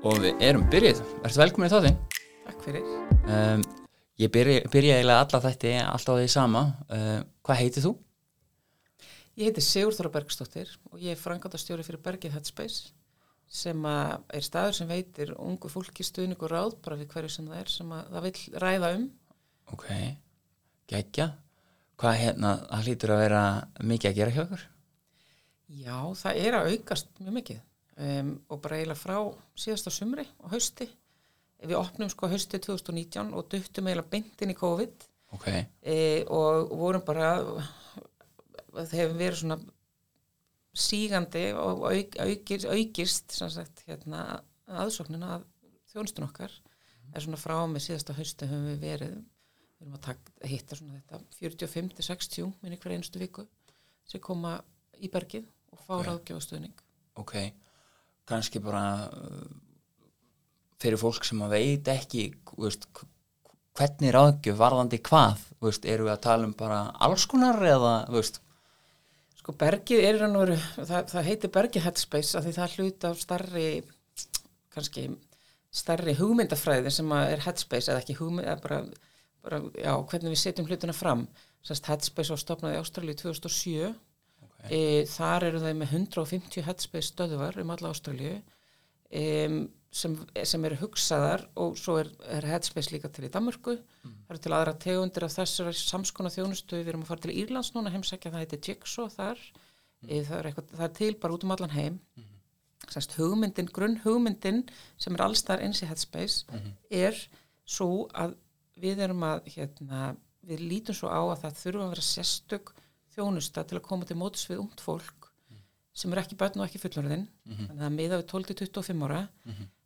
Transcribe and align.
og 0.00 0.20
við 0.22 0.44
erum 0.44 0.62
byrjuð. 0.72 1.00
Ertu 1.26 1.40
velkomin 1.42 1.68
í 1.68 1.72
þáttinn? 1.72 1.96
Takk 2.46 2.62
fyrir. 2.64 2.86
Um, 3.28 3.64
ég 4.20 4.30
byrja, 4.32 4.62
byrja 4.72 4.96
eiginlega 4.96 5.26
alla 5.26 5.40
þætti 5.44 5.74
alltaf 5.82 6.16
á 6.16 6.20
því 6.20 6.30
sama. 6.32 6.62
Uh, 6.88 7.18
hvað 7.44 7.60
heitir 7.60 7.84
þú? 7.84 7.92
Ég 9.36 9.50
heiti 9.50 9.64
Sigurþóra 9.64 10.12
Bergstóttir 10.14 10.72
og 10.90 11.04
ég 11.04 11.14
er 11.14 11.20
frangatastjóri 11.20 11.84
fyrir 11.84 12.00
Bergið 12.04 12.34
Headspace 12.36 12.94
sem 13.50 13.86
er 13.90 14.44
staður 14.46 14.76
sem 14.78 14.88
veitir 14.88 15.32
ungu 15.36 15.68
fólki 15.72 16.04
stuðning 16.06 16.38
og 16.38 16.52
ráð 16.52 16.76
bara 16.84 16.98
við 17.00 17.10
hverju 17.12 17.32
sem 17.34 17.48
það 17.50 17.60
er 17.60 17.72
sem 17.72 17.94
að 17.96 18.12
það 18.14 18.28
vil 18.28 18.60
ræða 18.64 18.92
um. 18.96 19.06
Ok, 19.74 19.88
geggja. 20.90 21.32
Hvað 22.00 22.20
hérna, 22.22 22.58
það 22.70 22.86
hlýtur 22.86 23.12
að 23.14 23.24
vera 23.26 23.42
mikið 23.84 24.10
að 24.10 24.20
gera 24.20 24.34
hjá 24.36 24.44
okkur? 24.46 24.68
Já, 25.80 25.98
það 26.22 26.46
er 26.46 26.56
að 26.56 26.70
aukast 26.74 27.10
mjög 27.20 27.36
mikið 27.36 27.66
um, 28.00 28.32
og 28.48 28.62
bara 28.64 28.80
eiginlega 28.80 29.00
frá 29.00 29.16
síðasta 29.58 29.92
sumri 29.94 30.26
og 30.40 30.54
hausti. 30.54 30.88
Við 31.60 31.76
opnum 31.76 32.08
sko 32.08 32.30
hausti 32.32 32.58
2019 32.58 33.34
og 33.36 33.50
duttum 33.52 33.90
eiginlega 33.90 34.12
beintinn 34.14 34.54
í 34.54 34.58
COVID 34.58 35.06
Ok, 35.30 35.46
e, 35.86 36.24
og 36.26 36.72
vorum 36.74 37.04
bara, 37.06 37.36
það 38.72 38.94
hefur 38.98 39.12
verið 39.20 39.36
svona 39.38 39.58
sígandi 40.74 41.44
og 41.58 41.84
auk, 41.90 42.16
aukist, 42.24 42.66
aukist 42.66 43.36
sagt, 43.38 43.84
hérna, 43.86 44.24
aðsóknina 44.66 45.36
að 45.36 45.46
þjónustun 45.92 46.26
okkar 46.26 46.54
er 47.10 47.24
svona 47.24 47.40
frá 47.40 47.56
með 47.70 47.86
síðasta 47.88 48.16
haustu 48.18 48.48
höfum 48.50 48.68
við 48.72 48.84
verið 48.84 49.14
við 49.16 49.86
erum 49.86 49.96
að 49.96 50.04
taka, 50.04 50.34
hitta 50.50 50.78
svona 50.78 50.98
þetta 50.98 51.20
45-60 51.38 52.52
minni 52.62 52.78
hver 52.82 52.94
einustu 52.94 53.22
viku 53.22 53.46
sem 54.06 54.22
koma 54.22 54.58
í 55.00 55.10
bergið 55.10 55.48
og 55.72 55.82
fá 55.82 55.94
Ok. 55.94 56.00
okay. 56.00 56.10
ráðgjöfastöðning 56.10 56.84
ok. 57.22 57.34
Kanski 58.30 58.62
bara 58.62 58.84
uh, 59.10 59.46
fyrir 60.80 61.00
fólk 61.00 61.26
sem 61.26 61.40
að 61.44 61.56
veit 61.56 61.90
ekki, 61.92 62.28
veist, 62.56 62.86
hvernig 63.78 64.14
ráðgjöf 64.14 64.60
varðandi 64.60 65.00
hvað, 65.10 65.42
veist, 65.64 65.88
eru 65.88 66.06
við 66.06 66.14
að 66.14 66.22
tala 66.28 66.48
um 66.48 66.54
bara 66.56 66.84
alls 67.02 67.26
konar 67.30 67.58
eða, 67.66 67.96
veist, 68.14 68.40
Sko 69.40 69.54
bergið 69.56 70.02
er 70.04 70.18
veru, 70.20 70.56
það, 70.76 71.06
það 71.08 71.24
heitir 71.30 71.50
bergið 71.54 71.84
headspace 71.86 72.36
af 72.36 72.44
því 72.44 72.50
það 72.58 72.74
hluti 72.76 73.06
af 73.08 73.20
starri, 73.22 73.68
kannski 74.74 75.04
starri 75.72 76.12
hugmyndafræði 76.18 76.92
sem 76.92 77.14
er 77.16 77.40
headspace 77.46 77.88
eða 77.88 78.02
ekki 78.02 78.18
hugmynd, 78.18 78.50
bara, 78.60 78.82
bara, 79.40 79.62
já, 79.80 79.94
hvernig 80.12 80.34
við 80.34 80.42
setjum 80.42 80.68
hlutina 80.68 80.92
fram. 80.96 81.24
Sannst 81.64 81.88
headspace 81.88 82.34
var 82.34 82.42
stopnað 82.42 82.76
í 82.76 82.80
Ástralíu 82.82 83.16
2007, 83.16 83.88
ok, 83.88 83.96
e, 84.68 84.80
þar 85.08 85.46
eru 85.48 85.60
það 85.62 85.76
með 85.80 85.92
150 85.98 86.66
headspace 86.66 87.12
stöðuvar 87.12 87.60
um 87.62 87.72
alla 87.74 87.92
Ástralíu 87.92 88.34
e, 89.10 89.24
sem, 89.90 90.16
sem 90.46 90.66
eru 90.68 90.78
hugsaðar 90.82 91.46
og 91.60 91.78
svo 91.80 91.96
er, 92.02 92.10
er 92.36 92.46
headspace 92.50 92.92
líka 92.94 93.10
til 93.10 93.26
í 93.26 93.32
Danmörku, 93.32 93.78
það 94.04 94.34
eru 94.34 94.42
til 94.44 94.54
aðra 94.56 94.76
tegundir 94.84 95.26
af 95.26 95.36
þessari 95.38 95.74
samskona 95.78 96.32
þjónustu, 96.34 96.78
við 96.78 96.92
erum 96.92 97.06
að 97.06 97.12
fara 97.14 97.24
til 97.26 97.36
Írlands 97.42 97.72
núna 97.74 97.92
heimsækja, 97.94 98.34
það 98.34 98.44
heitir 98.44 98.62
Jigsaw 98.68 99.10
þar, 99.14 99.40
e, 100.06 100.20
það, 100.20 100.36
er 100.38 100.50
eitthvað, 100.50 100.76
það 100.76 100.86
er 100.88 100.94
til 101.00 101.14
bara 101.22 101.38
út 101.38 101.48
um 101.48 101.56
allan 101.56 101.76
heim, 101.78 101.98
Sest, 102.90 103.12
hugmyndin, 103.20 103.68
grunn 103.70 103.98
hugmyndin 104.02 104.64
sem 104.98 105.14
er 105.14 105.22
allstar 105.22 105.60
eins 105.62 105.82
í 105.84 105.86
headspace 105.86 106.48
er 106.90 107.18
svo 107.68 108.08
að 108.16 108.34
við 108.80 109.02
erum 109.04 109.22
að, 109.26 109.50
hérna, 109.54 110.14
við 110.46 110.64
lítum 110.64 110.96
svo 110.96 111.10
á 111.12 111.20
að 111.20 111.42
það 111.44 111.58
þurfa 111.60 111.84
að 111.84 111.92
vera 111.92 112.06
sérstök 112.06 112.72
þjónusta 113.14 113.64
til 113.66 113.78
að 113.78 113.86
koma 113.86 114.08
til 114.08 114.18
mótis 114.20 114.46
við 114.50 114.62
ungt 114.64 114.82
fólk 114.84 115.30
sem 116.00 116.12
er 116.14 116.22
ekki 116.22 116.38
börn 116.38 116.60
og 116.60 116.68
ekki 116.68 116.80
fullorðin. 116.80 117.26
Þannig 117.50 117.86
að 117.86 117.94
miða 117.96 118.18
við 118.20 118.28
12-25 118.30 119.06
ára. 119.08 119.22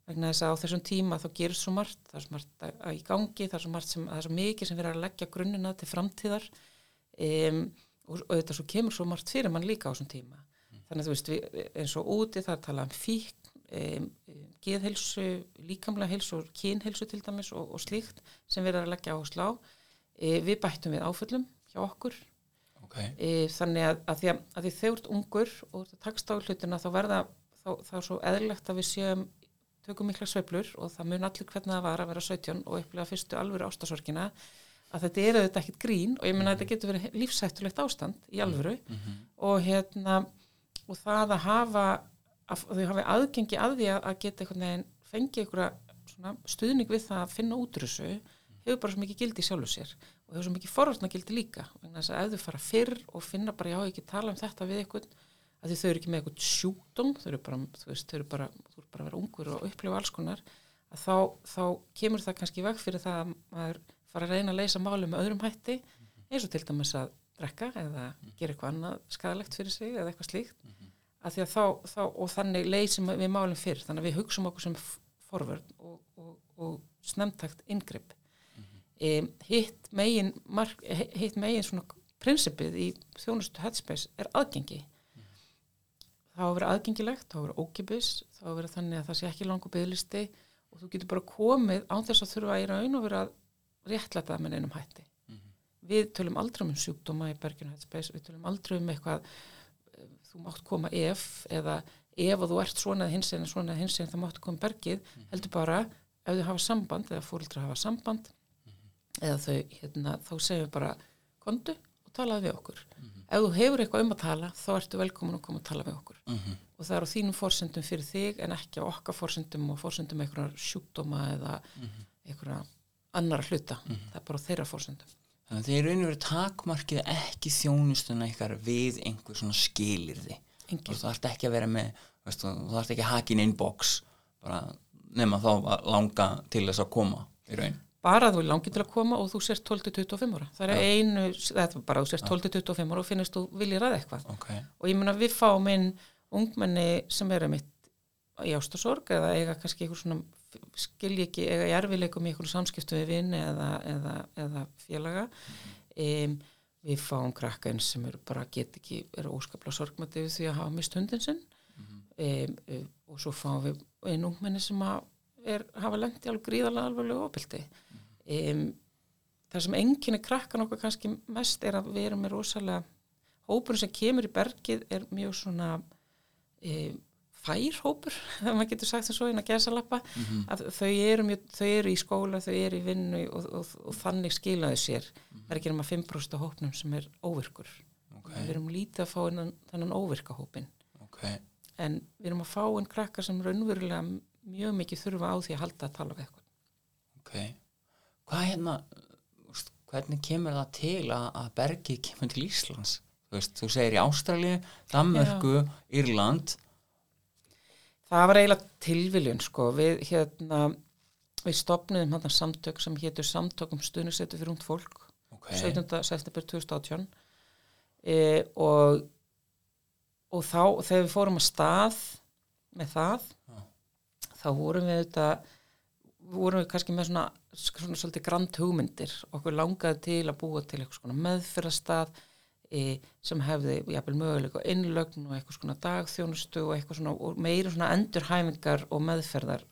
Vegna 0.05 0.29
þess 0.29 0.45
að 0.45 0.51
á 0.53 0.61
þessum 0.61 0.81
tíma 0.85 1.17
þá 1.17 1.25
gerir 1.39 1.57
svo 1.57 1.71
margt, 1.73 1.99
það 2.11 2.19
er 2.19 2.25
svo 2.25 2.35
margt 2.35 2.91
í 2.91 2.99
gangi 3.07 3.47
það 3.49 3.57
er 3.57 3.63
svo 3.63 3.71
margt 3.73 3.89
sem, 3.89 4.03
það 4.05 4.19
er 4.19 4.27
svo 4.27 4.35
mikið 4.37 4.69
sem 4.69 4.77
verður 4.77 4.97
að 4.99 5.05
leggja 5.05 5.27
grunnina 5.33 5.71
til 5.73 5.89
framtíðar. 5.89 6.45
Um, 7.25 7.61
og, 8.05 8.21
og 8.21 8.33
þetta 8.35 8.57
svo 8.59 8.65
kemur 8.69 8.93
svo 8.93 9.07
margt 9.09 9.33
fyrir 9.33 9.53
mann 9.53 9.65
líka 9.65 9.89
á 9.89 9.93
þessum 9.95 10.11
tíma. 10.11 10.43
Þannig 10.85 11.01
að 11.01 11.07
þú 11.07 11.15
veist, 11.15 11.31
við, 11.33 11.57
eins 11.81 11.95
og 11.97 12.11
úti 12.19 12.43
það 12.45 12.53
er 12.53 12.59
að 12.59 12.65
tala 12.67 12.85
um 12.85 12.93
fík 12.93 13.49
um, 13.81 14.07
geðhelsu, 14.65 15.25
líkamlega 15.65 16.13
helsu 16.13 16.37
og 16.37 16.53
kynhelsu 16.53 17.09
til 17.09 17.23
dæmis 17.25 17.49
og, 17.55 17.73
og 17.73 17.81
slíkt 17.81 18.21
sem 18.45 18.65
verður 18.65 18.85
að 18.85 18.93
leggja 18.93 19.17
áherslu 19.17 19.49
á. 19.49 19.51
E, 20.15 20.37
við 20.45 20.61
bættum 20.61 20.93
við 20.93 21.05
áföllum 21.05 21.49
hjá 21.73 21.81
okkur. 21.87 22.13
ok, 22.13 22.34
e, 22.95 23.31
þannig 23.51 23.87
að, 23.89 24.03
að, 24.05 24.21
því 24.21 24.31
að, 24.31 24.43
að 24.55 24.67
því 24.67 24.73
þú 24.79 24.91
ert 24.91 25.09
ungur 25.15 25.55
og 25.71 25.87
þú 25.89 25.99
takst 26.05 26.31
á 26.31 26.35
hlutina 26.35 26.81
þá 26.81 26.89
verða 26.95 27.19
þá, 27.63 27.71
þá 27.87 27.95
er 27.99 28.05
svo 28.07 28.19
eðlilegt 28.31 28.71
að 28.71 28.79
við 28.79 28.87
séum 28.89 29.25
tökum 29.85 30.09
mikla 30.09 30.27
sveiflur 30.29 30.69
og 30.81 30.93
það 30.93 31.09
mun 31.11 31.27
allir 31.27 31.49
hvernig 31.49 31.73
það 31.75 31.83
var 31.85 32.03
að 32.03 32.11
vera 32.13 32.23
17 32.27 32.63
og 32.65 32.79
upplega 32.79 33.09
fyrstu 33.09 33.37
alvöru 33.39 33.67
ástasorkina 33.67 34.29
að 34.95 35.05
þetta 35.05 35.21
er 35.21 35.39
auðvitað 35.39 35.61
ekkit 35.61 35.79
grín 35.81 36.17
og 36.19 36.27
ég 36.29 36.37
meina 36.37 36.53
að 36.53 36.59
þetta 36.59 36.71
getur 36.71 36.91
verið 36.93 37.17
lífsættulegt 37.19 37.81
ástand 37.83 38.29
í 38.31 38.41
alvöru 38.45 38.75
og 39.49 39.61
hérna 39.65 40.19
og 40.85 40.99
það 41.01 41.35
að 41.35 41.45
hafa 41.45 41.85
að 42.45 42.63
þau 42.69 42.85
hafi 42.91 43.05
aðgengi 43.15 43.57
að 43.57 43.77
því 43.79 43.89
að, 43.95 44.11
geta 44.21 44.43
einhvern 44.45 44.65
veginn 44.65 44.85
fengið 45.11 45.43
einhverja 45.43 45.69
stuðning 46.45 46.89
við 46.89 47.07
það 47.07 47.21
að 47.23 47.33
finna 47.33 47.57
útrúsu 47.59 48.09
hefur 48.65 48.81
bara 48.81 48.93
svo 48.93 49.01
mikið 49.01 49.21
gildi 49.21 49.45
sjálfu 49.45 49.69
sér 49.69 49.95
og 50.25 50.35
hefur 50.35 50.47
svo 50.47 50.55
mikið 50.55 50.73
forvartna 50.73 51.11
gildi 51.11 51.37
líka 51.37 51.67
vegna 51.81 52.01
þess 52.01 52.13
að 52.13 52.25
ef 52.25 52.35
þau 52.35 52.45
fara 52.45 52.61
fyrr 52.65 52.93
og 53.13 53.25
finna 53.25 53.53
bara 53.55 53.73
já 53.75 53.79
ekki 53.85 54.05
tala 54.09 54.33
um 54.33 54.39
þetta 54.39 54.67
við 54.69 54.81
einhvern 54.83 55.09
að 55.61 55.73
þau 55.73 55.89
eru 55.89 56.01
ekki 56.01 56.11
með 56.11 56.21
einhvern 56.21 56.45
sjúkdóm 56.45 57.11
þau 57.19 57.27
eru 57.31 57.41
bara, 57.45 57.59
þú 57.79 57.91
veist, 57.91 58.07
þau 58.09 58.17
eru 58.19 58.27
bara, 58.29 58.47
þú 58.71 58.79
eru 58.81 58.87
bara 58.93 59.03
að 59.05 59.09
vera 59.09 59.19
ungur 59.21 59.51
og 59.53 59.67
upplifa 59.69 59.99
alls 59.99 60.13
konar 60.13 60.41
að 60.93 61.03
þá, 61.03 61.15
þá 61.49 61.63
kemur 62.01 62.23
það 62.25 62.37
kannski 62.39 62.65
veg 62.65 62.81
fyrir 62.81 63.03
það 63.03 63.21
að 63.21 63.35
maður 63.55 63.79
fara 64.11 64.27
að 64.27 64.35
reyna 64.35 64.53
að 64.53 64.59
leysa 64.61 64.81
máli 64.81 65.09
með 65.09 65.23
öðrum 65.23 65.43
hætti 65.43 65.77
eins 66.31 66.45
og 66.45 66.51
til 66.53 66.63
dæmis 66.65 66.93
að 66.97 67.13
drekka 67.35 67.71
eða 67.81 68.05
gera 68.39 68.53
eitthvað 68.53 68.69
annað 68.71 68.99
skadalegt 69.11 69.57
fyrir 69.57 69.73
sig 69.73 69.95
eða 69.95 70.11
eitthvað 70.11 70.29
slíkt. 70.29 70.53
Að 71.25 71.33
því 71.35 71.43
að 71.43 71.49
þá, 71.51 71.63
þá 71.91 72.01
og 72.05 72.29
þannig 72.31 72.69
leysum 72.69 73.09
við 73.11 73.31
málum 73.33 73.59
fyrr 73.59 73.81
þannig 73.83 74.03
að 74.03 74.07
við 74.07 74.17
hugsum 74.19 74.47
okkur 74.49 74.65
sem 74.67 74.77
forvörn 75.25 75.73
og, 75.81 75.97
og, 76.21 76.35
og 76.61 76.77
snemtakt 77.03 77.65
yngripp 77.71 78.13
e, 78.99 79.21
hitt 79.49 79.89
megin 79.95 80.33
mark, 80.45 80.81
hitt 81.15 81.37
megin 81.39 81.65
svona 81.65 81.85
prinsipið 82.23 82.77
í 82.79 82.89
þjónustu 83.19 83.63
headspace 83.63 84.11
er 84.19 84.29
aðgengi. 84.33 84.81
Það 86.35 86.43
á 86.43 86.47
að 86.49 86.55
vera 86.57 86.69
aðgengilegt, 86.75 87.27
það 87.31 87.35
á 87.35 87.39
að 87.39 87.47
vera 87.47 87.63
ókipis 87.63 88.11
það 88.35 88.47
á 88.47 88.51
að 88.51 88.57
vera 88.59 88.71
þannig 88.75 88.99
að 88.99 89.09
það 89.09 89.19
sé 89.19 89.27
ekki 89.29 89.49
langur 89.49 89.73
byggðlisti 89.75 90.23
og 90.71 90.79
þú 90.81 90.89
getur 90.93 91.11
bara 91.13 91.27
komið 91.31 91.83
án 91.87 92.07
þess 92.07 92.25
að 92.25 92.31
þurfa 92.33 92.55
í 92.59 92.69
raun 92.71 92.97
og 92.97 93.05
vera 93.05 93.21
réttlæta 93.85 94.33
það 94.33 94.43
með 94.43 94.57
einum 94.57 94.73
hætti. 94.75 95.05
Við 95.85 96.07
tölum 96.17 96.39
aldrei 96.41 96.65
um 96.65 96.73
sjúkdóma 96.81 97.29
í 97.29 97.37
berginu 97.37 97.71
headspace, 97.75 98.11
við 98.15 98.25
tölum 98.25 98.47
aldrei 98.49 98.79
um 98.79 98.89
eitthvað 98.89 99.27
eh, 99.93 100.07
þú 100.31 100.41
mátt 100.47 100.63
koma 100.65 100.89
ef 100.89 101.45
eða 101.53 101.77
ef 102.15 102.41
og 102.41 102.49
þú 102.49 102.57
ert 102.63 102.81
svona 102.81 103.05
eða 103.05 103.13
hins 103.13 103.29
eða 103.35 103.51
svona 103.51 103.75
eða 103.75 103.83
hins 103.83 103.99
eða 103.99 104.11
það 104.15 104.23
máttu 104.23 104.43
koma 104.43 104.63
bergið. 104.63 105.11
Heldur 105.29 105.53
bara 105.53 105.83
ef 106.25 106.39
þau 106.39 106.47
hafa 106.49 106.63
samband 106.65 107.11
eða 107.13 107.27
fóreldra 107.27 107.67
hafa 107.67 107.77
samband 107.79 108.31
eða 109.21 109.37
þau, 109.45 109.57
hérna, 109.79 110.15
þá 110.27 110.33
segjum 110.39 110.65
við 110.65 110.71
bara 110.75 110.93
kondu 111.45 111.75
og 111.75 112.13
talaðu 112.15 112.47
við 112.47 112.55
okkur. 112.59 112.85
Ef 113.25 113.41
þú 113.41 113.51
hefur 113.55 113.83
eitthvað 113.83 114.05
um 114.05 114.15
að 114.15 114.21
tala 114.21 114.51
þá 114.59 114.71
ertu 114.75 115.01
velkomin 115.01 115.37
að 115.39 115.43
koma 115.47 115.61
að 115.61 115.67
tala 115.71 115.85
við 115.87 115.97
okkur. 115.97 116.21
Og 116.75 116.85
það 116.85 116.95
er 116.97 117.05
á 117.07 117.13
þínum 117.15 117.35
fórsendum 117.35 117.85
fyrir 117.87 118.05
þig 118.05 118.39
en 118.43 118.55
ekki 118.55 118.83
á 118.83 118.85
okkar 118.85 119.15
fórsendum 119.15 119.69
og 119.73 119.79
fórsendum 119.79 120.21
einhverjar 120.21 120.55
sjúkdóma 120.59 121.21
eða 121.33 121.59
einhverja 122.25 122.63
annara 123.15 123.47
hluta. 123.49 123.79
Það 123.85 124.19
er 124.19 124.27
bara 124.27 124.43
þeirra 124.45 124.65
fórsendum 124.67 125.15
Þannig 125.45 125.61
að 125.61 125.67
þeir 125.69 125.83
rauninu 125.85 126.07
verið 126.07 126.21
takmarkið 126.25 126.99
ekki 127.13 127.51
þjónustuna 127.53 128.27
ykkar 128.31 128.55
við 128.65 128.97
einhver 129.05 129.37
svona 129.37 129.53
skilirði. 129.53 130.39
Og 130.73 130.87
þú 130.87 130.95
þarft 131.03 131.27
ekki 131.29 131.49
að 131.49 131.53
vera 131.53 131.67
með, 131.69 131.99
veistu, 132.25 132.49
þú 132.49 132.73
þarft 132.73 132.93
ekki 132.95 133.03
að 133.05 133.11
hakin 133.11 133.41
inbox, 133.43 133.91
bara 134.41 134.63
nema 135.15 135.37
þá 135.43 135.51
að 135.53 135.85
langa 135.93 136.27
til 136.49 136.63
þess 136.65 136.81
að 136.81 136.89
koma 136.97 137.21
í 137.45 137.59
raun. 137.59 137.77
Bara 138.05 138.31
þú 138.33 138.41
er 138.43 138.49
langið 138.51 138.75
til 138.75 138.83
að 138.83 138.91
koma 138.93 139.19
og 139.21 139.29
þú 139.31 139.41
sért 139.41 139.63
12-25 139.67 140.35
ára. 140.37 140.49
Það 140.57 140.73
er 140.73 140.81
einu, 140.83 141.23
eða 141.33 141.81
bara 141.87 142.03
þú 142.03 142.11
sért 142.11 142.27
12-25 142.29 142.91
ára 142.93 143.01
og 143.01 143.07
finnist 143.07 143.37
þú 143.37 143.45
viljið 143.61 143.81
ræða 143.81 143.99
eitthvað. 143.99 144.27
Ok, 144.35 144.49
og 144.53 144.91
ég 144.91 144.99
meina 144.99 145.15
við 145.17 145.33
fáum 145.33 145.69
inn 145.71 145.87
ungmenni 146.35 146.89
sem 147.11 147.31
eru 147.33 147.49
mitt 147.53 147.71
í 148.43 148.51
ástasorg 148.57 149.09
eða 149.15 149.31
eiga 149.37 149.55
kannski 149.59 149.85
einhver 149.85 149.99
svona 150.01 150.19
skilji 150.79 151.27
ekki, 151.29 151.45
eiga 151.47 151.69
í 151.69 151.73
erfileikum 151.77 152.25
í 152.25 152.33
einhverju 152.33 152.51
samskiptu 152.51 152.97
við 152.99 153.11
vinn 153.13 153.33
eða, 153.37 153.69
eða, 153.91 154.15
eða 154.43 154.65
félaga. 154.85 155.25
Um, 155.95 156.37
við 156.85 157.01
fáum 157.01 157.33
krakka 157.35 157.71
eins 157.71 157.87
sem 157.93 158.03
eru 158.05 158.19
bara 158.27 158.45
get 158.51 158.75
ekki, 158.77 159.05
eru 159.17 159.33
óskaplega 159.37 159.79
sorgmætti 159.79 160.25
við 160.25 160.33
því 160.35 160.49
að 160.51 160.57
hafa 160.59 160.75
mist 160.75 160.97
hundin 160.99 161.23
sinn. 161.23 161.41
Um, 161.75 162.55
um, 162.71 162.87
og 163.11 163.19
svo 163.23 163.33
fáum 163.35 163.63
við 163.65 163.81
einn 164.11 164.27
ungmenni 164.27 164.61
sem 164.63 164.83
að 164.85 165.01
er, 165.45 165.65
hafa 165.81 165.99
lengt 165.99 166.25
í 166.25 166.31
alveg 166.31 166.45
gríðarlega 166.49 166.91
alveg 166.91 167.17
opildi 167.19 167.61
um, 168.25 168.65
það 169.53 169.65
sem 169.67 169.77
enginni 169.79 170.19
krakkan 170.23 170.65
okkur 170.65 170.81
kannski 170.81 171.11
mest 171.31 171.63
er 171.63 171.77
að 171.79 171.91
við 171.95 172.07
erum 172.09 172.23
með 172.25 172.33
rosalega 172.35 172.83
hópurinn 173.49 173.79
sem 173.83 173.91
kemur 173.93 174.25
í 174.25 174.31
bergið 174.33 174.85
er 174.89 175.05
mjög 175.13 175.35
svona 175.37 175.67
um, 175.79 177.01
fær 177.45 177.77
hópur, 177.83 178.15
ef 178.41 178.47
maður 178.57 178.69
getur 178.71 178.89
sagt 178.89 179.05
sem 179.05 179.13
svo 179.17 179.27
inn 179.29 179.37
að 179.37 179.51
gesa 179.51 179.69
lappa, 179.73 179.99
Mhm. 180.17 180.45
að 180.49 180.63
þau 180.73 180.89
eru, 180.89 181.23
mjög, 181.27 181.43
þau 181.53 181.67
eru 181.69 181.91
í 181.93 181.97
skóla, 182.01 182.39
þau 182.41 182.53
eru 182.57 182.79
í 182.79 182.85
vinnu 182.87 183.19
og, 183.29 183.45
og, 183.59 183.73
og 183.85 183.93
þannig 183.99 184.33
skilaðu 184.33 184.79
sér. 184.81 185.09
Það 185.29 185.51
er 185.53 185.59
ekki 185.59 185.69
nema 185.69 185.85
5% 185.85 186.33
af 186.33 186.41
hópnum 186.41 186.73
sem 186.73 186.93
er 186.97 187.05
óvirkur. 187.21 187.69
Ok, 188.17 188.31
við 188.33 188.49
erum 188.55 188.71
lítið 188.73 189.03
að 189.05 189.11
fá 189.11 189.19
innan, 189.29 189.51
þennan 189.69 189.93
óvirka 189.93 190.33
hópin 190.33 190.65
ok. 191.05 191.21
En 191.77 191.99
við 192.17 192.31
erum 192.31 192.41
að 192.41 192.49
fá 192.55 192.63
inn 192.79 192.87
krakkar 192.89 193.23
sem 193.27 193.37
raunverulega 193.45 193.99
mjög 194.49 194.73
mikið 194.79 195.03
þurfa 195.03 195.29
á 195.29 195.35
því 195.45 195.53
að 195.53 195.61
halda 195.61 195.85
að 195.85 195.93
tala 195.99 196.15
við 196.17 196.25
eitthvað 196.25 197.21
ok 197.21 197.35
hvað 198.29 198.47
hérna 198.49 198.75
hvernig 199.95 200.21
kemur 200.25 200.55
það 200.57 200.69
til 200.75 201.01
að, 201.13 201.25
að 201.39 201.49
bergið 201.59 201.99
kemur 202.09 202.31
til 202.31 202.45
Íslands? 202.45 202.99
Þú 203.25 203.37
veist, 203.37 203.57
þú 203.59 203.69
segir 203.73 203.95
í 203.95 204.01
Ástralíu, 204.01 204.55
Danmörku 204.91 205.53
Írland. 205.95 206.55
Það 208.05 208.27
var 208.29 208.39
eiginlega 208.39 208.67
tilviljun 208.85 209.41
sko, 209.41 209.69
við 209.75 210.03
hérna, 210.11 210.59
við 211.41 211.57
stopnum 211.57 212.03
hérna 212.03 212.31
samtök 212.31 212.81
sem 212.83 212.97
hétur 213.01 213.27
samtök 213.27 213.73
um 213.75 213.81
stuðnisetu 213.81 214.37
fyrir 214.37 214.53
ungd 214.53 214.65
fólk, 214.65 215.07
ok, 215.33 215.49
17. 215.57 215.97
september 216.05 216.45
2018 216.53 217.07
e, 218.05 218.17
og, 218.61 219.01
og 220.29 220.45
þá 220.45 220.61
þegar 220.85 221.07
við 221.07 221.13
fórum 221.15 221.41
að 221.41 221.47
stað 221.47 221.99
með 222.77 222.93
það, 222.93 223.27
Já. 223.49 223.59
þá 224.43 224.47
vorum 224.59 224.89
við 224.91 225.01
þetta, 225.01 225.27
vorum 226.31 226.63
við 226.63 226.69
kannski 226.71 226.95
með 226.95 227.09
svona, 227.09 227.25
svona 227.53 227.99
svolítið 227.99 228.25
grand 228.25 228.59
hugmyndir, 228.61 229.13
okkur 229.35 229.55
langaði 229.55 230.01
til 230.07 230.21
að 230.31 230.39
búa 230.41 230.63
til 230.63 230.81
eitthvað 230.81 231.01
svona 231.01 231.17
meðfyrrastað 231.25 232.13
e, 232.71 232.83
sem 233.25 233.41
hefði 233.45 233.79
jafnvel 233.93 234.17
möguleika 234.19 234.61
á 234.61 234.67
innlögn 234.71 235.27
og 235.27 235.35
eitthvað 235.37 235.59
svona 235.59 235.77
dagþjónustu 235.85 236.65
og 236.65 236.75
eitthvað 236.75 237.01
svona 237.01 237.15
og 237.15 237.41
meiri 237.41 237.73
svona 237.73 237.91
endurhæfingar 237.95 238.87
og 238.89 239.03
meðferðar 239.09 239.65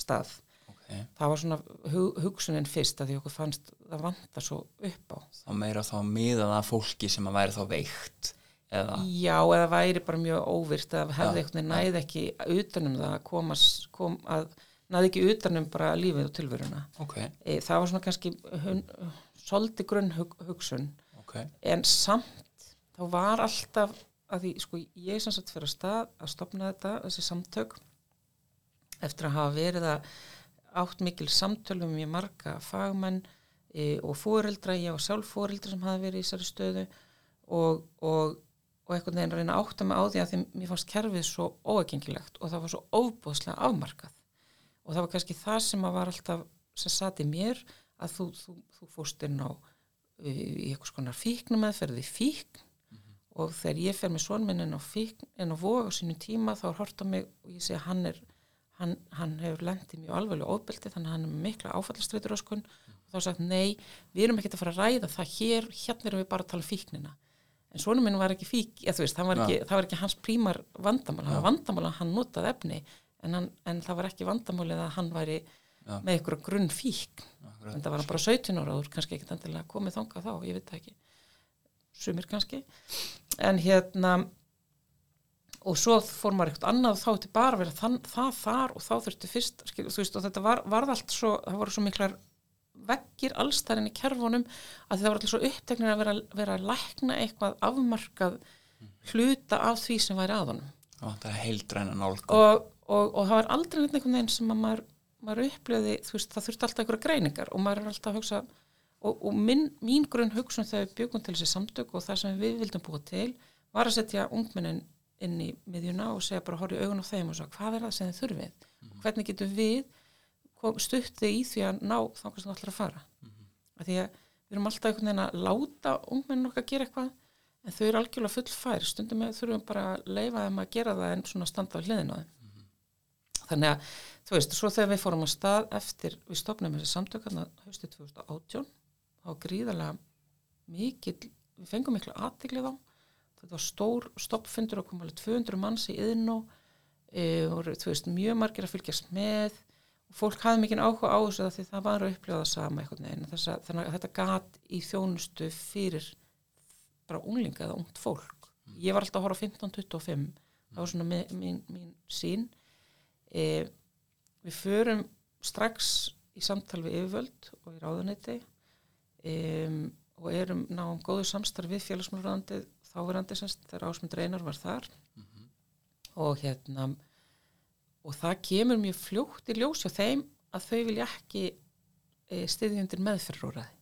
stað. 0.00 0.34
ok 0.70 0.90
Það 1.18 1.32
var 1.32 1.42
svona 1.44 1.60
hug, 1.94 2.20
hugsunin 2.24 2.68
fyrst 2.68 3.00
að 3.02 3.12
því 3.12 3.20
okkur 3.20 3.36
fannst 3.36 3.72
það 3.86 4.04
vanta 4.08 4.44
svo 4.44 4.64
upp 4.66 5.16
á. 5.16 5.18
þá 5.46 5.52
meira 5.62 5.86
þá 5.86 5.96
miðað 6.06 6.58
að 6.58 6.68
fólki 6.72 7.10
sem 7.12 7.30
að 7.30 7.38
væri 7.40 7.56
þá 7.56 7.62
veikt 7.70 8.34
eða, 8.70 8.98
Já, 9.06 9.38
eða 9.42 9.70
væri 9.70 10.02
bara 10.06 10.24
mjög 10.24 10.50
óvirt 10.50 10.98
að 10.98 11.14
hefði 11.18 11.44
eitthvað 11.44 11.70
næði 11.70 12.02
ekki 12.02 12.24
utanum 12.56 12.98
það 12.98 13.14
að 13.14 13.24
komast, 13.30 13.88
kom 13.94 14.18
að 14.30 14.50
næði 14.90 15.10
ekki 15.10 15.24
utanum 15.32 15.68
bara 15.72 15.92
lífið 15.98 16.28
og 16.28 16.34
tilveruna. 16.36 16.84
ok, 17.02 17.16
E, 17.44 17.58
það 17.64 17.82
var 17.82 17.90
svona 17.92 18.04
kannski 18.06 18.32
svolítið 19.44 19.88
grunn 19.92 20.12
hug, 20.16 20.36
hugsun 20.48 20.88
ok. 21.20 21.36
En 21.62 21.84
samt 21.86 22.70
þá 22.96 23.04
var 23.12 23.44
alltaf 23.46 23.94
að 24.30 24.44
því, 24.44 24.52
sko, 24.62 24.80
ég 25.10 25.22
sem 25.22 25.34
sagt 25.34 25.50
fyrir 25.50 25.66
að 25.66 25.74
stað 25.74 26.10
að 26.20 26.32
stopna 26.34 26.70
þetta, 26.70 26.92
þessi 27.06 27.26
samtök 27.26 27.78
eftir 29.00 29.28
að 29.28 29.36
hafa 29.38 29.56
verið 29.56 29.88
að 29.94 30.10
átt 30.80 31.02
mikil 31.02 31.26
samtölum 31.32 31.96
með 31.96 32.12
marga 32.12 32.58
fagmenn 32.62 33.24
e, 33.74 33.98
og 34.04 34.14
fóreldra, 34.18 34.76
ég 34.78 34.94
var 34.94 35.02
sjálf 35.02 35.32
fóreldra 35.34 35.72
sem 35.72 35.82
hafi 35.86 36.04
verið 36.04 36.22
í 36.22 36.26
þessari 36.26 36.46
stöðu 36.46 36.84
og, 37.50 37.82
og, 38.06 38.38
og 38.86 38.94
einhvern 38.94 39.18
veginn 39.18 39.34
að 39.34 39.40
reyna 39.40 39.56
að 39.56 39.64
átta 39.64 39.88
mig 39.88 39.98
á 39.98 40.04
því 40.06 40.22
að 40.22 40.30
því 40.30 40.40
mér 40.60 40.70
fannst 40.70 40.90
kerfið 40.92 41.26
svo 41.26 41.48
óegengilegt 41.66 42.38
og 42.38 42.52
það 42.52 42.64
var 42.64 42.74
svo 42.74 42.82
óbúðslega 42.94 43.58
afmarkað 43.66 44.14
og 44.84 44.94
það 44.94 45.04
var 45.04 45.12
kannski 45.14 45.36
það 45.38 45.60
sem 45.66 45.86
að 45.86 45.96
var 45.98 46.10
alltaf 46.12 46.46
sem 46.80 46.94
sati 46.94 47.26
mér 47.28 47.60
að 48.00 48.16
þú, 48.16 48.26
þú, 48.40 48.56
þú 48.78 48.90
fórst 48.94 49.26
inn 49.26 49.40
á 49.44 49.50
í 50.20 50.70
eitthvað 50.70 50.90
skonar 50.90 51.16
fíknum 51.16 51.64
meðferði 51.64 52.04
fíkn. 52.04 52.66
Og 53.40 53.54
þegar 53.56 53.78
ég 53.86 53.96
fer 53.96 54.10
með 54.12 54.24
svonminn 54.24 54.60
en 54.64 54.76
á 54.76 54.80
fíkn 54.82 55.28
en 55.40 55.54
á 55.54 55.56
vóg 55.56 55.88
á 55.88 55.90
sínum 55.94 56.18
tíma 56.20 56.56
þá 56.58 56.66
hort 56.80 57.00
á 57.00 57.04
mig 57.08 57.28
og 57.28 57.54
ég 57.54 57.64
segi 57.64 57.80
hann 57.86 58.02
er 58.10 58.18
hann, 58.80 58.96
hann 59.16 59.36
hefur 59.42 59.64
lendið 59.68 60.02
mjög 60.02 60.16
alveg 60.18 60.44
óbeldi 60.44 60.92
þannig 60.92 61.08
að 61.08 61.14
hann 61.14 61.26
er 61.26 61.32
með 61.32 61.44
mikla 61.46 61.74
áfallastreitur 61.76 62.36
öskun 62.36 62.62
og 62.64 63.14
þá 63.14 63.26
sagt 63.26 63.42
nei, 63.42 63.76
við 64.14 64.26
erum 64.26 64.40
ekkert 64.40 64.56
að 64.56 64.62
fara 64.62 64.74
að 64.74 64.80
ræða 64.80 65.10
það 65.14 65.34
hér, 65.36 65.68
hérna 65.82 66.10
erum 66.10 66.22
við 66.22 66.30
bara 66.32 66.46
að 66.46 66.52
tala 66.52 66.64
um 66.64 66.68
fíknina. 66.68 67.14
En 67.70 67.82
svonum 67.82 68.06
minn 68.06 68.18
var 68.18 68.34
ekki 68.34 68.48
fík 68.48 68.82
ég, 68.82 68.96
veist, 68.98 69.18
var 69.18 69.44
ekki, 69.44 69.60
það 69.62 69.76
var 69.76 69.86
ekki 69.86 70.00
hans 70.00 70.16
prímar 70.18 70.58
vandamál 70.74 71.26
það 71.26 71.36
var 71.36 71.46
vandamál 71.46 71.86
að 71.86 71.98
hann 72.00 72.14
notaði 72.16 72.50
efni 72.50 72.80
en, 73.24 73.36
hann, 73.36 73.50
en 73.68 73.82
það 73.84 74.00
var 74.00 74.08
ekki 74.10 74.28
vandamálið 74.28 74.82
að 74.84 74.94
hann 74.96 75.12
væri 75.14 75.38
Já. 75.40 75.94
með 76.00 76.12
einhverja 76.14 76.46
grunn 76.46 76.72
fík 76.72 77.22
Akkurat. 77.22 77.74
en 77.74 77.84
það 77.84 77.92
var 77.92 78.02
hann 78.02 78.10
bara 78.10 78.24
17 78.26 78.60
ára 78.60 78.76
og 78.76 78.90
kannski 78.92 79.16
ekkert 79.16 79.34
endilega 79.36 79.70
komið 79.70 79.96
þangað 79.98 80.26
þá, 80.26 80.32
ég 80.48 80.58
veit 80.58 80.68
það 80.70 80.80
ekki. 80.80 80.94
Sumir 82.00 82.28
kannski. 82.30 82.62
En 83.38 83.60
hérna 83.60 84.14
og 85.68 85.76
svo 85.76 85.98
fór 86.04 86.32
maður 86.36 86.54
eitthvað 86.54 86.72
annað 86.72 87.00
þá 87.02 87.08
ætti 87.12 87.30
bara 87.36 87.56
að 87.56 87.62
vera 87.64 87.76
þann, 87.76 87.98
það 88.08 88.30
þar 88.38 88.74
og 88.76 88.84
þá 88.84 88.92
þurfti 89.04 89.28
fyrst 89.28 89.64
skil, 89.68 89.86
veist 89.92 90.16
og 90.16 90.24
þetta 90.24 90.44
var, 90.44 90.62
varð 90.72 90.94
allt 90.94 91.12
svo 91.12 91.34
það 91.44 91.58
voru 91.60 91.74
svo 91.74 91.84
miklar 91.84 92.16
veggir 92.88 93.34
allstæðin 93.40 93.90
í 93.90 93.94
kerfunum 93.96 94.46
að 94.88 95.02
það 95.02 95.06
var 95.06 95.18
alltaf 95.18 95.32
svo 95.34 95.42
uppteknir 95.50 95.92
að 95.92 96.00
vera, 96.00 96.14
vera 96.38 96.56
að 96.56 96.66
lækna 96.70 97.18
eitthvað 97.20 97.58
afmarkað 97.68 98.38
hluta 99.12 99.60
af 99.68 99.82
því 99.82 99.98
sem 100.00 100.18
væri 100.20 100.36
að 100.36 100.52
honum. 100.54 100.70
Og 101.00 101.16
það 101.20 101.30
er 101.30 101.42
heildræna 101.44 101.96
nálgun. 101.96 102.32
Og, 102.36 102.64
og, 102.90 103.12
og 103.14 103.28
það 103.28 103.36
var 103.38 103.48
aldrei 103.56 103.82
einhvern 103.86 104.16
veginn 104.16 104.32
sem 104.34 104.50
að 104.54 104.60
maður, 104.64 104.82
maður 105.26 105.44
upplöði, 105.50 105.94
þú 106.06 106.16
veist, 106.16 106.32
það 106.34 106.46
þurfti 106.48 106.66
alltaf 106.66 106.82
einhverja 106.84 107.04
greiningar 107.06 107.52
og 107.54 107.62
maður 107.64 107.82
er 107.84 107.90
alltaf 107.92 108.10
að 108.12 108.18
hugsa 108.20 108.40
og, 109.00 109.12
og 109.30 109.36
minn, 109.48 109.66
mín 109.86 110.06
grunn 110.12 110.32
hugsun 110.34 110.66
þegar 110.68 110.88
við 110.88 110.96
byggum 111.02 111.22
til 111.26 111.34
þessi 111.36 111.50
samtök 111.54 111.94
og 111.96 112.04
það 112.04 112.20
sem 112.24 112.40
við 112.40 112.58
vildum 112.64 112.82
búa 112.88 113.00
til 113.10 113.28
var 113.76 113.86
að 113.90 113.96
setja 114.00 114.26
ungmennin 114.34 114.82
inn 115.20 115.36
í 115.44 115.50
miðjuna 115.68 116.10
og 116.16 116.22
segja 116.24 116.42
bara 116.44 116.58
horfa 116.62 116.78
í 116.80 116.84
augun 116.86 117.02
á 117.04 117.10
þeim 117.10 117.30
og 117.32 117.36
svo 117.38 117.46
hvað 117.54 117.76
er 117.78 117.84
það 117.86 117.94
sem 117.98 118.10
þið 118.10 118.20
þurfið? 118.22 118.66
Hvernig 119.04 119.26
getum 119.30 119.54
við 119.56 119.80
kom- 120.60 120.80
stutt 120.80 121.12
þið 121.20 121.36
í 121.36 121.42
því 121.50 121.64
að 121.68 121.80
ná 121.84 121.96
þangast 122.20 122.46
þú 122.48 122.54
ætlar 122.54 122.72
að 122.72 122.78
fara? 122.80 123.02
Af 123.80 123.86
því 123.88 123.98
að 124.00 124.08
við 124.16 124.56
erum 124.56 124.68
alltaf 124.70 124.88
einhvern 124.90 125.10
veginn 125.10 125.24
að 125.26 125.36
láta 125.46 125.92
ungmennin 126.16 126.48
okkar 126.50 126.66
gera 126.72 126.86
eitthvað 126.88 127.10
en 127.68 127.76
þau 127.76 127.84
eru 127.86 128.00
algjörlega 128.00 128.34
full 128.34 128.52
fær 128.56 128.86
stundum 128.88 129.20
með 129.20 129.36
þurfum 129.36 129.64
bara 129.68 129.84
að 129.94 130.08
leifa 130.16 130.44
þeim 130.46 130.60
að 130.64 130.70
gera 130.76 130.94
það 130.96 131.12
en 131.14 131.24
svona 131.28 131.48
standa 131.52 131.76
á 131.76 131.84
hliðina 131.84 132.16
á 132.16 132.20
þeim 132.20 132.30
þannig 133.50 133.74
að 133.74 133.90
þú 134.28 134.36
veist, 134.36 134.54
svo 134.56 134.70
þegar 134.72 134.92
við 134.92 135.02
fórum 135.02 135.24
að 135.26 135.32
stað 135.34 135.66
eftir, 135.80 136.16
við 136.28 136.40
stopnum 136.40 136.76
þessi 136.78 136.92
samtökarna 136.92 137.46
haustið 137.66 137.96
2018 137.96 138.68
þá 139.20 139.30
gríðarlega 139.44 139.96
mikil 140.70 141.16
við 141.20 141.68
fengum 141.68 141.96
miklu 141.98 142.14
aðtiklið 142.16 142.70
á 142.70 142.72
þetta 143.40 143.54
var 143.56 143.64
stór 143.64 144.06
stoppfundur 144.20 144.82
og 144.82 144.88
kom 144.90 145.02
alveg 145.02 145.18
200 145.20 145.60
manns 145.60 145.88
í 145.92 145.96
e, 146.00 147.46
og 147.48 147.66
þú 147.66 147.90
veist, 147.90 148.08
mjög 148.12 148.38
margir 148.38 148.66
að 148.66 148.74
fylgjast 148.74 149.10
með. 149.14 149.56
Og 150.10 150.18
fólk 150.18 150.42
hafði 150.42 150.64
mikið 150.64 150.82
áhuga 150.82 151.12
á 151.14 151.18
þessu 151.22 151.48
því 151.54 151.64
það 151.70 151.84
var 151.86 152.04
að 152.04 152.12
upplifa 152.14 152.38
það 152.40 152.50
sama 152.50 152.84
veginn. 152.90 153.26
Þessa, 153.30 153.56
þannig 153.66 153.86
að 153.86 153.96
þetta 153.96 154.12
gat 154.18 154.60
í 154.68 154.80
þjónustu 154.84 155.50
fyrir 155.54 156.08
bara 157.10 157.22
unglinga 157.22 157.66
eða 157.66 157.78
ungt 157.78 157.98
fólk. 157.98 158.50
Ég 158.80 158.94
var 158.94 159.06
alltaf 159.06 159.20
að 159.20 159.28
horfa 159.28 159.38
á 159.38 159.42
15-25 159.46 160.26
það 160.70 160.82
var 160.82 160.90
svona 160.92 161.06
mín 161.34 161.60
sín 162.10 162.48
e, 163.30 163.66
við 164.44 164.56
förum 164.56 165.04
strax 165.44 166.10
í 166.36 166.44
samtal 166.44 166.82
við 166.84 166.98
yfirvöld 167.00 167.50
og 167.64 167.74
í 167.74 167.80
ráðuneyti 167.82 168.36
e, 169.24 169.34
og 170.20 170.28
erum 170.34 170.66
náum 170.68 171.00
góðu 171.04 171.24
samstarf 171.28 171.70
við 171.70 171.86
félagsmálurandið 171.88 172.66
þáverandi 172.90 173.38
semst 173.38 173.64
þegar 173.70 173.88
Ásmundur 173.88 174.22
Einar 174.24 174.44
var 174.44 174.58
þar. 174.58 174.88
Og 176.20 176.40
hérna 176.42 176.90
og 178.04 178.16
það 178.16 178.40
kemur 178.48 178.80
mjög 178.80 178.96
fljótt 178.98 179.52
í 179.52 179.58
ljós 179.60 179.84
hjá 179.84 179.92
þeim 179.94 180.24
að 180.56 180.64
þau 180.66 180.80
vilja 180.88 181.06
ekki 181.06 181.44
e, 181.50 182.46
stiðjundir 182.50 183.04
meðferðróraði 183.04 183.80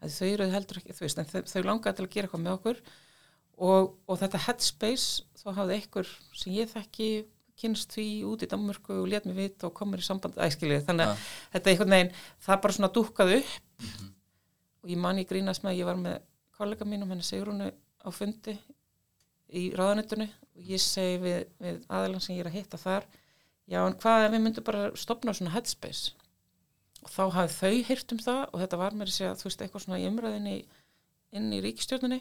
að 0.00 0.16
þau 0.16 0.28
eru 0.28 0.48
heldur 0.54 0.80
ekki, 0.80 0.96
þú 0.96 1.04
veist, 1.04 1.20
en 1.20 1.28
þau, 1.28 1.40
þau 1.50 1.62
langaði 1.66 1.98
til 1.98 2.06
að 2.06 2.14
gera 2.14 2.28
eitthvað 2.28 2.44
með 2.44 2.56
okkur. 2.56 2.80
Og, 3.60 3.90
og 4.08 4.20
þetta 4.22 4.42
headspace, 4.46 5.26
þá 5.36 5.48
hafði 5.58 5.76
einhver 5.76 6.12
sem 6.40 6.54
ég 6.56 6.70
þekki 6.70 7.10
kynst 7.60 7.94
því 7.96 8.06
út 8.30 8.44
í 8.44 8.48
Danmörku 8.50 8.96
og 9.02 9.10
let 9.12 9.28
mig 9.28 9.36
vita 9.36 9.68
og 9.68 9.76
komur 9.76 10.00
í 10.00 10.06
samband 10.06 10.38
æskilið, 10.40 10.86
þannig 10.88 11.12
að 11.12 11.28
þetta 11.54 11.72
einhvern 11.72 11.94
veginn, 11.96 12.12
það 12.46 12.60
bara 12.64 12.76
svona 12.76 12.92
dúkkaði 12.96 13.38
upp. 13.42 13.94
Og 14.80 14.92
ég 14.94 15.00
man 15.00 15.20
ég 15.20 15.28
grínast 15.28 15.64
með 15.64 15.74
að 15.74 15.80
ég 15.82 15.90
var 15.90 16.00
með 16.00 16.20
kollega 16.56 16.88
mínum 16.88 17.10
henni 17.12 17.24
Sigrúnu 17.24 17.70
á 18.00 18.08
fundi 18.12 18.56
í 19.56 19.70
ráðanettinu 19.76 20.26
og 20.28 20.70
ég 20.70 20.82
segi 20.82 21.18
við, 21.22 21.44
við 21.60 21.78
aðelan 21.88 22.22
sem 22.24 22.36
ég 22.36 22.44
er 22.44 22.50
að 22.50 22.58
hitta 22.58 22.80
þar 22.80 23.06
já 23.70 23.80
en 23.82 23.96
hvað 24.02 24.26
ef 24.26 24.34
við 24.34 24.44
myndum 24.44 24.66
bara 24.66 24.90
stopna 24.98 25.34
svona 25.36 25.54
headspace? 25.54 26.14
Og 27.00 27.08
þá 27.08 27.22
hafði 27.36 27.56
þau 27.56 27.88
heyrt 27.88 28.14
um 28.14 28.20
það 28.20 28.42
og 28.44 28.62
þetta 28.62 28.80
var 28.82 28.96
mér 28.98 29.10
að 29.10 29.16
segja 29.16 29.36
þú 29.40 29.48
veist 29.48 29.64
eitthvað 29.64 29.84
svona 29.86 30.00
í 30.00 30.06
umræðinni 30.10 30.56
inn 31.38 31.52
í 31.56 31.62
ríkistjórninni 31.64 32.20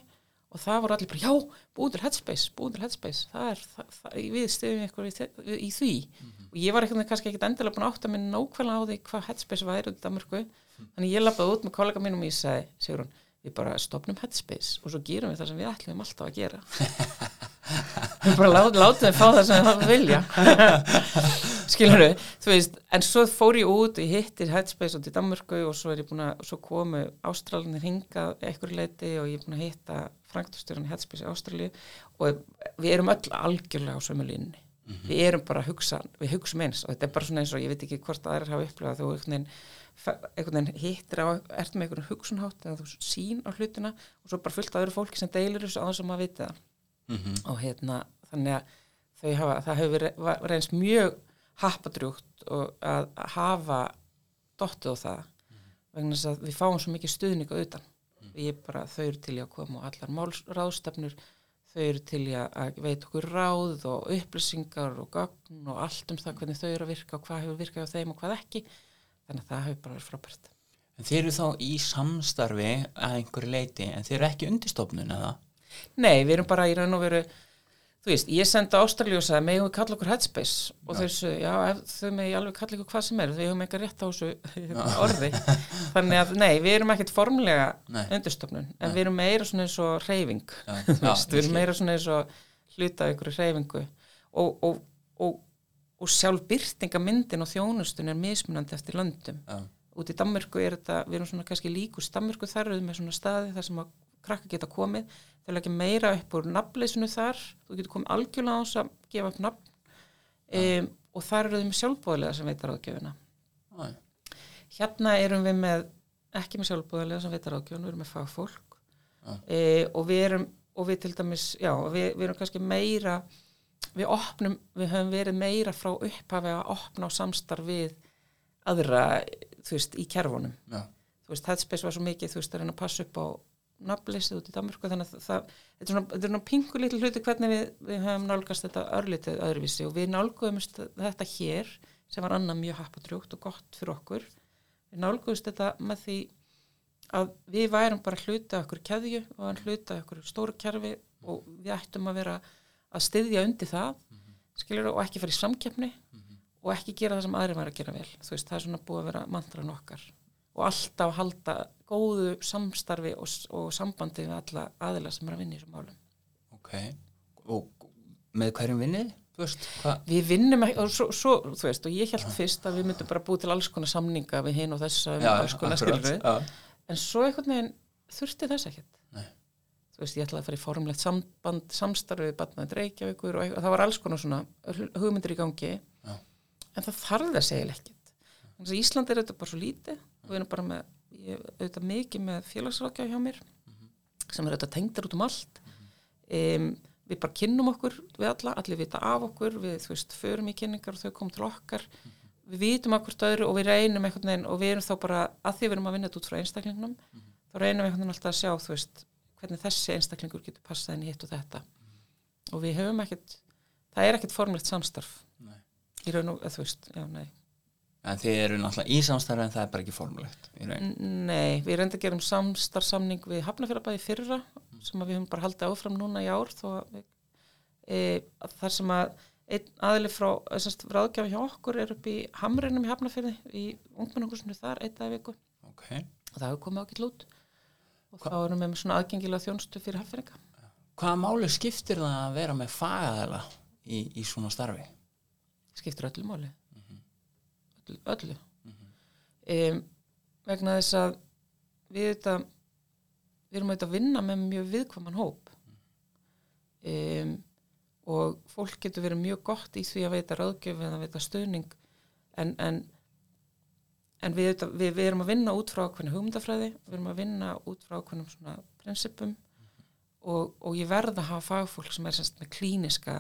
og 0.50 0.62
það 0.63 0.79
voru 0.84 0.96
allir 0.96 1.10
bara 1.12 1.22
já, 1.22 1.34
búin 1.77 1.94
til 1.94 2.01
headspace, 2.01 2.51
búin 2.58 2.74
til 2.74 2.82
headspace. 2.82 3.27
Það 3.34 3.51
er, 3.51 3.63
það, 3.75 3.91
það, 4.00 4.18
við 4.34 4.48
stiðum 4.56 4.88
ykkur 4.88 5.10
í, 5.10 5.13
í 5.60 5.70
því. 5.75 5.94
Og 6.50 6.58
ég 6.58 6.74
var 6.74 6.86
eitthvað 6.86 7.06
kannski 7.12 7.29
ekkit 7.29 7.46
endilega 7.46 7.75
búin 7.75 7.86
að 7.86 7.94
átta 7.94 8.12
minn 8.12 8.32
nákvæmlega 8.34 8.82
á 8.82 8.88
því 8.89 8.98
hvað 9.12 9.27
headspace 9.29 9.70
væri 9.70 9.94
út 9.94 10.00
í 10.00 10.06
Danmarku 10.06 10.44
þannig 10.96 11.13
ég 11.13 11.24
lappaði 11.24 11.56
út 11.56 11.68
með 11.68 11.75
kollega 11.75 12.01
mínum 12.03 12.24
og 12.24 12.29
ég 12.29 12.36
segi, 12.36 12.65
segur 12.82 13.03
hún, 13.03 13.13
við 13.46 13.56
bara 13.56 13.77
stopnum 13.79 14.18
headspace 14.20 14.82
og 14.84 14.94
svo 14.94 15.01
gerum 15.06 15.32
við 15.34 15.41
það 15.41 15.51
sem 15.51 15.60
við 15.60 15.70
ætlum 15.70 16.03
alltaf 16.03 16.27
að 16.27 16.39
gera. 16.39 16.60
Bara 18.39 18.50
lát, 18.50 18.75
látum 18.75 19.06
við 19.06 19.15
fá 19.15 19.27
það 19.29 19.44
sem 19.48 19.68
það 19.68 19.84
vilja. 19.88 20.20
Skilur 21.74 22.01
við 22.01 22.24
þú 22.41 22.51
veist, 22.51 22.79
en 22.98 23.06
svo 23.06 23.24
fór 23.29 23.60
ég 23.60 23.70
út 23.70 24.00
ég 24.01 24.10
hittir 24.15 24.50
Headspace 24.51 24.98
út 24.98 25.08
í 25.08 25.13
Danmörku 25.13 25.60
og 25.70 25.75
svo 25.77 25.94
er 25.94 26.01
ég 26.01 26.10
búin 26.10 26.24
að, 26.25 26.41
svo 26.50 26.58
komu 26.63 27.03
Ástralinir 27.29 27.86
hingað 27.86 28.41
ekkur 28.50 28.74
leiti 28.75 29.13
og 29.22 29.29
ég 29.29 29.38
er 29.38 29.46
búin 29.46 29.60
að 29.60 29.65
hitta 29.68 30.00
Frankturstjóran 30.29 30.88
í 30.88 30.91
Headspace 30.91 31.25
í 31.25 31.29
Ástrali 31.29 31.69
og 32.19 32.43
við 32.77 32.95
erum 32.95 33.13
öll 33.13 33.33
algjörlega 33.33 33.98
á 33.98 34.07
sömu 34.07 34.27
línni 34.27 34.63
við 35.05 35.19
erum 35.27 35.43
bara 35.45 35.62
að 35.62 35.69
hugsa, 35.69 36.00
við 36.19 36.31
hugsaum 36.33 36.63
eins 36.65 36.83
og 36.83 36.93
þetta 36.93 37.05
er 37.05 37.12
bara 37.13 37.27
svona 37.27 37.43
eins 37.43 37.51
og 37.53 37.62
ég 37.62 37.69
veit 37.69 37.83
ekki 37.86 38.00
hvort 38.01 38.25
aðrir 38.25 38.53
hafa 38.53 38.65
upplifað 38.65 39.01
þú 39.03 39.09
einhvern 39.19 40.55
veginn, 40.55 40.79
hittir 40.79 41.21
á, 41.21 41.27
ert 41.59 41.75
með 41.75 41.86
einhvern 41.86 42.07
hugsunhátt 42.07 42.65
eða 42.65 42.79
þú 42.79 42.86
sín 43.03 43.41
á 43.45 43.50
hlutina 43.51 43.91
og 43.93 44.31
svo 44.31 44.39
bara 44.39 44.55
fullt 44.55 44.77
öðru 44.79 44.95
fólki 44.95 45.19
sem 45.19 45.31
deilir 45.33 45.65
þessu 45.65 45.83
á 45.83 45.89
þess 45.89 46.03
að 46.05 46.21
viti 46.24 46.45
það. 46.45 46.62
Mhm. 47.09 47.36
og 47.50 47.59
hérna 47.59 47.98
þannig 48.31 48.53
að 48.55 48.63
þau 49.19 49.33
hafa, 49.36 49.62
það 49.65 49.79
hefur 49.81 50.05
reynst 50.50 50.74
mjög 50.74 51.15
happadrjúkt 51.59 52.48
að 52.50 53.07
hafa 53.36 53.79
dottið 54.57 54.93
á 54.93 54.98
það 55.03 55.24
vegna 55.93 56.15
þess 56.15 56.29
að 56.31 56.43
við 56.48 56.59
fáum 56.59 56.79
svo 56.79 56.93
mikið 56.93 57.13
stuðning 57.15 57.51
á 57.51 57.57
utan 57.59 57.88
ég 58.43 58.62
bara, 58.65 58.86
þau 58.89 59.03
eru 59.08 59.19
til 59.25 59.38
að 59.43 59.50
koma 59.55 59.79
og 59.81 59.88
allar 59.89 60.13
málsráðstefnur 60.17 61.15
þau 61.74 61.81
eru 61.86 62.00
til 62.12 62.22
að- 62.34 62.79
veita 62.81 63.08
okkur 63.10 63.27
ráð 63.29 63.84
og 63.89 64.08
upplýsingar 64.15 65.00
og 65.03 65.10
gagn 65.13 65.67
og 65.67 65.81
allt 65.86 66.12
um 66.12 66.17
það 66.17 66.39
hvernig 66.39 66.62
þau 66.62 66.69
eru 66.74 66.86
að 66.88 66.93
virka 66.93 67.17
og 67.19 67.27
hvað 67.27 67.43
hefur 67.43 67.60
virkað 67.63 67.86
á 67.86 67.93
þeim 67.93 68.13
og 68.13 68.22
hvað 68.24 68.38
ekki 68.38 68.63
þannig 69.27 69.43
að 69.43 69.51
það 69.51 69.67
hefur 69.67 69.84
bara 69.84 70.00
verið 70.00 70.10
frábært 70.10 70.50
En 71.00 71.05
þeir 71.08 71.19
eru 71.22 71.31
þá 71.31 71.46
í 71.63 71.75
samstarfi 71.79 72.72
að 72.91 73.13
einhverju 73.22 73.50
leiti, 73.53 73.86
en 73.88 74.03
þeir 74.03 74.17
eru 74.17 74.25
ekki 74.27 74.48
undirstofnun 74.51 75.13
eða? 75.15 75.29
Nei, 75.96 76.25
við 76.27 76.34
erum 76.34 76.48
bara 76.50 76.65
í 76.67 76.74
raun 76.75 76.98
og 76.98 77.00
veru 77.05 77.22
þú 78.00 78.12
veist, 78.13 78.29
ég 78.32 78.48
og 79.20 79.25
sagði 79.25 79.46
megum 79.48 79.65
við 79.68 79.74
kalla 79.75 79.96
okkur 79.96 80.10
Headspace? 80.13 80.75
Og 80.86 80.98
þau 80.98 81.10
sagði, 81.12 81.41
já, 81.44 81.53
þau 81.91 82.12
megi 82.15 82.36
alveg 82.39 82.56
kalla 82.60 82.77
ykkur 82.77 82.89
hvað 82.94 83.06
sem 83.08 83.24
er 83.24 83.34
þau 83.36 83.41
hefum 83.44 83.63
eitthvað 83.65 83.84
rétt 83.84 84.03
á 84.03 84.08
þessu 84.08 84.29
orði. 85.06 85.32
Þannig 85.96 86.22
að, 86.22 86.32
nei, 86.39 86.51
við 86.63 86.77
erum 86.77 86.94
ekkert 86.96 87.13
formlega 87.13 87.68
Nei. 87.91 88.06
undirstofnun, 88.18 88.70
en 88.79 88.96
við 88.96 89.03
erum 89.03 89.20
meira 89.20 89.48
svona 89.50 89.65
eins 89.68 89.77
og 89.84 90.08
reyfing, 90.08 90.56
já, 90.65 90.77
veist, 91.03 91.34
við 91.36 91.44
erum 91.44 91.58
meira 91.60 91.75
svona 91.75 91.98
eins 91.98 92.08
og 92.15 92.38
hluta 92.77 93.10
ykkur 93.13 93.34
reyfingu 93.36 93.84
og, 93.84 94.63
og, 94.63 94.79
og, 95.20 95.39
og 96.00 96.13
sjálf 96.13 96.46
byrtingamyndin 96.48 97.44
og 97.44 97.51
þjónustun 97.51 98.13
er 98.13 98.20
mismunandi 98.20 98.77
eftir 98.77 98.96
löndum. 99.00 99.44
Já, 99.44 99.60
út 100.00 100.12
í 100.13 100.15
Danmörku 100.15 100.62
er 100.63 100.77
þetta, 100.77 101.01
við 101.10 101.20
erum 101.20 101.32
svona 101.34 101.48
kannski 101.48 101.72
líkus 101.74 102.08
Danmörku 102.13 102.48
þar 102.48 102.72
erum 102.72 102.88
með 102.88 103.01
svona 103.01 103.15
staði 103.18 103.51
þar 103.58 103.68
sem 103.68 103.82
að 103.84 103.89
krakka 104.24 104.51
geta 104.51 104.70
komið, 104.70 105.20
þau 105.50 105.56
leggja 105.58 105.74
meira 105.74 106.13
upp 106.13 106.38
úr 106.38 106.50
nafnleysinu 106.53 107.10
þar, 107.10 107.41
þú 107.65 107.79
getur 107.79 107.94
komið 107.96 108.13
algjörlega 108.15 108.62
á 108.62 108.62
þess 108.62 108.79
að 108.84 108.91
gefa 109.10 109.32
upp 109.34 109.41
nafn. 109.46 109.74
Um, 110.60 110.89
og 111.18 111.25
þar 111.25 111.50
eru 111.50 111.60
þau 111.60 111.68
með 111.68 111.79
sjálfbóðlega 111.79 112.38
sem 112.38 112.50
veitar 112.50 112.74
áðgjöfuna. 112.75 113.13
já, 113.79 113.88
Hérna 114.77 115.15
erum 115.18 115.46
við 115.46 115.58
með 115.58 115.86
ekki 116.39 116.62
með 116.62 116.70
sjálfbóðlega 116.70 117.24
sem 117.24 117.34
veitar 117.34 117.58
áðgjöfuna, 117.58 117.86
við 117.86 117.91
erum 117.91 118.03
með 118.03 118.12
fagfólk. 118.13 118.77
Já. 119.20 119.34
e, 119.51 119.60
og 119.98 120.06
við 120.08 120.24
erum 120.29 120.46
og 120.79 120.88
við 120.88 121.01
til 121.03 121.12
dæmis, 121.18 121.46
já, 121.60 121.74
við, 121.91 122.06
við 122.15 122.25
erum 122.27 122.38
kannski 122.39 122.62
meira 122.63 123.18
við 123.98 124.12
opnum, 124.13 124.56
við 124.77 124.94
höfum 124.94 125.12
verið 125.12 125.36
meira 125.39 125.74
frá 125.75 125.91
upphafi 125.91 126.53
að 126.53 126.72
opna 126.75 127.10
á 127.10 127.12
samstarf 127.12 127.68
við 127.68 127.96
aðra, 128.70 129.03
þú 129.65 129.75
veist, 129.75 129.98
í 130.00 130.06
já, 130.06 130.82
þú 131.25 131.34
veist, 131.34 131.50
Headspace 131.50 131.88
var 131.88 131.96
svo 131.96 132.06
mikið, 132.06 132.32
þú 132.32 132.39
veist, 132.39 132.53
að 132.53 132.63
reyna 132.63 132.75
að 132.75 132.82
passa 132.84 133.06
upp 133.06 133.20
á 133.20 133.27
nafnleysið 133.88 134.39
út 134.39 134.50
í 134.50 134.55
Danmarku 134.55 134.89
þannig 134.91 135.13
að 135.13 135.24
það, 135.24 135.53
þetta 135.77 135.86
er 135.86 135.93
svona, 135.93 136.07
þetta 136.12 136.19
er 136.19 136.33
svona 136.33 136.48
pingu 136.50 136.81
litlu 136.81 137.00
hluti 137.00 137.21
hvernig 137.25 137.53
við, 137.53 137.63
við 137.89 138.03
höfum 138.05 138.27
nálgast 138.29 138.65
þetta 138.65 138.83
örlítið 138.98 139.39
öðruvísi 139.45 139.88
og 139.88 139.95
við 139.95 140.12
nálguðumst 140.13 140.81
þetta 140.98 141.27
hér 141.36 141.71
sem 142.09 142.25
var 142.25 142.36
annað 142.36 142.62
mjög 142.63 142.79
happadrjókt 142.81 143.36
og 143.38 143.41
gott 143.45 143.79
fyrir 143.79 143.93
okkur. 143.95 144.27
Við 144.89 145.03
nálguðumst 145.05 145.50
þetta 145.50 145.71
með 145.79 146.03
því 146.03 146.17
að 147.19 147.31
við 147.55 147.71
værum 147.74 148.03
bara 148.05 148.21
hluta 148.25 148.62
okkur 148.63 148.83
keðju 148.91 149.24
og 149.38 149.43
hann 149.48 149.62
hluta 149.63 150.00
okkur 150.03 150.21
stóru 150.27 150.57
kerfi 150.59 150.95
og 151.25 151.48
við 151.48 151.74
ættum 151.75 152.09
að 152.09 152.21
vera 152.21 152.38
að 152.89 153.05
styðja 153.05 153.45
undir 153.45 153.69
það 153.69 154.05
skilur 154.59 154.91
og 154.91 155.03
ekki 155.03 155.21
fara 155.21 155.33
í 155.33 155.39
samkeppni 155.39 155.89
og 156.59 156.74
ekki 156.75 156.98
gera 156.98 157.17
það 157.17 157.29
sem 157.29 157.38
aðri 157.39 157.57
var 157.57 157.69
að 157.71 157.77
gera 157.79 157.95
vel. 157.95 158.07
Veist, 158.19 158.50
það 158.50 158.57
er 158.57 158.65
svona 158.65 158.81
búið 158.86 159.01
að 159.01 159.12
vera 159.12 159.27
mantran 159.31 159.71
okkar 159.74 160.03
og 160.60 160.66
alltaf 160.68 161.16
halda 161.18 161.56
góðu 161.89 162.34
samstarfi 162.46 163.16
og, 163.18 163.32
og 163.56 163.72
sambandi 163.74 164.25
við 164.28 164.36
alla 164.36 164.68
aðila 164.89 165.12
sem 165.13 165.30
er 165.30 165.38
að 165.38 165.42
vinna 165.44 165.56
í 165.56 165.60
þessum 165.62 165.78
málum. 165.78 165.96
ok. 166.60 166.74
Og 167.50 167.88
með 168.38 168.51
hverjum 168.60 168.84
vinnið? 168.84 169.16
Við 169.39 170.25
vinnum 170.28 170.66
ekki, 170.68 170.75
og 170.84 170.89
svo, 170.92 171.06
svo, 171.16 171.34
þú 171.56 171.68
veist, 171.70 171.86
og 171.88 171.94
ég 171.96 172.12
held 172.12 172.25
fyrst 172.36 172.66
að 172.68 172.82
við 172.82 172.89
myndum 172.89 173.08
bara 173.10 173.22
búið 173.24 173.46
til 173.46 173.54
alls 173.54 173.70
konar 173.72 173.89
samninga 173.89 174.42
við 174.46 174.58
hinn 174.60 174.75
og 174.75 174.82
þess 174.84 175.08
að 175.13 175.24
Já, 175.24 175.30
alls 175.39 175.56
konar 175.62 175.80
já. 175.80 176.34
en 176.92 177.00
svo 177.00 177.24
einhvern 177.24 177.54
veginn 177.54 177.70
þurfti 178.12 178.50
þess 178.51 178.68
ekkert. 178.70 178.89
Nei. 179.16 179.24
Þú 179.96 180.04
veist, 180.04 180.18
ég 180.20 180.28
ætlaði 180.28 180.42
að 180.44 180.50
fara 180.50 180.60
í 180.60 180.63
formlegt 180.66 181.04
samband, 181.06 181.72
samstarfi 181.72 182.28
við 182.28 182.36
batnaði 182.42 182.72
dreikjavíkur 182.74 183.39
og 183.39 183.56
það 183.56 183.74
var 183.78 183.86
alls 183.86 184.01
konar 184.04 184.20
svona 184.22 184.42
hugmyndir 185.00 185.34
í 185.38 185.39
gangi, 185.39 185.72
Já. 185.80 186.13
en 186.75 186.86
það 186.89 187.00
þarf 187.06 187.34
þess 187.38 187.54
eiginlega 187.56 187.80
ekkert. 187.80 188.13
Þannig 188.60 188.74
að 188.74 188.80
Ísland 188.84 189.10
er 189.13 189.22
auðvitað 189.22 189.39
bara 189.39 189.54
svo 189.54 189.62
lítið 189.63 190.04
og 190.29 190.36
við 190.36 190.39
erum 190.39 190.51
bara 190.51 190.65
með, 190.67 190.91
ég 191.25 191.41
auðvitað 191.57 191.88
mikið 191.89 192.24
með 192.27 192.43
félagsrákja 192.51 193.07
hjá 193.09 193.17
mér 193.24 193.39
sem 194.29 194.45
er 194.45 194.53
auðvitað 194.53 194.75
tengdar 194.75 195.07
út 195.07 195.15
um 195.17 195.25
allt. 195.25 195.59
Um, 196.29 196.67
við 197.09 197.19
bara 197.24 197.36
kynnum 197.39 197.71
okkur 197.71 197.95
við 198.19 198.29
alla, 198.29 198.53
allir 198.62 198.77
vita 198.77 199.01
af 199.01 199.25
okkur, 199.25 199.57
við 199.63 199.79
þú 199.81 199.93
veist, 199.95 200.13
förum 200.13 200.51
í 200.51 200.53
kynningar 200.57 200.93
og 200.93 201.01
þau 201.01 201.15
kom 201.17 201.31
til 201.33 201.48
okkar. 201.48 201.86
Við 202.50 202.62
vitum 202.62 202.93
hvort 202.93 203.25
öðru 203.25 203.48
og 203.50 203.57
við 203.57 203.69
reynum 203.71 204.05
einhvern 204.05 204.29
veginn 204.29 204.45
og 204.50 204.62
við 204.62 204.75
erum 204.75 204.86
þá 204.86 204.93
bara, 205.01 205.24
að 205.41 205.57
því 205.57 205.65
við 205.65 205.75
erum 205.75 205.89
að 205.89 205.98
vinna 205.98 206.09
þetta 206.09 206.21
út 206.21 206.29
frá 206.29 206.38
einstaklingnum, 206.39 206.95
þá 207.50 207.57
reynum 207.63 207.81
við 207.81 207.89
einhvern 207.89 208.03
veginn 208.03 208.13
alltaf 208.13 208.29
að 208.29 208.38
sjá, 208.39 208.51
þú 208.62 208.74
veist, 208.75 209.03
hvernig 209.41 209.62
þessi 209.63 209.95
einstaklingur 209.95 210.45
getur 210.45 210.65
passað 210.65 210.98
inn 210.98 211.05
í 211.05 211.09
hitt 211.09 211.25
og 211.25 211.33
þetta. 211.33 211.62
Og 212.53 212.63
við 212.63 212.79
höfum 212.81 213.03
ekkert, 213.05 213.38
það 213.93 214.09
er 214.09 214.19
ekkert 214.19 214.36
formlegt 214.36 214.69
samstarf. 214.69 215.12
Nei. 215.45 215.59
Í 216.05 216.13
raun 216.15 216.33
og, 216.33 216.45
þú 216.45 216.65
veist, 216.65 216.89
já, 216.93 217.03
nei. 217.09 217.27
En 218.08 218.20
þið 218.20 218.38
eru 218.46 218.58
náttúrulega 218.62 218.96
í 218.96 219.00
samstarfi 219.03 219.44
en 219.44 219.51
það 219.51 219.63
er 219.65 219.72
bara 219.74 219.84
ekki 219.84 219.96
formulegt 219.96 220.46
Nei, 220.56 221.60
við 221.65 221.79
reynda 221.82 221.98
að 221.98 222.03
gera 222.06 222.15
um 222.15 222.24
samstarfsamning 222.24 223.25
við 223.27 223.41
Hafnafjörðabæði 223.44 224.00
fyrra 224.03 224.38
sem 224.88 225.01
að 225.03 225.10
við 225.10 225.18
höfum 225.18 225.32
bara 225.34 225.44
haldið 225.44 225.74
áfram 225.74 225.98
núna 226.00 226.22
í 226.24 226.29
ár 226.32 226.53
þó 226.56 226.68
að 226.77 226.94
við, 226.94 227.03
e, 227.91 228.00
að 228.39 228.53
þar 228.62 228.75
sem 228.77 228.94
að 228.96 229.25
aðili 229.89 230.12
frá 230.13 230.29
ráðgjafi 230.96 231.34
hjá 231.34 231.39
okkur 231.41 231.79
er 231.84 231.91
upp 231.96 232.08
í 232.08 232.15
Hamrinum 232.39 232.86
í 232.88 232.91
Hafnafjörði 232.91 233.34
í 233.51 233.65
ungmenningusinu 233.98 234.56
þar 234.56 234.79
einn 234.86 234.96
dag 234.96 235.10
í 235.12 235.18
viku 235.18 235.36
Ok. 235.68 235.89
og 235.91 236.38
það 236.38 236.46
hefur 236.48 236.62
komið 236.68 236.86
ákveð 236.86 237.03
lút 237.03 237.25
og 238.13 238.24
þá 238.24 238.38
erum 238.38 238.63
við 238.63 238.72
með 238.72 238.79
svona 238.84 239.01
aðgengilega 239.01 239.44
þjónustu 239.44 239.82
fyrir 239.84 240.00
Hafnfjörðinga. 240.00 240.39
Hvaða 241.00 241.20
máli 241.20 241.51
skiptir 241.51 242.00
það 242.00 242.15
að 242.22 242.39
vera 242.39 242.56
með 242.62 242.72
fagaðela 242.77 243.44
í, 243.84 244.00
í 244.15 244.24
svona 244.27 244.53
starfi? 244.53 244.88
skiptir 245.79 246.10
öllu 246.10 246.25
máli 246.27 246.50
öllu, 247.89 248.00
öllu. 248.13 248.38
Um, 249.50 249.84
vegna 250.50 250.77
þess 250.77 250.98
að 250.98 251.17
við 251.89 252.12
þetta 252.13 252.36
við 253.50 253.60
erum 253.60 253.74
að 253.74 253.91
vinna 253.93 254.22
með 254.25 254.43
mjög 254.46 254.69
viðkvaman 254.75 255.17
hóp 255.17 255.50
um, 256.86 257.34
og 258.10 258.38
fólk 258.50 258.77
getur 258.84 259.05
verið 259.05 259.22
mjög 259.24 259.43
gott 259.51 259.77
í 259.77 259.84
því 259.86 260.05
að 260.05 260.15
veita 260.17 260.38
ráðgjöf 260.38 260.86
eða 260.86 261.01
veita 261.01 261.22
stöðning 261.22 261.75
en, 262.41 262.53
en, 262.62 262.79
en 264.22 264.38
við, 264.38 264.51
auðvitað, 264.51 264.75
við, 264.81 264.93
við 264.98 265.10
erum 265.10 265.25
að 265.25 265.31
vinna 265.34 265.55
út 265.58 265.74
frá 265.74 265.84
ákveðinu 265.88 266.15
hugmyndafræði 266.15 266.69
við 266.74 266.98
erum 266.98 267.12
að 267.12 267.22
vinna 267.24 267.51
út 267.69 267.86
frá 267.86 268.00
ákveðnum 268.00 268.29
svona 268.34 268.55
prinsipum 268.84 269.36
og, 270.29 270.55
og 270.60 270.77
ég 270.77 270.89
verð 270.89 271.17
að 271.17 271.31
hafa 271.31 271.48
fagfólk 271.48 271.93
sem 271.96 272.10
er 272.10 272.17
semst 272.17 272.41
með 272.41 272.53
klíniska 272.58 273.19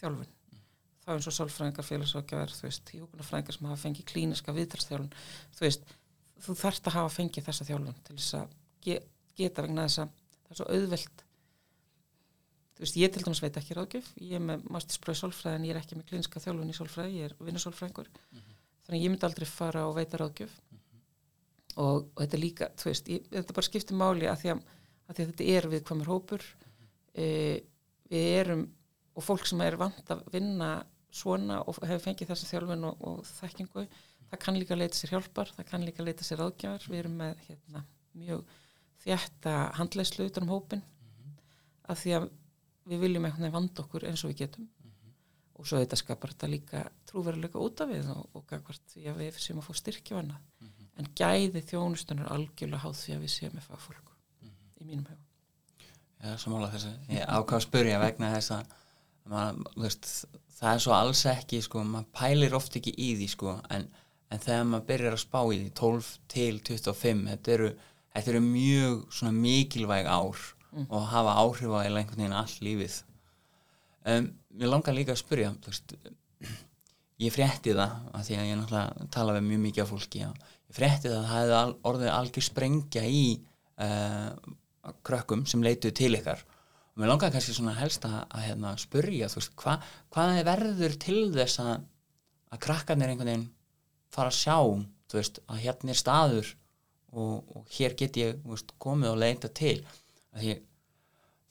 þjálfun 0.00 0.32
þá 1.10 1.16
eins 1.16 1.26
og 1.26 1.34
sálfræðingar, 1.34 1.86
félagsrákjafar, 1.86 2.52
þú 2.54 2.66
veist, 2.68 2.92
hjókunarfræðingar 2.94 3.56
sem 3.56 3.66
hafa 3.66 3.80
fengið 3.82 4.06
klíniska 4.10 4.54
viðtalsþjálfun, 4.54 5.10
þú 5.56 5.64
veist, 5.66 5.90
þú 6.44 6.56
þarft 6.60 6.86
að 6.86 6.96
hafa 6.96 7.12
fengið 7.16 7.48
þessa 7.48 7.66
þjálfun 7.66 7.98
til 8.06 8.16
þess 8.16 8.36
að 8.38 8.54
ge 8.86 8.96
geta 9.40 9.64
vegna 9.64 9.86
þess 9.88 10.02
að 10.04 10.14
það 10.30 10.54
er 10.54 10.60
svo 10.60 10.68
auðvelt, 10.76 11.24
þú 12.76 12.84
veist, 12.84 12.98
ég 13.00 13.12
til 13.12 13.24
dæmis 13.26 13.42
veit 13.42 13.60
ekki 13.60 13.76
ráðgjöf, 13.78 14.10
ég 14.22 14.38
er 14.38 14.44
með 14.46 14.66
masterspröð 14.76 15.20
sálfræði 15.20 15.58
en 15.58 15.66
ég 15.66 15.74
er 15.74 15.80
ekki 15.82 15.98
með 15.98 16.10
klíniska 16.12 16.42
þjálfun 16.44 16.70
í 16.70 16.76
sálfræði, 16.78 17.16
ég 17.18 17.30
er 17.30 17.36
vinnusálfræðingur, 17.48 18.10
þannig 18.86 18.98
að 18.98 19.04
ég 19.04 19.14
myndi 19.14 19.28
aldrei 19.28 19.48
fara 19.50 19.86
og 19.88 19.96
veita 19.98 20.20
ráðgjöf. 20.20 20.58
Og, 21.80 22.08
og 22.10 22.18
þetta 22.18 22.40
líka, 22.40 22.68
þú 22.76 22.88
veist, 22.90 23.08
ég, 23.08 23.26
þetta 23.30 23.56
bara 23.56 23.68
skiptir 23.68 23.98
máli 23.98 24.26
að 24.28 24.40
því 24.42 24.52
að, 24.52 24.62
að, 25.06 25.12
því 25.14 25.22
að 25.22 25.30
þetta 25.30 25.48
er 25.54 25.68
viðkvæmur 25.74 26.10
hópur, 26.10 26.46
e, 27.14 27.28
við 28.10 28.32
erum 28.40 28.64
og 29.20 29.26
fólk 29.26 29.46
sem 29.48 29.60
er 29.64 29.76
vant 29.80 30.12
að 30.12 30.24
vinna 30.34 30.70
svona 31.14 31.60
og 31.66 31.78
hefur 31.82 32.02
fengið 32.04 32.32
þessa 32.32 32.48
þjálfun 32.50 32.88
og, 32.88 33.04
og 33.06 33.20
þekkingu, 33.28 33.86
það 34.30 34.42
kann 34.44 34.58
líka 34.58 34.78
leita 34.78 34.98
sér 34.98 35.14
hjálpar, 35.16 35.52
það 35.56 35.68
kann 35.70 35.86
líka 35.86 36.06
leita 36.06 36.26
sér 36.26 36.42
ráðgjafar. 36.42 36.88
Við 36.90 37.02
erum 37.02 37.16
með 37.20 37.44
hérna, 37.48 37.84
mjög 38.18 38.44
þjætta 39.04 39.54
handleyslu 39.78 40.28
utan 40.28 40.46
um 40.46 40.52
hópin 40.54 40.84
af 41.90 42.02
því 42.02 42.14
að 42.18 42.28
við 42.90 43.02
viljum 43.04 43.26
einhvern 43.26 43.46
veginn 43.46 43.56
vanda 43.56 43.84
okkur 43.84 44.06
eins 44.10 44.24
og 44.24 44.32
við 44.32 44.44
getum. 44.44 44.68
Og 45.60 45.68
svo 45.68 45.80
þetta 45.80 45.98
skapar 46.00 46.32
þetta 46.32 46.48
líka 46.48 46.84
trúveruleika 47.10 47.60
út 47.60 47.82
af 47.84 47.90
við 47.90 48.06
og, 48.14 48.22
og 48.36 48.46
gagvart 48.48 48.94
því 48.94 49.10
að 49.10 49.24
við 49.24 49.40
séum 49.42 49.60
að 49.60 49.66
fá 49.68 49.80
styrkja 49.82 50.16
hana 50.16 50.38
en 51.00 51.08
gæði 51.16 51.62
þjónustunar 51.68 52.30
algjörlega 52.32 52.84
háð 52.84 52.96
því 53.00 53.16
að 53.16 53.26
við 53.26 53.34
séum 53.34 53.56
með 53.56 53.66
fagfólk 53.68 54.14
í 54.80 54.86
mínum 54.86 55.04
hefum 55.08 55.26
Já, 56.20 56.34
samála 56.36 56.68
þessu. 56.68 56.90
Ég 57.08 57.22
ákvað 57.24 57.56
að 57.56 57.62
spyrja 57.64 58.00
vegna 58.02 58.28
þess 58.34 58.52
að 58.52 58.72
maður, 59.28 59.64
veist, 59.84 60.08
það 60.60 60.72
er 60.72 60.84
svo 60.84 60.94
alls 60.96 61.24
ekki, 61.30 61.60
sko, 61.64 61.82
maður 61.86 62.08
pælir 62.16 62.56
oft 62.58 62.76
ekki 62.78 62.94
í 62.96 63.10
því, 63.18 63.28
sko, 63.34 63.56
en, 63.74 63.86
en 64.30 64.42
þegar 64.42 64.66
maður 64.68 64.88
byrjar 64.90 65.16
að 65.16 65.22
spá 65.24 65.40
í 65.42 65.58
því, 65.58 65.70
12 65.80 66.10
til 66.34 66.52
25, 66.70 67.22
þetta 67.32 67.54
eru, 67.56 67.70
þetta 68.14 68.32
eru 68.34 68.42
mjög 68.46 69.22
mikilvæg 69.40 70.10
ár 70.10 70.46
og 70.86 71.08
hafa 71.10 71.36
áhrif 71.42 71.74
á 71.74 71.78
einhvern 71.82 72.22
veginn 72.22 72.36
all 72.38 72.56
lífið. 72.62 73.00
Um, 74.06 74.30
mér 74.56 74.70
langar 74.70 74.96
líka 74.96 75.14
að 75.16 75.22
spyrja, 75.24 75.50
þú 75.60 75.72
veist, 75.72 75.96
ég 77.20 77.34
frétti 77.34 77.74
það, 77.76 77.98
af 78.14 78.24
því 78.26 78.38
að 78.38 78.48
ég 78.48 78.60
náttúrulega 78.60 79.10
tala 79.12 79.34
við 79.36 79.48
mjög 79.48 79.62
mikið 79.66 79.84
af 79.84 79.92
fólki, 79.92 80.22
já, 80.22 80.30
ég 80.70 80.78
frétti 80.78 81.10
það 81.10 81.18
að 81.18 81.26
það 81.26 81.34
hefði 81.40 81.74
orðið 81.90 82.12
algjör 82.14 82.46
sprengja 82.46 83.02
í 83.04 83.24
uh, 83.82 84.30
krökkum 85.06 85.44
sem 85.50 85.64
leituðu 85.64 85.96
til 86.00 86.14
ykkar 86.16 86.44
og 86.90 87.02
mér 87.02 87.12
langar 87.12 87.32
kannski 87.34 87.54
svona 87.56 87.76
helst 87.78 88.04
að, 88.08 88.16
að 88.28 88.46
hérna, 88.48 88.74
spurja, 88.80 89.28
þú 89.30 89.40
veist, 89.40 89.52
hva, 89.62 89.76
hvað 90.12 90.38
er 90.40 90.48
verður 90.48 90.96
til 91.04 91.20
þess 91.34 91.62
að, 91.62 91.74
að 92.50 92.62
krakkarnir 92.66 93.12
einhvern 93.12 93.32
veginn 93.32 93.46
fara 94.10 94.32
að 94.32 94.40
sjá, 94.40 94.56
þú 95.10 95.20
veist, 95.20 95.42
að 95.46 95.62
hérna 95.64 95.94
er 95.94 96.00
staður 96.00 96.50
og, 97.12 97.54
og 97.54 97.76
hér 97.76 97.94
get 97.98 98.18
ég 98.20 98.42
veist, 98.46 98.74
komið 98.82 99.12
og 99.12 99.22
leita 99.22 99.50
til. 99.54 99.78
Að 100.34 100.44
því 100.44 100.56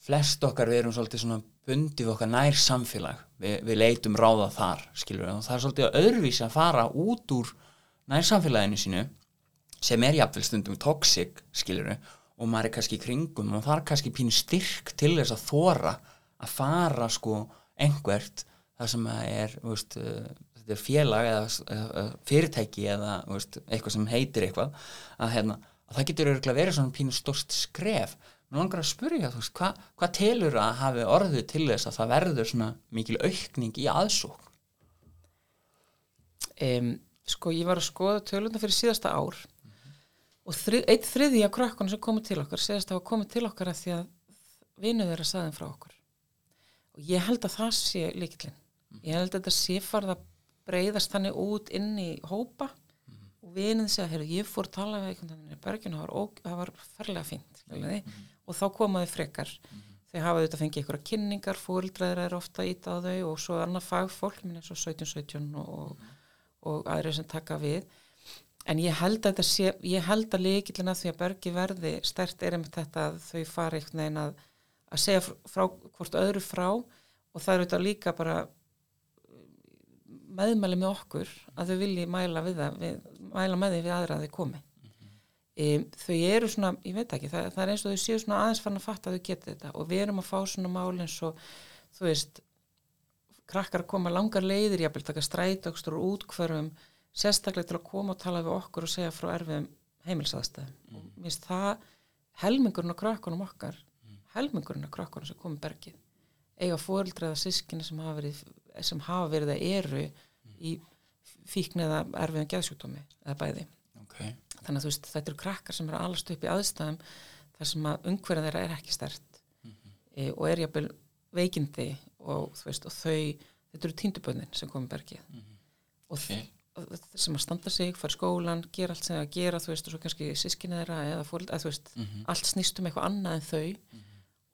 flest 0.10 0.44
okkar 0.48 0.72
við 0.72 0.84
erum 0.84 0.96
svolítið 0.96 1.24
svona 1.24 1.42
bundið 1.70 2.06
við 2.06 2.14
okkar 2.14 2.32
nær 2.32 2.58
samfélag 2.58 3.24
við, 3.42 3.56
við 3.68 3.80
leitum 3.80 4.18
ráða 4.18 4.50
þar, 4.56 4.86
skilur 4.98 5.26
við 5.26 5.34
og 5.34 5.44
það 5.46 5.56
er 5.56 5.64
svolítið 5.66 5.98
öðruvísi 6.02 6.46
að 6.46 6.56
fara 6.56 6.86
út 6.90 7.36
úr 7.36 7.52
nær 8.10 8.26
samfélaginu 8.26 8.80
sínu 8.80 9.04
sem 9.84 10.04
er 10.04 10.18
jafnvel 10.18 10.44
stundum 10.44 10.80
toxic, 10.80 11.44
skilur 11.56 11.92
við 11.92 12.08
og 12.40 12.48
maður 12.48 12.70
er 12.70 12.76
kannski 12.78 12.98
í 12.98 13.04
kringum 13.04 13.56
og 13.58 13.66
það 13.66 13.76
er 13.76 13.86
kannski 13.92 14.14
pínu 14.16 14.34
styrk 14.34 14.94
til 15.00 15.16
þess 15.18 15.36
að 15.36 15.46
þóra 15.50 15.96
að 16.40 16.54
fara 16.56 17.10
sko 17.12 17.42
einhvert 17.80 18.46
það 18.80 18.92
sem 18.94 19.08
er 19.12 19.56
veist, 19.64 19.98
uh, 20.00 20.28
þetta 20.56 20.76
er 20.76 20.82
félag 20.82 21.30
eða, 21.30 22.08
fyrirtæki 22.30 22.88
eða 22.96 23.14
veist, 23.28 23.60
eitthvað 23.68 23.96
sem 23.98 24.10
heitir 24.12 24.48
eitthvað 24.48 24.76
að, 25.18 25.34
hérna, 25.36 25.60
að 25.90 26.00
það 26.00 26.10
getur 26.12 26.34
örgulega 26.34 26.60
verið 26.62 26.78
svona 26.78 26.96
pínu 26.96 27.16
stórst 27.16 27.56
skref. 27.56 28.16
Mér 28.50 28.64
langar 28.64 28.82
að 28.82 28.90
spyrja 28.90 29.32
þú 29.34 29.44
veist, 29.44 29.56
hvað 29.60 29.82
hva 30.00 30.12
telur 30.16 30.60
að 30.62 30.80
hafi 30.80 31.10
orðið 31.18 31.48
til 31.52 31.66
þess 31.68 31.90
að 31.90 32.00
það 32.00 32.14
verður 32.16 32.52
svona 32.54 32.70
mikil 32.96 33.20
aukning 33.20 33.84
í 33.84 33.90
aðsókn? 33.92 34.46
Um, 36.60 36.90
sko 37.30 37.54
ég 37.56 37.68
var 37.68 37.80
að 37.80 37.88
skoða 37.88 38.24
tölunda 38.28 38.60
fyrir 38.60 38.76
síðasta 38.76 39.14
ár 39.16 39.38
og 40.50 40.56
þrið, 40.58 40.84
eitt 40.90 41.06
þriði 41.06 41.44
af 41.46 41.54
krökkunum 41.56 41.92
sem 41.94 42.02
komið 42.02 42.26
til 42.32 42.40
okkar 42.42 42.64
segist 42.64 42.90
að 42.92 42.98
hafa 43.00 43.10
komið 43.12 43.30
til 43.36 43.46
okkar 43.50 43.70
að 43.72 43.80
því 43.84 43.94
að 44.00 44.08
vinuð 44.82 45.14
er 45.14 45.22
að 45.24 45.30
saðin 45.30 45.56
frá 45.56 45.68
okkur. 45.70 45.94
Og 46.98 47.06
ég 47.12 47.26
held 47.28 47.46
að 47.46 47.56
það 47.60 47.72
sé 47.78 48.04
líkillin 48.18 48.58
ég 49.06 49.14
held 49.20 49.30
að 49.30 49.36
þetta 49.38 49.54
sé 49.54 49.76
farið 49.86 50.14
að 50.16 50.24
breyðast 50.70 51.14
þannig 51.14 51.38
út 51.42 51.70
inn 51.78 51.92
í 52.02 52.10
hópa. 52.30 52.70
Og 53.46 53.54
vinuð 53.56 53.88
segja, 53.94 54.10
heyrðu, 54.12 54.26
ég 54.40 54.50
fór 54.50 54.68
tala 54.70 55.00
við 55.04 55.12
einhvern 55.14 55.30
veginn 55.32 55.54
í 55.56 55.62
berginu, 55.64 56.02
ó- 56.06 56.42
það 56.44 56.58
var 56.60 56.72
ferlega 56.98 57.24
fínt 57.26 57.62
skiljiði, 57.64 58.02
og 58.46 58.58
þá 58.58 58.66
komaði 58.76 59.10
frekar. 59.10 59.54
Þau 60.10 60.20
hafa 60.26 60.42
auðvitað 60.42 60.62
fengið 60.64 60.82
einhverja 60.84 61.06
kynningar 61.10 61.58
fóreldræðir 61.62 62.22
er 62.26 62.36
ofta 62.38 62.66
ít 62.68 62.86
á 62.90 62.94
þau 63.02 63.16
og 63.30 63.40
svo 63.42 63.58
annað 63.64 63.86
fagfólk, 63.88 64.44
minn 64.44 64.60
eins 64.60 64.70
og 64.74 64.78
17-17 64.82 65.48
og, 65.62 66.04
og 66.70 66.90
aðrir 66.90 67.16
sem 67.18 67.28
taka 67.30 67.58
við 67.62 67.86
en 68.66 68.80
ég 68.82 69.00
held 69.00 69.26
að 69.26 69.42
þetta 69.42 70.38
að 70.38 70.46
líkillina 70.46 70.96
því 70.98 71.12
að 71.12 71.20
bergi 71.24 71.52
verði 71.56 71.94
stert 72.04 72.44
er 72.44 72.58
einmitt 72.58 72.76
þetta 72.76 73.10
að 73.10 73.20
þau 73.26 73.44
fari 73.50 73.80
einhvern 73.80 74.02
veginn 74.04 74.22
að, 74.24 74.32
að 74.92 75.04
segja 75.04 75.22
frá, 75.26 75.66
hvort 75.68 76.18
öðru 76.20 76.44
frá 76.44 76.68
og 76.70 77.44
það 77.44 77.54
er 77.54 77.62
auðvitað 77.64 77.86
líka 77.86 78.16
bara 78.18 78.40
meðmæli 80.40 80.80
með 80.80 80.92
okkur 80.94 81.30
að 81.56 81.72
þau 81.72 81.78
vilji 81.84 82.10
mæla 82.10 82.44
við 82.46 82.60
það 82.60 82.82
við, 82.84 83.00
mæla 83.34 83.62
með 83.62 83.76
því 83.76 83.80
við 83.86 83.96
aðra 83.96 84.18
að 84.18 84.26
þau 84.26 84.36
komi. 84.36 84.62
Um, 85.60 85.82
þau 86.00 86.14
eru 86.16 86.48
svona, 86.48 86.70
ég 86.88 86.96
veit 86.96 87.16
ekki 87.18 87.32
það, 87.32 87.50
það 87.56 87.64
er 87.64 87.72
eins 87.74 87.82
og 87.84 87.96
þau 87.96 88.04
séu 88.04 88.20
svona 88.22 88.44
aðeins 88.46 88.62
fann 88.64 88.80
að 88.80 88.86
fatta 88.86 89.10
að 89.10 89.18
þau 89.18 89.26
geti 89.28 89.50
þetta 89.50 89.72
og 89.74 89.90
við 89.90 90.04
erum 90.06 90.22
að 90.22 90.30
fá 90.30 90.38
svona 90.48 90.72
mál 90.72 90.94
eins 90.94 91.16
og 91.28 91.42
þú 91.98 92.06
veist 92.06 92.40
krakkar 93.50 93.84
koma 93.90 94.14
langar 94.14 94.46
leiðir, 94.46 94.86
ég 94.86 94.94
vil 94.94 95.04
taka 95.04 95.24
strætókstur 95.26 95.98
og 95.98 96.14
útkvörfum 96.14 96.70
sérstaklega 97.20 97.70
til 97.70 97.80
að 97.80 97.88
koma 97.90 98.16
og 98.16 98.22
tala 98.22 98.44
við 98.46 98.56
okkur 98.56 98.88
og 98.88 98.94
segja 98.94 99.14
frá 99.16 99.32
erfiðum 99.36 99.70
heimilsaðstæðum 100.08 100.96
og 100.96 101.08
mér 101.16 101.30
finnst 101.30 101.48
það 101.50 101.88
helmingurinn 102.44 102.96
á 102.96 103.02
krakkunum 103.02 103.46
okkar 103.46 103.80
helmingurinn 104.36 104.88
á 104.88 104.96
krakkunum 104.96 105.28
sem 105.28 105.40
komið 105.42 105.64
bergið 105.66 105.98
eiga 106.60 106.78
fóreldra 106.80 107.30
eða 107.30 107.40
sískinni 107.40 107.86
sem 107.88 108.00
hafa 108.04 108.18
verið, 108.20 108.40
sem 108.84 109.02
hafa 109.08 109.32
verið 109.32 109.54
að 109.56 109.66
eru 109.70 110.06
í 110.60 110.76
fíkn 111.50 111.84
eða 111.86 112.02
erfiðum 112.26 112.50
geðsjúkdómi 112.52 113.02
eða 113.24 113.38
bæði. 113.40 113.66
Okay. 114.04 114.34
þannig 114.66 114.80
að 114.80 114.84
þú 114.84 114.90
veist 114.90 115.10
þetta 115.14 115.32
eru 115.32 115.40
krakkar 115.40 115.76
sem 115.78 115.90
eru 115.90 116.00
allast 116.00 116.32
upp 116.34 116.44
í 116.44 116.50
aðstæðum 116.52 116.98
þar 117.56 117.70
sem 117.72 117.88
að 117.92 118.08
umhverja 118.12 118.44
þeirra 118.46 118.64
er 118.66 118.74
ekki 118.76 118.96
stert 118.96 119.40
e, 119.64 120.30
og 120.34 120.46
er 120.50 120.64
jafnvel 120.66 120.90
veikindi 121.38 121.88
og 122.20 122.58
veist 122.66 122.88
og 122.90 122.96
þau, 122.96 123.46
þetta 123.72 123.88
eru 123.88 123.98
tínduböndin 124.02 124.58
sem 124.58 124.72
komið 124.72 124.92
bergið. 124.96 125.22
Og 126.10 126.18
Ok. 126.18 126.26
og 126.34 126.59
sem 127.16 127.36
að 127.36 127.44
standa 127.44 127.70
sig, 127.74 127.96
fara 127.98 128.12
í 128.14 128.16
skólan 128.18 128.64
gera 128.76 128.94
allt 128.96 129.04
sem 129.08 129.16
það 129.18 129.26
að 129.26 129.34
gera, 129.38 129.60
þú 129.64 129.72
veist, 129.74 129.88
og 129.88 129.94
svo 129.96 130.00
kannski 130.04 130.30
sískinni 130.36 130.80
þeirra 130.80 130.98
eða 131.14 131.26
fóreld, 131.28 131.50
eða 131.50 131.64
þú 131.64 131.70
veist 131.72 131.92
allt 132.34 132.46
snýst 132.50 132.80
um 132.80 132.86
eitthvað 132.90 133.08
annað 133.10 133.36
en 133.40 133.46
þau. 133.50 133.76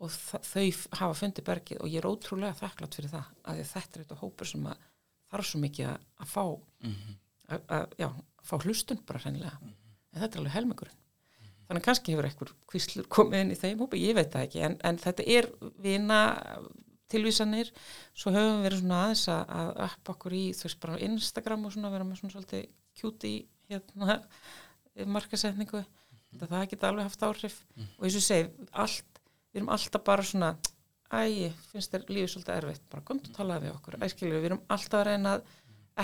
Og 0.06 0.10
þa- 0.12 0.42
þau 0.44 0.66
f- 0.68 0.88
hafa 1.00 1.14
fundið 1.22 1.46
bergið 1.48 1.78
og 1.82 1.88
ég 1.88 2.02
er 2.02 2.08
ótrúlega 2.10 2.58
þakklátt 2.60 2.96
fyrir 2.98 3.10
það 3.14 3.26
að 3.48 3.60
að 3.62 3.70
þetta 3.72 3.96
er 3.96 4.02
eitthvað 4.04 4.24
hópur 4.26 4.46
sem 4.50 4.66
að 4.68 4.78
þarf 5.32 5.46
svo 5.48 5.60
mikið 5.64 5.88
að, 5.88 6.00
að 6.20 6.28
fá 6.36 6.44
að, 7.48 7.62
að, 7.70 7.86
já, 7.98 8.08
að 8.12 8.46
fá 8.50 8.56
hlustun 8.66 9.00
bara 9.08 9.20
hreinlega. 9.24 9.58
En 10.14 10.22
þetta 10.22 10.36
er 10.36 10.40
alveg 10.44 10.54
helmingurinn. 10.58 11.00
Þannig 11.66 11.82
að 11.82 11.86
kannski 11.88 12.12
hefur 12.14 12.28
eitthvað 12.28 12.52
kvíslur 12.70 13.08
komið 13.10 13.40
inn 13.42 13.52
í 13.56 13.56
þeim 13.58 13.80
hópi, 13.82 14.02
ég 14.04 14.16
veit 14.20 14.32
það 14.36 14.44
ekki 14.46 14.60
en, 14.68 14.76
en 14.84 14.98
þetta 15.02 15.24
er 15.38 15.48
vina 15.82 16.20
tilvísanir, 17.16 17.72
svo 18.14 18.36
höfum 18.36 18.60
við 18.60 18.68
verið 18.68 18.84
svona 18.84 19.02
aðeins 19.06 19.26
að, 19.34 19.74
upp 19.88 20.14
okkur 20.16 20.38
í 20.38 20.46
þú 20.54 20.68
veist 20.68 20.82
bara 20.84 21.00
á 21.00 21.04
Instagram 21.10 21.66
og 21.66 21.76
svona 21.76 21.94
vera 21.96 22.08
með 22.08 22.22
svona 22.22 22.36
svolítið 22.36 22.70
kjúti 23.00 23.34
hérna 23.72 24.22
markasetningu, 25.16 25.84
þetta 26.32 26.52
það 26.54 26.70
geta 26.72 26.90
alveg 26.92 27.10
haft 27.10 27.28
áhrif. 27.28 27.60
Og 27.98 28.08
eins 28.08 28.18
og 28.20 28.26
segi 28.26 28.70
allt, 28.72 29.22
við 29.52 29.62
erum 29.62 29.76
alltaf 29.76 30.06
bara 30.08 30.24
svona 30.24 30.56
æ, 31.12 31.52
finnst 31.72 31.94
þér 31.94 32.08
lífið 32.10 32.32
svolítið 32.34 32.56
erfitt? 32.56 32.88
Bara 32.92 33.06
komdu 33.08 33.30
að 33.32 33.38
tala 33.38 33.60
við 33.64 33.76
okkur, 33.76 34.00
æskilur 34.06 34.40
við 34.40 34.50
erum 34.52 34.66
alltaf 34.74 35.02
að 35.02 35.08
reyna 35.10 35.36
að 35.36 35.54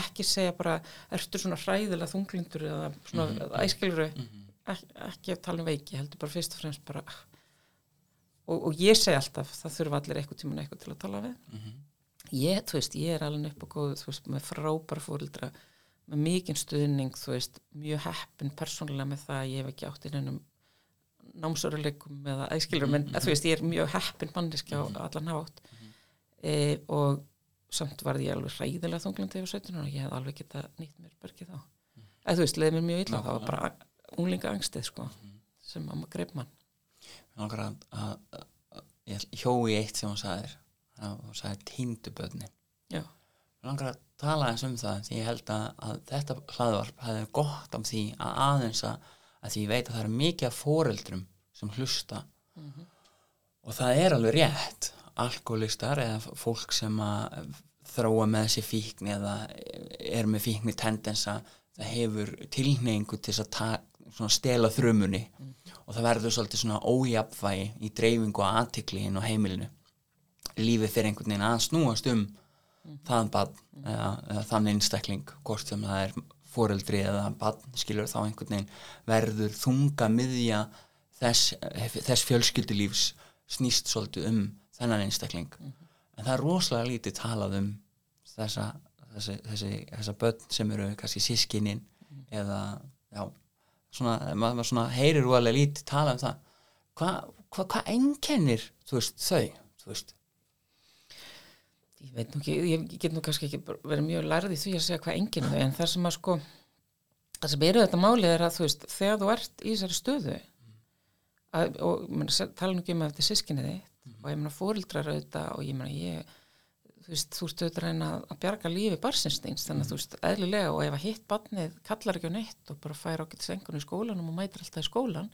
ekki 0.02 0.24
segja 0.24 0.54
bara 0.56 0.78
ertu 1.12 1.42
svona 1.42 1.60
hræðilega 1.60 2.12
þunglindur? 2.14 2.68
eða 2.70 2.92
svona 3.10 3.26
mm 3.26 3.38
-hmm. 3.38 3.58
æskilur 3.66 4.04
ekki, 4.06 4.88
ekki 5.10 5.34
að 5.36 5.42
tala 5.48 5.60
um 5.60 5.68
veiki, 5.68 5.98
heldur 5.98 6.22
bara 6.22 6.32
fyrst 6.32 6.56
og 6.56 6.64
fremst 6.64 6.86
bara 6.86 7.04
og, 8.50 8.68
og 8.70 8.82
ég 8.82 8.98
segi 8.98 9.18
alltaf, 9.18 9.52
það 9.62 9.76
þurfa 9.78 10.00
allir 10.02 10.22
eitthvað 10.22 10.42
tíman 10.42 10.62
eitthvað 10.62 10.84
til 10.84 10.94
að 10.94 11.02
tala 11.04 11.24
við. 11.26 11.36
Ég, 12.32 12.62
þú 12.70 12.78
veist, 12.78 12.96
ég 12.96 13.18
er 13.18 13.26
alveg 13.26 13.52
upp 13.52 13.66
og 13.66 13.74
góð 13.76 13.98
þú 14.00 14.08
veist, 14.12 14.30
með 14.32 14.48
frábæra 14.48 15.04
fórildra 15.04 15.52
með 16.12 16.22
mikinn 16.26 16.60
stuðning, 16.60 17.18
þú 17.18 17.34
veist 17.36 17.60
mjög 17.78 18.06
heppin 18.06 18.54
persónulega 18.60 19.10
með 19.10 19.26
það 19.26 19.42
að 19.42 19.52
ég 19.52 19.62
hef 19.62 19.72
ekki 19.72 19.88
átt 19.90 20.08
í 20.08 20.14
neinum 20.16 20.40
námsöruleikum 21.42 22.26
eða 22.28 22.48
æskilurum, 22.56 22.96
en 22.98 23.12
þú 23.16 23.32
veist, 23.32 23.48
ég 23.48 23.58
er 23.58 23.68
mjög 23.68 23.92
heppin 23.94 24.34
manniski 24.36 24.76
á 24.76 24.84
allan 25.06 25.32
hátt. 25.32 25.62
E, 26.42 26.54
og 26.92 27.22
samt 27.72 28.02
varði 28.04 28.28
ég 28.28 28.36
alveg 28.36 28.56
hræðilega 28.58 29.04
þunglandi 29.06 29.40
yfir 29.40 29.54
17 29.54 29.78
og 29.80 29.92
ég 29.92 30.08
hef 30.08 30.16
alveg 30.18 30.42
geta 30.42 30.66
nýtt 30.82 30.98
mér 31.00 31.14
bergið 31.24 31.54
þá. 31.54 31.60
Eða 32.26 32.36
þú 32.40 32.46
veist, 32.46 32.60
leiði 32.60 32.74
mér 32.78 32.88
mjög 32.90 33.04
illa, 33.06 33.22
það 33.22 33.38
var 33.38 33.46
bara 33.48 33.72
unglinga 34.18 34.52
angstið, 34.52 34.88
sko, 34.90 35.08
sem 35.64 35.86
maður 35.88 36.12
greip 36.18 36.36
mann 36.36 36.52
ég 39.10 39.26
hjói 39.42 39.78
eitt 39.78 39.98
sem 40.00 40.10
hún 40.10 40.20
sagðir. 40.20 40.58
Hún 41.02 41.38
sagði 41.38 41.66
tínduböðni 41.72 42.48
já, 42.94 43.02
Mér 43.02 43.72
langar 43.72 43.92
að 43.92 44.02
tala 44.22 44.52
eins 44.52 44.64
um 44.68 44.76
það 44.78 45.08
því 45.08 45.18
ég 45.18 45.26
held 45.26 45.52
að, 45.54 45.64
að 45.88 46.02
þetta 46.12 46.36
hlaðvarp 46.56 47.04
hefði 47.08 47.24
gott 47.40 47.78
af 47.78 47.88
því 47.90 48.04
að 48.22 48.42
aðeins 48.46 48.84
að, 48.86 49.08
að 49.42 49.54
því 49.54 49.64
ég 49.64 49.72
veit 49.72 49.88
að 49.88 49.96
það 49.96 50.04
er 50.04 50.16
mikið 50.22 50.48
af 50.50 50.60
foreldrum 50.60 51.24
sem 51.58 51.74
hlusta. 51.78 52.22
Og 53.62 53.78
það 53.78 54.04
er 54.04 54.16
alveg 54.18 54.38
rétt. 54.38 54.92
Alkoholistar 55.22 56.00
eða 56.02 56.36
fólk 56.40 56.72
sem 56.74 56.96
að 57.04 57.50
þróa 57.92 58.28
með 58.32 58.48
sér 58.54 58.66
fíkni 58.66 59.12
eða 59.14 59.36
er 59.52 60.30
með 60.30 60.46
fíkni 60.46 60.74
tendensa 60.78 61.42
það 61.76 61.90
hefur 61.96 62.32
tilhneingu 62.54 63.20
til 63.24 63.36
að 63.42 63.50
svona 64.16 64.34
stela 64.34 64.70
þrumunni 64.72 65.22
og 65.86 65.96
það 65.96 66.06
verður 66.08 66.36
svolítið 66.36 66.64
svona 66.64 66.82
ójafnvægi 66.84 67.68
í 67.80 67.92
dreifingu 67.98 68.44
og 68.44 68.60
aðtikli 68.62 69.06
inn 69.08 69.20
á 69.20 69.24
heimilinu. 69.26 69.70
Lífið 70.60 70.94
fyrir 70.94 71.12
einhvern 71.12 71.32
veginn 71.32 71.48
að 71.48 71.64
snúast 71.68 72.10
um 72.12 72.26
það 73.08 73.32
barn 73.34 73.58
eða, 73.86 74.12
eða 74.30 74.46
þann 74.50 74.72
einstakling 74.74 75.36
hvort 75.48 75.68
sem 75.70 75.84
það 75.86 76.06
er 76.06 76.16
foreldri 76.52 77.04
eða 77.08 77.28
barn 77.40 77.78
skilur 77.80 78.10
þá 78.10 78.20
einhvern 78.26 78.56
veginn 78.56 78.72
verður 79.08 79.54
þunga 79.56 80.10
miðja 80.12 80.62
þess, 81.22 81.54
þess 82.02 82.26
fjölskyldulífs 82.28 83.06
snýst 83.52 83.92
svolítið 83.92 84.28
um 84.32 84.42
þennan 84.78 85.06
einstakling. 85.06 85.52
En 86.18 86.26
það 86.26 86.34
er 86.34 86.44
rosalega 86.46 86.90
lítið 86.90 87.18
talað 87.20 87.58
um 87.60 87.70
þessa, 88.32 88.68
þessi, 89.14 89.38
þessi, 89.46 89.72
þessa 89.92 90.18
börn 90.24 90.50
sem 90.58 90.74
eru 90.76 90.90
kannski 91.00 91.24
sískinin 91.24 91.84
eða 92.32 92.62
já, 93.12 93.24
svona, 93.92 94.18
maður 94.34 94.58
maður 94.60 94.70
svona 94.72 94.88
heyrir 94.96 95.26
rosalega 95.26 95.58
lítið 95.58 95.88
talað 95.92 96.18
um 96.18 96.24
það. 96.26 96.42
Hvað 97.02 97.22
hva, 97.52 97.66
hva 97.68 97.84
einkennir 97.90 98.64
þú 98.88 98.98
veist, 99.00 99.20
þau 99.22 99.44
þú 99.82 99.92
veist, 99.92 100.14
ég 102.02 102.16
veit 102.16 102.34
nú 102.34 102.42
ekki, 102.42 102.58
ég 102.72 102.88
get 103.02 103.16
nú 103.16 103.24
kannski 103.26 103.50
ekki 103.50 103.62
verið 103.68 104.08
mjög 104.08 104.28
lærði 104.32 104.60
því 104.60 104.76
að 104.78 104.86
segja 104.88 105.04
hvað 105.04 105.20
enginn 105.20 105.50
þau 105.52 105.60
en 105.60 105.78
það 105.78 105.92
sem 105.94 106.10
að 106.10 106.18
sko 106.18 106.38
það 107.38 107.54
sem 107.54 107.68
eru 107.70 107.84
þetta 107.84 108.02
málið 108.02 108.36
er 108.36 108.46
að 108.48 108.58
þú 108.58 108.68
veist 108.68 108.88
þegar 108.94 109.22
þú 109.22 109.32
ert 109.36 109.64
í 109.64 109.74
þessari 109.74 109.98
stöðu 109.98 110.38
að, 111.52 111.80
og 111.84 112.06
tala 112.56 112.76
nú 112.76 112.84
ekki 112.84 112.96
um 112.96 113.04
að 113.04 113.12
þetta 113.12 113.24
er 113.24 113.30
sískinni 113.30 113.66
þitt 113.68 113.90
og 114.22 114.30
ég 114.32 114.40
meina 114.40 114.54
fórildrar 114.54 115.12
auðvitað 115.12 115.50
og 115.58 115.66
ég 115.68 115.78
meina 115.78 115.92
ég 115.94 116.38
þú 117.12 117.18
veist, 117.18 117.36
þú 117.36 117.48
ert 117.48 117.62
auðvitað 117.62 117.82
að 117.82 117.86
reyna 117.86 118.10
að 118.24 118.38
bjarga 118.40 118.70
lífi 118.72 118.98
barsinsteins 119.04 119.66
þannig 119.68 119.84
að 119.84 119.90
þú 119.90 119.96
veist, 119.98 120.14
eðlilega 120.30 120.70
og 120.72 120.84
ef 120.86 120.94
að 120.96 121.02
hitt 121.04 121.26
barnið 121.28 121.74
kallar 121.90 122.20
ekki 122.20 122.30
á 122.32 122.38
neitt 122.38 122.72
og 122.72 122.78
bara 122.86 122.96
fær 122.96 123.24
ákveðt 123.26 123.48
sengun 123.48 123.80
í 123.80 123.84
skólanum 123.84 124.30
og 124.32 124.38
mætir 124.38 124.64
alltaf 124.64 124.86
í 124.86 124.88
skólan 124.88 125.28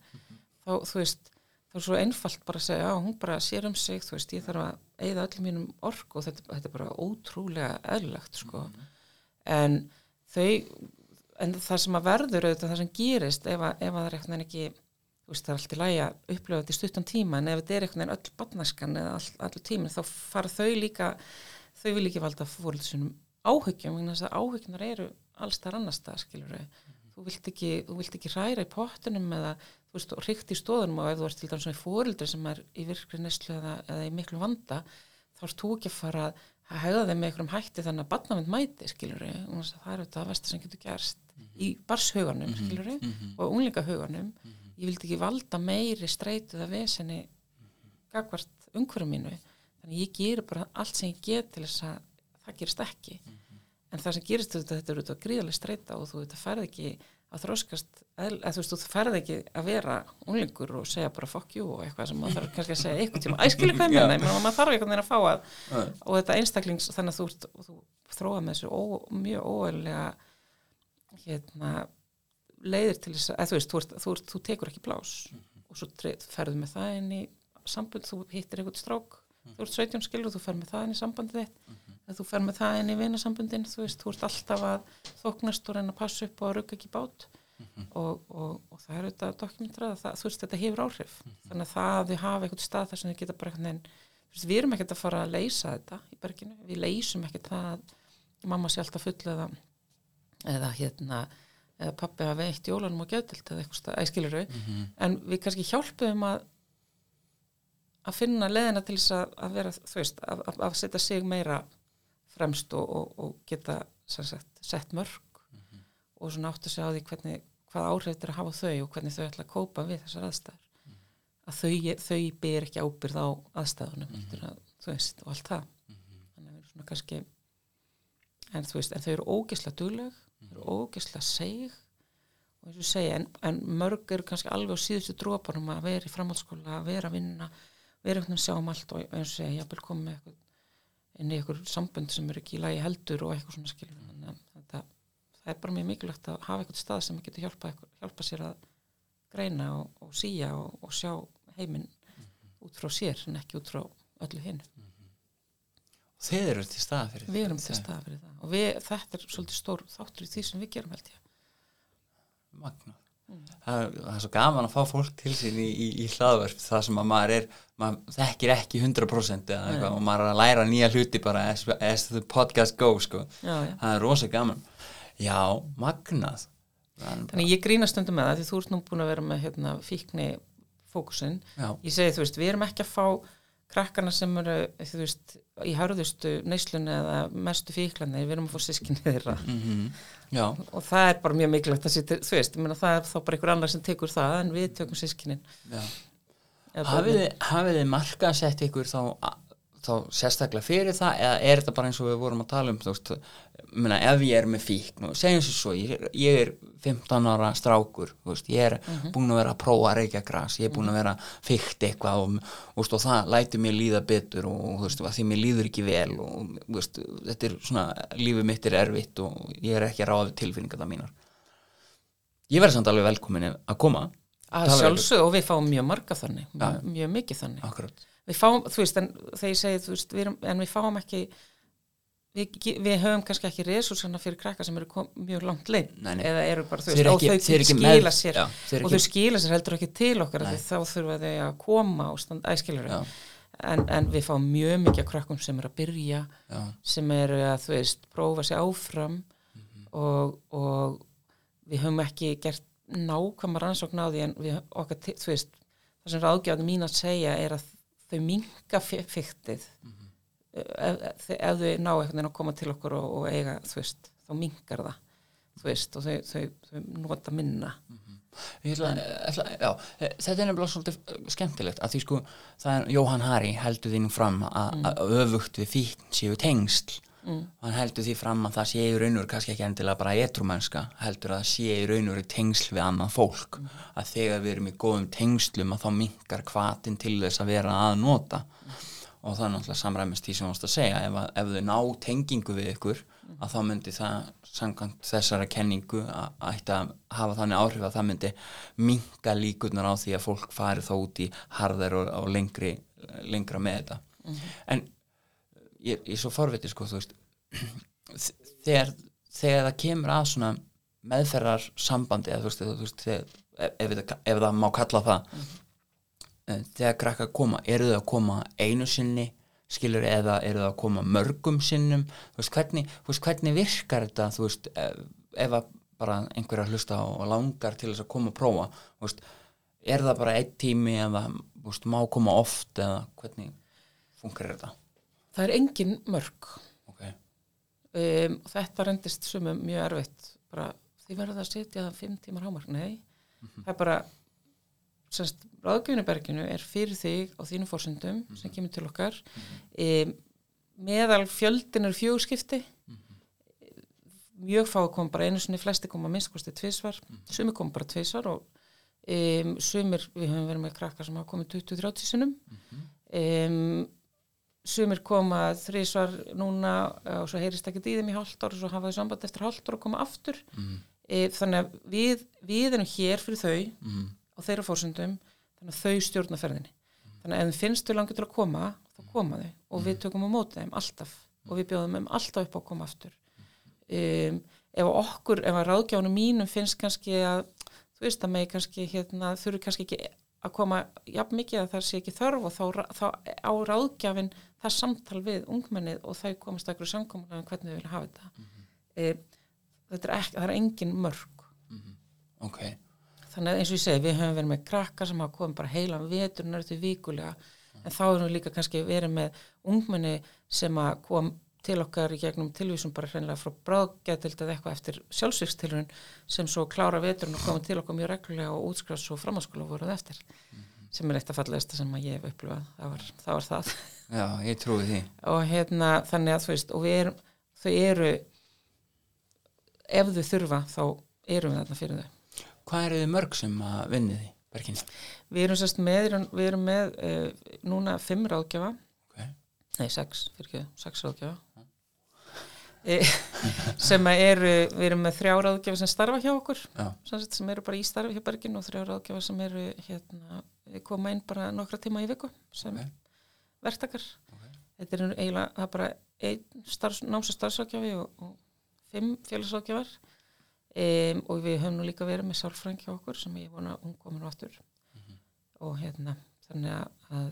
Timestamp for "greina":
149.33-149.69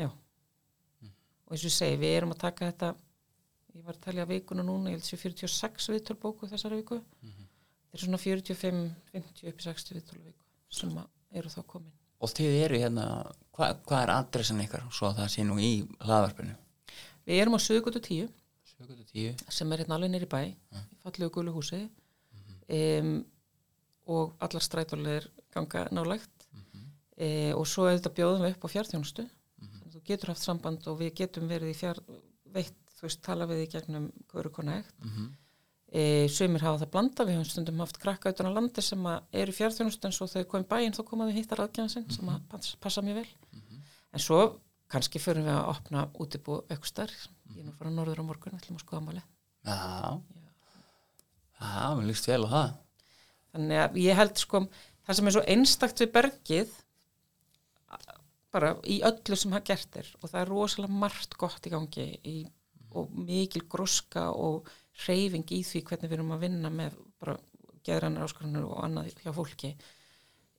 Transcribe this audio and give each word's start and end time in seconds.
já 0.00 0.06
og 0.08 1.52
eins 1.54 1.62
og 1.62 1.68
ég 1.68 1.74
segi, 1.76 1.98
við 2.00 2.14
erum 2.18 2.32
að 2.34 2.40
taka 2.42 2.70
þetta 2.72 2.88
ég 3.76 3.84
var 3.84 3.96
að 3.96 4.04
talja 4.06 4.26
vikuna 4.28 4.64
núna 4.64 4.92
ég 4.92 4.98
held 4.98 5.06
sér 5.06 5.20
46 5.22 5.90
viðtöl 5.92 6.16
bóku 6.22 6.48
þessari 6.50 6.80
viku. 6.80 7.00
Þetta 7.20 7.98
er 7.98 8.04
svona 8.04 8.20
45 8.22 8.82
50 9.12 9.50
upp 9.50 9.60
í 9.60 9.66
60 9.66 9.98
viðtöl 9.98 10.22
viku 10.22 10.44
sem 10.80 10.96
eru 11.36 11.52
þá 11.52 11.60
komin. 11.68 11.92
Og 12.24 12.32
þið 12.32 12.58
eru 12.64 12.80
hérna 12.80 13.06
hvað 13.56 13.82
hva 13.88 14.02
er 14.02 14.14
adressan 14.14 14.64
ykkar 14.64 14.88
svo 14.90 15.10
að 15.10 15.20
það 15.20 15.32
sé 15.34 15.44
nú 15.44 15.60
í 15.60 15.70
hlaðvarpinu? 16.00 16.56
Við 17.26 17.42
erum 17.42 17.56
á 17.56 17.60
Suðugutu 17.60 18.00
10 18.00 18.28
710 18.76 19.46
sem 19.52 19.72
er 19.72 19.82
hérna 19.82 19.96
alveg 19.98 20.12
nýri 20.12 20.28
bæ 20.30 20.40
í 20.48 20.52
fallegu 21.04 21.32
gulu 21.38 21.56
húsi. 21.56 21.86
Um, 22.66 23.20
og 24.10 24.34
allar 24.42 24.62
strætóleir 24.62 25.28
ganga 25.54 25.86
nálægt. 25.94 26.30
E, 27.16 27.52
og 27.56 27.64
svo 27.64 27.86
er 27.88 27.96
þetta 27.96 28.12
bjóðum 28.12 28.42
við 28.44 28.54
upp 28.54 28.64
á 28.68 28.74
fjárþjónustu 28.74 29.22
þannig 29.24 29.84
að 29.86 29.94
þú 29.94 30.00
getur 30.04 30.30
haft 30.32 30.42
samband 30.44 30.88
og 30.90 30.98
við 31.00 31.14
getum 31.22 31.46
verið 31.48 31.70
í 31.72 31.76
fjár 31.78 32.00
veitt, 32.52 32.76
þú 32.96 33.02
veist, 33.08 33.22
tala 33.22 33.46
við 33.50 33.64
í 33.66 33.70
gegnum 33.74 34.10
hverju 34.32 34.52
konægt 34.56 34.94
Mhm. 35.04 35.26
e, 35.92 36.28
sumir 36.28 36.60
hafa 36.64 36.84
það 36.84 36.90
blanda, 36.90 37.24
við 37.24 37.36
höfum 37.38 37.50
stundum 37.50 37.78
haft 37.84 37.98
krakka 38.02 38.30
utan 38.32 38.48
á 38.50 38.56
landi 38.56 38.82
sem 38.82 39.06
eru 39.06 39.52
í 39.52 39.56
fjárþjónustu 39.56 40.04
en 40.08 40.12
svo 40.12 40.26
þegar 40.26 40.48
komið 40.50 40.68
bæinn 40.72 40.92
þá 40.96 41.02
komaðu 41.06 41.32
hittar 41.36 41.58
aðgjæðan 41.62 41.90
sem 42.12 42.28
að 42.28 42.40
passa, 42.50 42.76
passa 42.80 43.02
mjög 43.02 43.14
vel. 43.22 43.28
En 44.12 44.20
svo 44.20 44.60
kannski 44.88 45.18
förum 45.22 45.44
við 45.46 45.54
að 45.54 45.68
opna 45.74 46.06
útibú 46.18 46.64
aukstar, 46.70 47.10
ég 47.54 47.58
er 47.60 47.64
nú 47.64 47.72
að 47.72 47.78
fara 47.78 47.90
norður 47.90 48.20
á 48.22 48.28
morgun 48.28 48.58
ætlum 48.58 48.76
að 48.78 48.84
skoða 48.84 49.04
máli 49.06 49.22
já, 49.66 50.20
já, 51.60 51.94
mér 51.96 52.06
líst 52.10 52.26
vel 52.30 52.44
á 52.46 52.48
það. 52.50 52.74
Þannig 53.56 53.78
að 53.82 53.96
ég 54.02 54.16
held 54.20 54.36
sko, 54.42 54.60
það 55.06 55.14
sem 55.16 55.26
er 55.30 55.34
svo 55.36 55.44
einstakt 55.46 56.02
við 56.02 56.12
bergið, 56.12 56.74
bara 58.52 58.70
í 58.88 59.00
öllu 59.04 59.36
sem 59.36 59.52
það 59.52 59.64
gert 59.68 59.96
er 60.00 60.10
og 60.22 60.30
það 60.30 60.40
er 60.42 60.50
rosalega 60.52 60.92
margt 61.02 61.34
gott 61.40 61.66
í 61.68 61.72
gangi 61.72 62.06
í, 62.24 62.36
og 62.96 63.12
mikil 63.26 63.66
groska 63.70 64.28
og 64.32 64.70
hreyfing 65.04 65.46
í 65.52 65.62
því 65.66 65.82
hvernig 65.88 66.10
við 66.10 66.18
erum 66.18 66.34
að 66.36 66.46
vinna 66.46 66.72
með 66.72 66.96
bara 67.20 67.36
geðrannar 67.86 68.26
áskorunur 68.26 68.70
og 68.70 68.84
annað 68.84 69.12
hjá 69.22 69.32
fólki. 69.36 69.74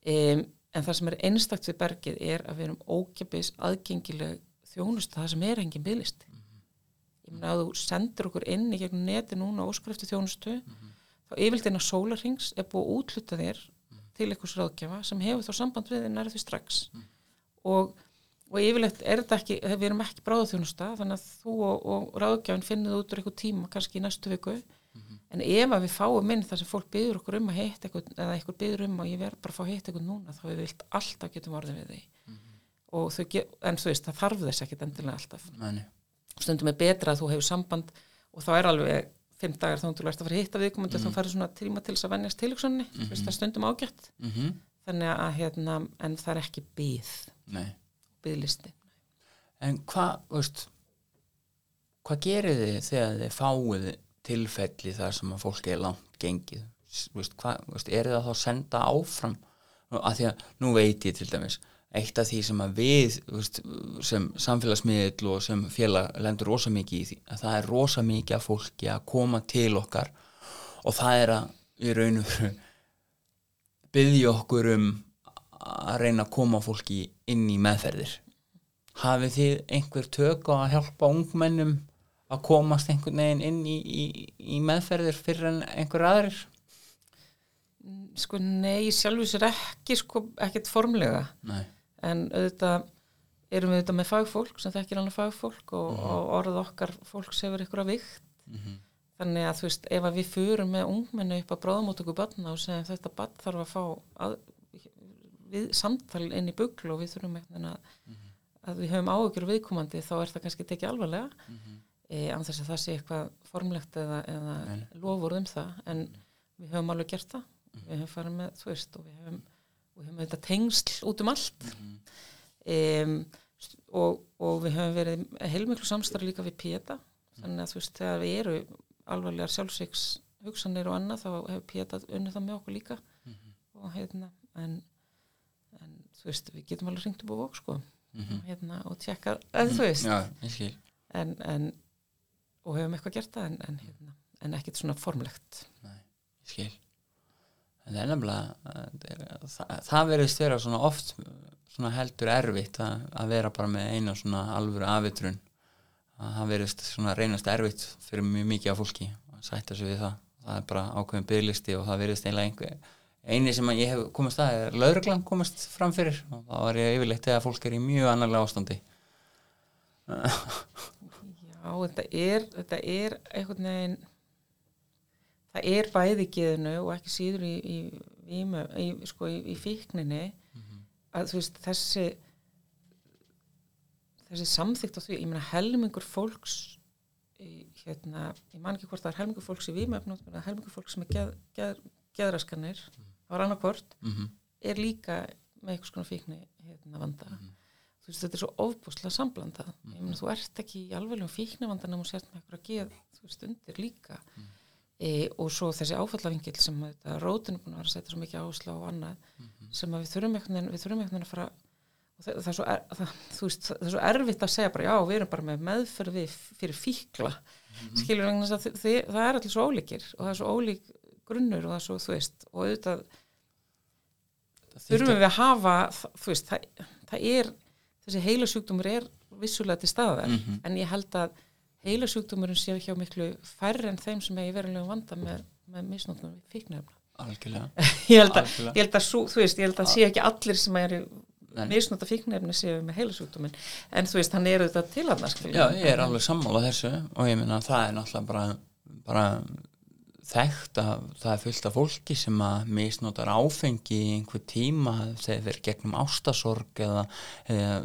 Um, 0.08 0.44
en 0.76 0.84
það 0.84 0.98
sem 0.98 1.10
er 1.10 1.18
einstakt 1.28 1.68
við 1.68 1.78
bergið 1.80 2.20
er 2.32 2.44
að 2.48 2.60
við 2.60 2.68
erum 2.68 2.82
ókipis 2.86 3.52
aðgengileg 3.56 4.38
þjónustu 4.72 5.18
það 5.18 5.30
sem 5.32 5.46
er 5.48 5.62
engin 5.62 5.84
bygglist 5.84 6.26
ég 7.28 7.34
meina 7.34 7.52
að 7.52 7.62
þú 7.62 7.80
sendir 7.80 8.28
okkur 8.28 8.46
inn 8.48 8.68
í 8.72 8.80
gegnum 8.80 9.06
neti 9.08 9.38
núna 9.38 9.66
óskriftu 9.68 10.08
þjónustu 10.08 10.58
þá 11.28 11.34
yfirleitt 11.36 11.68
inn 11.70 11.80
á 11.80 11.88
sólarhings 11.88 12.52
er 12.56 12.68
búið 12.68 12.84
að 12.84 12.98
útluta 12.98 13.38
þér 13.40 13.62
til 14.18 14.28
einhvers 14.28 14.56
ráðgjafa 14.58 15.00
sem 15.06 15.24
hefur 15.24 15.46
þá 15.46 15.58
samband 15.60 15.90
við 15.92 16.04
þér 16.04 16.14
nærið 16.14 16.36
því 16.36 16.42
strax 16.44 16.80
og, 17.68 17.96
og 18.50 18.58
yfirleitt 18.60 19.02
er 19.04 19.20
þetta 19.22 19.36
ekki, 19.36 19.56
við 19.76 19.82
erum 19.90 20.00
ekki 20.00 20.22
bráðaþjónusta 20.24 20.86
þannig 20.96 21.18
að 21.18 21.24
þú 21.42 21.54
og, 21.68 21.86
og 21.92 22.14
ráðgjafin 22.22 22.64
finnið 22.64 22.94
út 22.98 23.12
úr 23.12 23.18
eitthvað 23.20 23.36
tíma, 23.42 23.68
kannski 23.68 23.98
í 23.98 24.02
næstu 24.04 24.30
viku. 24.32 24.54
En 25.30 25.40
ef 25.44 25.70
að 25.76 25.82
við 25.84 25.92
fáum 25.92 26.30
inn 26.32 26.42
þar 26.42 26.58
sem 26.58 26.66
fólk 26.66 26.86
byður 26.90 27.18
okkur 27.20 27.34
um 27.36 27.48
að 27.52 27.58
hitta 27.60 27.88
eitthvað 27.88 28.06
eða 28.16 28.32
eitthvað 28.34 28.56
byður 28.62 28.82
um 28.86 29.00
að 29.00 29.10
ég 29.10 29.18
verð 29.20 29.38
bara 29.42 29.52
að 29.52 29.56
fá 29.58 29.62
að 29.64 29.68
hitta 29.72 29.90
eitthvað 29.90 30.06
núna 30.08 30.32
þá 30.32 30.44
við 30.48 30.56
vilt 30.62 30.84
alltaf 30.98 31.32
getum 31.34 31.56
orðið 31.58 31.76
við 31.76 31.90
því. 31.92 32.00
Og 32.96 33.10
þau, 33.12 33.24
ge- 33.28 33.44
en 33.68 33.76
þú 33.76 33.90
veist, 33.90 34.04
það 34.08 34.18
þarf 34.22 34.40
þess 34.46 34.62
ekkit 34.64 34.82
endilega 34.86 35.18
alltaf. 35.18 35.44
Meni. 35.58 35.84
stundum 36.40 36.68
er 36.68 36.72
betra 36.80 37.12
að 37.12 37.20
þú 37.20 37.28
hefur 37.32 37.44
samband 37.44 37.92
og 38.32 38.42
þá 38.42 38.50
er 38.58 38.66
alveg 38.70 39.08
fimm 39.38 39.54
dagar 39.58 39.78
þá 39.78 39.86
þú 39.92 40.08
ert 40.08 40.22
að 40.22 40.26
fara 40.26 40.36
að 40.36 40.42
hitta 40.42 40.58
viðkomandi 40.62 40.98
farir 41.14 41.30
svona 41.30 41.48
mm 42.88 43.02
-hmm. 43.02 43.08
það 43.18 43.28
er 43.28 43.36
stundum 43.36 43.64
að 48.24 48.34
hérna, 48.34 48.72
en 49.68 49.78
hvað, 49.88 50.20
veist, 50.32 50.66
hvað 52.06 52.20
gerir 52.26 52.60
þið 52.62 52.78
þegar 52.88 53.16
þið 53.22 53.34
fáið 53.38 53.88
tilfelli 54.28 54.94
þar 54.98 55.16
sem 55.16 55.32
að 55.34 55.42
fólk 55.46 55.70
er 55.72 55.82
langt 55.82 56.20
gengið? 56.22 56.62
Veist, 57.14 57.34
hvað, 57.40 57.64
veist, 57.72 57.90
er 57.92 58.10
það 58.12 58.28
þá 58.28 58.30
að 58.34 58.40
senda 58.42 58.84
áfram? 58.92 59.36
Af 59.88 60.18
því 60.18 60.28
að 60.28 60.46
nú 60.60 60.74
veit 60.76 61.04
ég 61.08 61.16
til 61.16 61.28
dæmis, 61.30 61.58
eitt 61.96 62.18
af 62.20 62.28
því 62.28 62.42
sem 62.44 62.58
að 62.60 62.72
við 62.76 63.18
veist, 63.32 63.60
sem 64.04 64.28
samfélagsmiðl 64.36 65.30
og 65.32 65.44
sem 65.44 65.62
félag 65.72 66.18
lendur 66.20 66.52
rosa 66.52 66.72
mikið 66.72 66.98
í 66.98 67.06
því, 67.08 67.20
að 67.32 67.44
það 67.44 67.58
er 67.58 67.68
rosa 67.72 68.04
mikið 68.04 68.36
af 68.36 68.48
fólki 68.50 68.90
að 68.92 69.06
koma 69.08 69.40
til 69.48 69.70
okkar 69.80 70.12
og 70.84 70.96
það 70.96 71.22
er 71.22 71.32
að 71.38 71.54
í 71.78 71.94
raun 71.96 72.20
og 72.20 72.32
veru 72.34 72.50
byggja 73.94 74.32
okkur 74.34 74.68
um 74.74 74.88
að 75.58 76.00
reyna 76.02 76.26
að 76.26 76.34
koma 76.34 76.60
fólki 76.64 77.00
inn 77.30 77.46
í 77.50 77.58
meðferðir. 77.62 78.18
Hafið 78.98 79.34
þið 79.36 79.54
einhver 79.76 80.10
tök 80.18 80.50
á 80.50 80.54
að 80.58 80.70
hjálpa 80.74 81.10
ungmennum 81.14 81.74
að 82.28 82.44
komast 82.48 82.90
einhvern 82.90 83.22
veginn 83.22 83.44
inn 83.46 83.60
í, 83.68 83.78
í, 83.78 84.04
í 84.56 84.60
meðferðir 84.64 85.16
fyrir 85.16 85.50
en 85.52 85.60
einhver 85.70 86.04
aðrir? 86.08 86.38
Sko 88.18 88.40
nei, 88.42 88.90
sjálfur 88.92 89.28
sér 89.30 89.48
ekki 89.48 89.96
sko, 89.96 90.26
ekkert 90.42 90.68
formlega. 90.68 91.22
Nei, 91.46 91.62
en 92.04 92.26
auðvitað 92.32 92.88
erum 93.54 93.72
við 93.72 93.78
auðvitað 93.78 93.98
með 94.00 94.10
fagfólk 94.10 94.60
sem 94.60 94.74
þekkir 94.74 95.00
annað 95.00 95.16
fagfólk 95.16 95.72
og, 95.78 96.02
og 96.04 96.34
orðið 96.40 96.60
okkar 96.64 96.92
fólks 97.08 97.40
hefur 97.46 97.64
ykkur 97.64 97.84
að 97.84 97.94
vikt 97.94 98.26
þannig 99.18 99.48
að 99.48 99.56
þú 99.58 99.66
veist, 99.66 99.88
ef 99.96 100.06
að 100.06 100.18
við 100.18 100.30
fyrum 100.34 100.74
með 100.74 100.92
ungmennu 100.92 101.40
upp 101.42 101.54
að 101.54 101.62
bráðmótöku 101.64 102.14
barna 102.16 102.52
og 102.52 102.60
segjum 102.62 102.86
þetta 102.86 103.14
barn 103.18 103.40
þarf 103.42 103.62
að 103.64 103.72
fá 103.72 103.82
að, 104.26 104.36
við, 105.52 105.68
samtal 105.76 106.24
inn 106.28 106.50
í 106.50 106.56
bugl 106.56 106.94
og 106.94 107.02
við 107.02 107.12
þurfum 107.14 107.36
eitthvað 107.40 107.68
að, 107.72 107.92
að 108.68 108.80
við 108.82 108.94
höfum 108.94 109.12
áhugjur 109.12 109.48
viðkomandi 109.52 110.02
þá 110.04 110.14
er 110.20 110.32
það 110.32 110.46
kannski 110.46 110.66
tekið 110.70 110.90
alvarlega. 110.92 111.44
Mm 111.48 111.58
-hmm. 111.58 111.76
e, 112.08 112.24
anþess 112.36 112.62
að 112.62 112.72
það 112.72 112.82
sé 112.84 112.96
eitthvað 112.96 113.30
formlegt 113.50 114.00
eða, 114.00 114.22
eða 114.34 114.56
lofur 115.04 115.38
um 115.38 115.48
það 115.48 115.84
en 115.86 116.02
við 116.58 116.74
höfum 116.74 116.94
alveg 116.94 117.12
gert 117.14 117.36
það. 117.36 117.46
Við 117.78 117.94
höfum 117.94 118.14
farið 118.14 118.36
með, 118.40 118.54
þú 118.58 118.70
veist, 118.72 118.96
og 118.96 119.06
við 119.06 119.22
höfum 119.22 119.42
við 119.98 120.06
höfum 120.06 120.22
þetta 120.22 120.40
tengsl 120.46 121.08
út 121.08 121.22
um 121.22 121.32
allt. 121.32 121.68
Um, 122.68 123.14
og, 123.96 124.22
og 124.38 124.62
við 124.64 124.76
höfum 124.78 124.96
verið 124.96 125.24
heilmiklu 125.52 125.88
samstarf 125.88 126.26
líka 126.26 126.46
við 126.46 126.58
PETA. 126.62 126.98
Þannig 127.38 127.62
að 127.64 127.72
þú 127.72 127.80
veist, 127.80 127.98
þegar 127.98 128.22
við 128.22 128.34
eru 128.42 128.56
alvarlegar 129.08 129.54
sjálfsvíks 129.54 130.04
hugsanir 130.46 130.90
og 130.90 130.98
annað 130.98 131.24
þá 131.24 131.30
hefur 131.34 131.64
PETA 131.72 132.00
unnið 132.06 132.36
það 132.36 132.46
með 132.46 132.56
okkur 132.58 132.76
líka. 132.76 132.98
Og 133.78 133.92
hérna 133.94 134.30
en 134.58 134.78
þú 136.18 136.30
veist, 136.30 136.50
við 136.54 136.66
getum 136.72 136.90
alveg 136.90 137.06
ringt 137.06 137.24
upp 137.24 137.32
á 137.32 137.36
vok 137.42 137.58
sko. 137.58 137.78
Og, 138.18 138.30
hérna, 138.48 138.80
og 138.88 138.96
tjekka, 138.98 139.36
en 139.60 139.70
þú 139.70 139.84
veist. 139.84 140.08
Já, 140.08 140.24
ég 140.42 140.52
skil. 140.54 140.72
En, 141.16 141.34
en 141.44 141.68
og 142.68 142.76
hefum 142.76 142.96
eitthvað 142.96 143.18
gert 143.18 143.34
það 143.36 143.48
en, 143.48 143.58
en, 143.68 143.80
hérna, 143.84 144.14
en 144.44 144.56
ekkert 144.58 144.80
svona 144.80 144.96
formlegt. 144.98 145.64
Nei, 145.84 145.96
ég 145.96 146.52
skil. 146.52 146.70
En 147.86 147.94
það 147.94 148.00
er 148.02 148.10
nefnilega 148.10 148.72
uh, 148.72 149.44
það, 149.48 149.74
það, 149.86 150.10
verðist 150.12 150.42
vera 150.42 150.58
svona 150.60 150.80
oft 150.88 151.14
svona 151.72 151.92
heldur 151.94 152.32
erfitt 152.32 152.80
að, 152.84 153.06
að 153.22 153.32
vera 153.32 153.52
bara 153.54 153.72
með 153.72 153.92
eina 153.94 154.16
svona 154.18 154.42
alvöru 154.56 154.88
afitrun. 154.90 155.38
Að 156.18 156.36
það 156.40 156.52
verðist 156.52 156.84
svona 156.88 157.14
reynast 157.14 157.48
erfitt 157.48 157.84
fyrir 158.02 158.26
mjög 158.26 158.48
mikið 158.52 158.72
af 158.72 158.80
fólki 158.82 159.08
að 159.08 159.44
sætta 159.46 159.78
sig 159.78 159.92
við 159.92 160.00
það. 160.02 160.16
Það 160.44 160.60
er 160.60 160.68
bara 160.72 160.84
ákveðin 160.98 161.28
bygglisti 161.28 161.76
og 161.78 161.84
það 161.86 162.02
verðist 162.02 162.26
einlega 162.28 162.50
einhver 162.50 162.94
eini 163.24 163.52
sem 163.56 163.70
ég 163.76 163.92
hef 163.92 164.04
komast 164.16 164.40
að 164.42 164.58
er 164.66 164.78
lauruglan 164.78 165.24
komast 165.26 165.64
fram 165.72 165.94
fyrir 165.96 166.20
og 166.30 166.44
það 166.46 166.62
var 166.66 166.80
ég 166.80 166.98
yfirleitt 166.98 167.26
þegar 167.26 167.44
fólk 167.44 167.66
er 167.68 167.76
í 167.76 167.80
mjög 167.82 168.12
annarlega 168.12 168.44
ástandi. 168.46 168.78
Já, 170.08 171.72
þetta 171.72 172.04
er, 172.16 172.46
þetta 172.54 172.78
er 172.80 173.18
einhvern 173.34 173.68
veginn 173.68 173.98
það 175.52 175.68
er 175.74 175.90
bæði 175.92 176.28
geðinu 176.38 176.74
og 176.84 176.94
ekki 176.94 177.12
síður 177.12 177.44
í, 177.48 177.54
í, 177.58 177.76
í, 178.28 178.40
í, 178.84 178.88
sko, 179.10 179.28
í, 179.28 179.42
í 179.52 179.58
fíkninni 179.58 180.24
að 181.16 181.30
þú 181.32 181.38
veist 181.40 181.60
þessi 181.64 182.06
þessi 184.28 184.48
samþygt 184.48 184.98
á 184.98 185.00
því, 185.00 185.20
ég 185.22 185.28
meina 185.30 185.44
helmingur 185.52 186.04
fólks 186.04 186.56
hérna, 187.84 188.32
ég 188.52 188.60
man 188.60 188.76
ekki 188.76 188.88
hvort 188.90 189.04
það 189.04 189.12
er 189.12 189.20
helmingur 189.22 189.44
fólks 189.46 189.70
í 189.70 189.74
vímöfnum, 189.76 190.18
helmingur 190.44 190.74
fólks 190.74 190.98
með 190.98 191.12
geð, 191.14 191.30
geð, 191.56 191.80
geðraskanir, 192.18 192.82
það 192.98 193.34
var 193.34 193.46
annarkvort 193.46 193.96
mm 194.02 194.28
er 194.64 194.80
líka 194.80 195.22
með 195.62 195.74
eitthvað 195.74 195.90
svona 195.92 196.08
fíkni 196.08 196.38
hérna 196.66 197.02
vanda. 197.02 197.38
Þú 198.02 198.12
veist 198.12 198.24
þetta 198.24 198.38
er 198.38 198.42
svo 198.42 198.50
ofbúslega 198.64 199.12
samblandað 199.14 199.68
meina 199.84 200.16
þú 200.18 200.30
ert 200.32 200.62
ekki 200.62 200.86
í 200.86 200.96
alveglega 200.96 201.30
fíknivanda 201.32 201.90
nema 201.90 202.06
þú 202.06 202.12
sért 202.12 202.30
með 202.30 202.40
eitthvað 202.40 202.58
að 202.58 202.66
geða 202.70 203.02
þú 203.18 203.28
veist 203.28 203.46
undir 203.48 203.80
líka. 203.82 204.18
E, 204.98 205.10
og 205.38 205.52
svo 205.54 205.70
þessi 205.70 205.94
áfallavingil 205.94 206.56
sem 206.58 206.78
þetta 206.82 207.18
rótin 207.22 207.58
er 207.58 207.62
búin 207.62 207.76
að 207.76 207.82
vera 207.84 207.90
að 207.90 207.94
setja 207.94 208.12
svo 208.14 208.22
mikið 208.22 208.40
áherslu 208.40 208.74
á 208.74 208.78
og 208.78 208.86
annað 208.88 209.34
sem 209.78 209.94
að 209.94 210.02
við 210.02 210.12
þurfum 210.14 210.38
veginn 210.38 210.70
við 210.72 210.82
þurfum 210.82 211.02
veginn 211.04 211.26
að 211.26 211.30
fara 211.30 211.44
það, 212.18 212.40
það, 212.42 212.48
er 212.48 212.72
er, 212.72 212.82
það, 212.98 213.12
veist, 213.44 213.68
það 213.68 213.86
er 213.86 213.94
svo 213.94 214.02
erfitt 214.10 214.42
að 214.42 214.54
segja 214.56 214.72
bara 214.74 214.88
já 214.88 214.96
við 214.98 215.18
erum 215.20 215.32
bara 215.36 215.48
með 215.52 215.64
meðferð 215.68 216.20
fyrir 216.58 216.80
fíkla. 216.80 217.32
Skilur 217.94 218.26
vegna 218.26 218.48
þess 218.48 218.56
að 218.56 218.80
þið, 218.82 218.96
það 219.06 219.24
er 219.28 219.36
allir 219.38 219.52
svo 219.54 219.68
ólíkir 219.68 220.06
og 220.16 220.24
það 220.24 220.32
er 220.32 220.38
svo 220.40 220.54
ólík 220.56 220.88
grunnur 221.28 221.66
og 221.66 221.72
það 221.72 221.78
er 221.78 221.86
svo 221.86 221.98
þú 222.02 222.14
veist 222.14 222.48
og 222.50 222.60
auðvitað 222.64 223.04
þurfum 224.88 225.14
við 225.14 225.28
að 225.28 225.36
hafa 225.38 225.76
þú 225.94 226.32
veist, 226.32 226.52
það, 226.52 226.86
það 227.10 227.28
er 227.34 227.52
þessi 228.06 228.24
heilasjúkdómur 228.28 228.90
er 228.92 229.08
vissulega 229.38 229.82
til 229.82 229.92
staðar 229.92 230.32
en 230.32 230.78
ég 230.78 230.90
held 230.90 231.18
að 231.18 231.34
heilasjúkdómurinn 231.86 232.58
sé 232.58 232.76
hjá 232.82 232.94
miklu 232.98 233.32
færri 233.46 233.90
en 233.90 234.00
þeim 234.00 234.22
sem 234.24 234.38
er 234.40 234.50
í 234.50 234.54
verulegum 234.56 234.90
vanda 234.90 235.18
með, 235.18 235.44
með 235.70 235.92
misnóknum 235.92 236.38
fíknefna 236.52 236.98
algjörlega. 237.18 237.68
Ég 238.12 238.22
held 238.22 238.36
að, 238.38 238.52
ég 238.68 238.78
held 238.84 238.94
að, 238.94 239.04
sú, 239.04 239.24
þú 239.30 239.42
veist, 239.42 239.58
ég 239.58 239.66
held 239.68 239.80
að 239.82 239.90
sé 239.90 240.04
ekki 240.06 240.22
allir 240.22 240.58
sem 240.58 240.76
eru 240.78 241.00
Nei. 241.58 241.64
misnóta 241.72 242.06
fíknefni 242.06 242.54
séu 242.54 242.76
með 242.86 243.00
heilasjúkdóminn. 243.00 243.56
En 243.98 244.08
þú 244.08 244.20
veist, 244.20 244.36
hann 244.36 244.46
er 244.46 244.62
auðvitað 244.62 244.92
til 244.92 245.06
hann 245.08 245.54
Já, 245.56 245.64
ég 245.74 245.88
er 245.90 246.02
alveg 246.04 246.22
sammála 246.22 246.62
þessu 246.68 246.92
og 246.94 247.30
ég 247.30 247.40
meina 247.40 247.58
það 247.64 247.86
er 247.88 247.96
náttúrulega 247.96 248.28
bara, 248.28 248.44
bara 249.08 249.24
þekkt 250.28 250.78
að 250.82 251.04
það 251.22 251.30
er 251.32 251.40
fullt 251.42 251.66
af 251.68 251.76
fólki 251.78 252.16
sem 252.18 252.42
að 252.44 252.72
misnotar 252.78 253.30
áfengi 253.32 253.96
í 253.96 254.10
einhver 254.18 254.42
tíma 254.50 254.94
þegar 255.22 255.46
þeir 255.46 255.60
gegnum 255.68 255.96
ástasorg 256.02 256.82
eða, 256.84 257.04
eða 257.54 257.78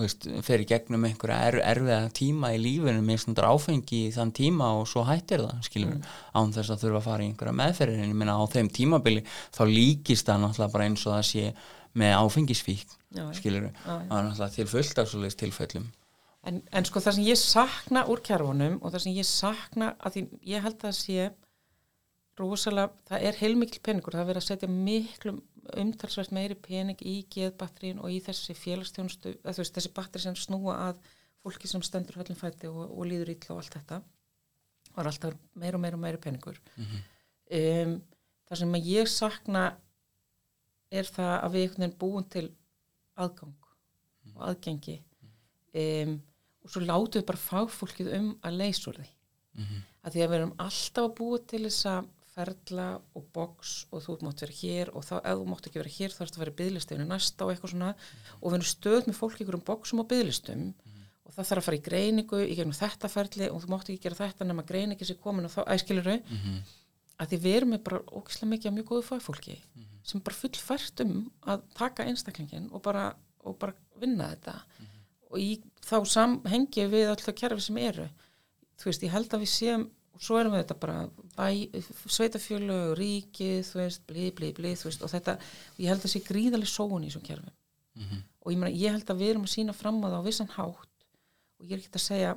veist, 0.00 0.26
fer 0.46 0.64
í 0.64 0.68
gegnum 0.72 1.06
einhverja 1.06 1.38
er, 1.50 1.60
erfiða 1.74 2.00
tíma 2.16 2.52
í 2.56 2.60
lífinu 2.64 3.04
misnotar 3.06 3.48
áfengi 3.52 4.02
í 4.08 4.12
þann 4.16 4.34
tíma 4.34 4.72
og 4.80 4.88
svo 4.90 5.06
hættir 5.06 5.44
það 5.46 5.62
skilur, 5.68 5.96
án 6.34 6.52
þess 6.56 6.74
að 6.74 6.82
þurfa 6.82 7.02
að 7.02 7.08
fara 7.10 7.22
í 7.22 7.30
einhverja 7.30 7.58
meðferðin, 7.62 8.10
ég 8.10 8.18
meina 8.18 8.34
á 8.34 8.44
þeim 8.50 8.72
tímabili 8.80 9.24
þá 9.54 9.62
líkist 9.70 10.26
það 10.26 10.42
náttúrulega 10.42 10.74
bara 10.74 10.90
eins 10.90 11.06
og 11.06 11.14
það 11.14 11.26
sé 11.30 11.54
með 11.96 12.18
já. 13.14 13.24
skilur, 13.38 13.70
það 13.86 14.02
er 14.02 14.26
náttúrulega 14.26 14.52
til 14.58 14.68
fullt 14.74 15.00
af 15.00 15.08
svoleiðis 15.10 15.40
tilfellum. 15.40 15.88
En, 16.46 16.60
en 16.70 16.86
sko 16.86 17.00
það 17.02 17.16
sem 17.16 17.26
ég 17.26 17.38
sakna 17.40 18.04
úr 18.10 18.20
kjærfunum 18.26 18.78
og 18.78 18.92
það 18.94 19.02
sem 19.02 19.16
ég 19.16 19.26
sakna 19.26 19.94
að 19.98 20.16
því 20.16 20.22
ég 20.52 20.66
held 20.66 20.84
að 20.86 20.94
sé 20.94 21.30
rosalega, 22.38 22.92
það 23.08 23.28
er 23.28 23.38
heilmikil 23.40 23.82
peningur, 23.84 24.16
það 24.16 24.24
er 24.24 24.30
verið 24.30 24.42
að 24.42 24.48
setja 24.50 24.68
miklu 24.72 25.36
umtalsvert 25.82 26.34
meiri 26.36 26.56
pening 26.62 27.00
í 27.02 27.14
geðbatterín 27.32 28.02
og 28.02 28.12
í 28.12 28.20
þessi 28.22 28.54
félagstjónustu, 28.54 29.36
þessi 29.42 29.92
batteri 29.96 30.26
sem 30.26 30.36
snúa 30.38 30.76
að 30.90 31.00
fólki 31.42 31.70
sem 31.70 31.82
stendur 31.82 32.20
höllum 32.20 32.38
fæti 32.38 32.68
og, 32.70 32.84
og 32.90 33.08
líður 33.08 33.32
ítla 33.34 33.56
og 33.56 33.62
allt 33.62 33.78
þetta 33.78 34.02
það 34.96 35.02
er 35.02 35.10
alltaf 35.10 35.34
meira 35.60 35.76
og 35.76 35.82
meira 35.82 35.98
og 35.98 36.02
meira 36.02 36.20
peningur. 36.22 36.60
Um, 37.56 37.98
það 38.48 38.60
sem 38.62 38.78
að 38.78 38.88
ég 38.90 39.10
sakna 39.12 39.64
er 40.90 41.10
það 41.10 41.34
að 41.34 41.56
við 41.56 41.66
einhvern 41.66 41.84
veginn 41.84 41.98
búum 42.00 42.28
til 42.32 42.46
aðgang 43.16 43.68
og 44.34 44.46
aðgengi. 44.48 44.96
Um, 45.76 46.16
og 46.64 46.72
svo 46.72 46.82
látum 46.82 47.20
við 47.20 47.28
bara 47.28 47.44
fagfólkið 47.44 48.12
um 48.16 48.32
að 48.40 48.58
leysa 48.62 48.90
úr 48.90 49.00
því. 49.02 49.10
Mhm. 49.56 49.84
að 50.04 50.12
því 50.12 50.20
að 50.20 50.28
við 50.28 50.36
erum 50.36 50.56
alltaf 50.60 51.04
að 51.06 51.14
búa 51.16 51.38
til 51.48 51.62
þessa 51.64 51.92
ferla 52.36 52.86
og 53.16 53.24
box 53.32 53.86
og 53.90 54.02
þú 54.04 54.16
mátt 54.26 54.42
vera 54.44 54.56
hér 54.60 54.90
og 54.92 55.04
þá 55.08 55.14
ef 55.22 55.38
þú 55.40 55.46
mátt 55.48 55.66
ekki 55.70 55.80
vera 55.80 55.92
hér 55.96 56.12
þá 56.14 56.20
ertu 56.26 56.36
að 56.36 56.42
vera 56.44 56.52
í 56.52 56.58
byðlistöfinu 56.60 57.06
næsta 57.08 57.46
og 57.46 57.52
eitthvað 57.54 57.72
svona. 57.72 57.92
Og 58.42 58.50
við 58.52 58.56
erum 58.58 58.68
stöð 58.70 59.06
með 59.08 59.16
fólk 59.20 59.38
í 59.40 59.44
einhverjum 59.44 59.64
boxum 59.70 60.02
og 60.04 60.08
byðlistum 60.10 60.66
og 61.26 61.32
það 61.34 61.48
þarf 61.48 61.62
að 61.62 61.66
fara 61.66 61.78
í 61.80 61.84
greiningu 61.88 62.40
í 62.44 62.54
gegnum 62.58 62.76
þetta 62.76 63.08
ferli 63.10 63.48
og 63.50 63.62
þú 63.64 63.70
mátt 63.72 63.88
ekki 63.90 64.02
gera 64.04 64.18
þetta 64.20 64.46
nema 64.46 64.62
greiningi 64.68 65.08
sér 65.08 65.18
komin 65.24 65.48
og 65.48 65.54
þá 65.56 65.62
æskilur 65.74 66.04
þau 66.06 66.18
Mhm. 66.30 66.60
að 67.18 67.28
því 67.32 67.38
við 67.46 67.56
erum 67.56 67.78
bara 67.82 67.98
ógislega 68.12 68.50
mikið 68.52 68.66
af 68.70 68.74
mjög 68.76 68.88
góðu 68.92 69.04
fagfólki 69.08 69.56
sem 70.04 70.20
er 70.20 70.24
bara 70.28 70.36
fullfært 70.36 71.00
um 71.00 71.30
að 71.46 71.62
taka 71.74 72.04
einstaklingin 72.04 72.68
og 72.72 72.82
bara, 72.82 73.14
og 73.44 73.58
bara 73.58 73.72
vinna 73.98 74.28
þetta. 74.36 74.60
Og 75.32 75.38
í 75.40 75.62
þá 75.82 75.96
samhengi 76.06 76.84
við 76.92 77.08
öll 77.10 77.16
það 77.24 77.34
kerfi 77.40 77.60
sem 77.64 77.76
eru. 77.78 78.08
Þú 78.78 78.84
veist, 78.84 79.02
ég 79.02 79.10
held 79.10 79.28
að 79.34 79.40
við 79.42 79.50
séum 79.50 79.90
og 80.16 80.24
svo 80.24 80.40
erum 80.40 80.56
við 80.56 80.64
þetta 80.64 80.78
bara 80.80 80.96
bæ, 81.36 81.46
sveitafjölu, 82.16 82.80
ríkið, 82.98 83.60
þú 83.68 83.80
veist 83.82 84.04
blí, 84.08 84.30
blí, 84.36 84.50
blí, 84.56 84.72
þú 84.80 84.88
veist, 84.88 85.04
og 85.04 85.12
þetta 85.12 85.36
ég 85.76 85.92
held 85.92 86.04
að 86.08 86.12
sé 86.14 86.22
gríðaleg 86.24 86.72
sóun 86.72 87.04
í 87.04 87.10
þessum 87.10 87.26
kerfum. 87.28 87.54
Mhm. 87.96 88.18
og 88.44 88.52
ég, 88.52 88.58
meina, 88.60 88.76
ég 88.76 88.92
held 88.92 89.08
að 89.08 89.22
við 89.22 89.30
erum 89.32 89.46
að 89.46 89.54
sína 89.54 89.72
fram 89.72 90.02
á 90.04 90.06
það 90.06 90.20
á 90.20 90.26
vissan 90.26 90.52
hátt 90.52 91.06
og 91.56 91.64
ég 91.64 91.72
er 91.72 91.80
ekki 91.80 91.96
að 91.96 92.02
segja 92.04 92.32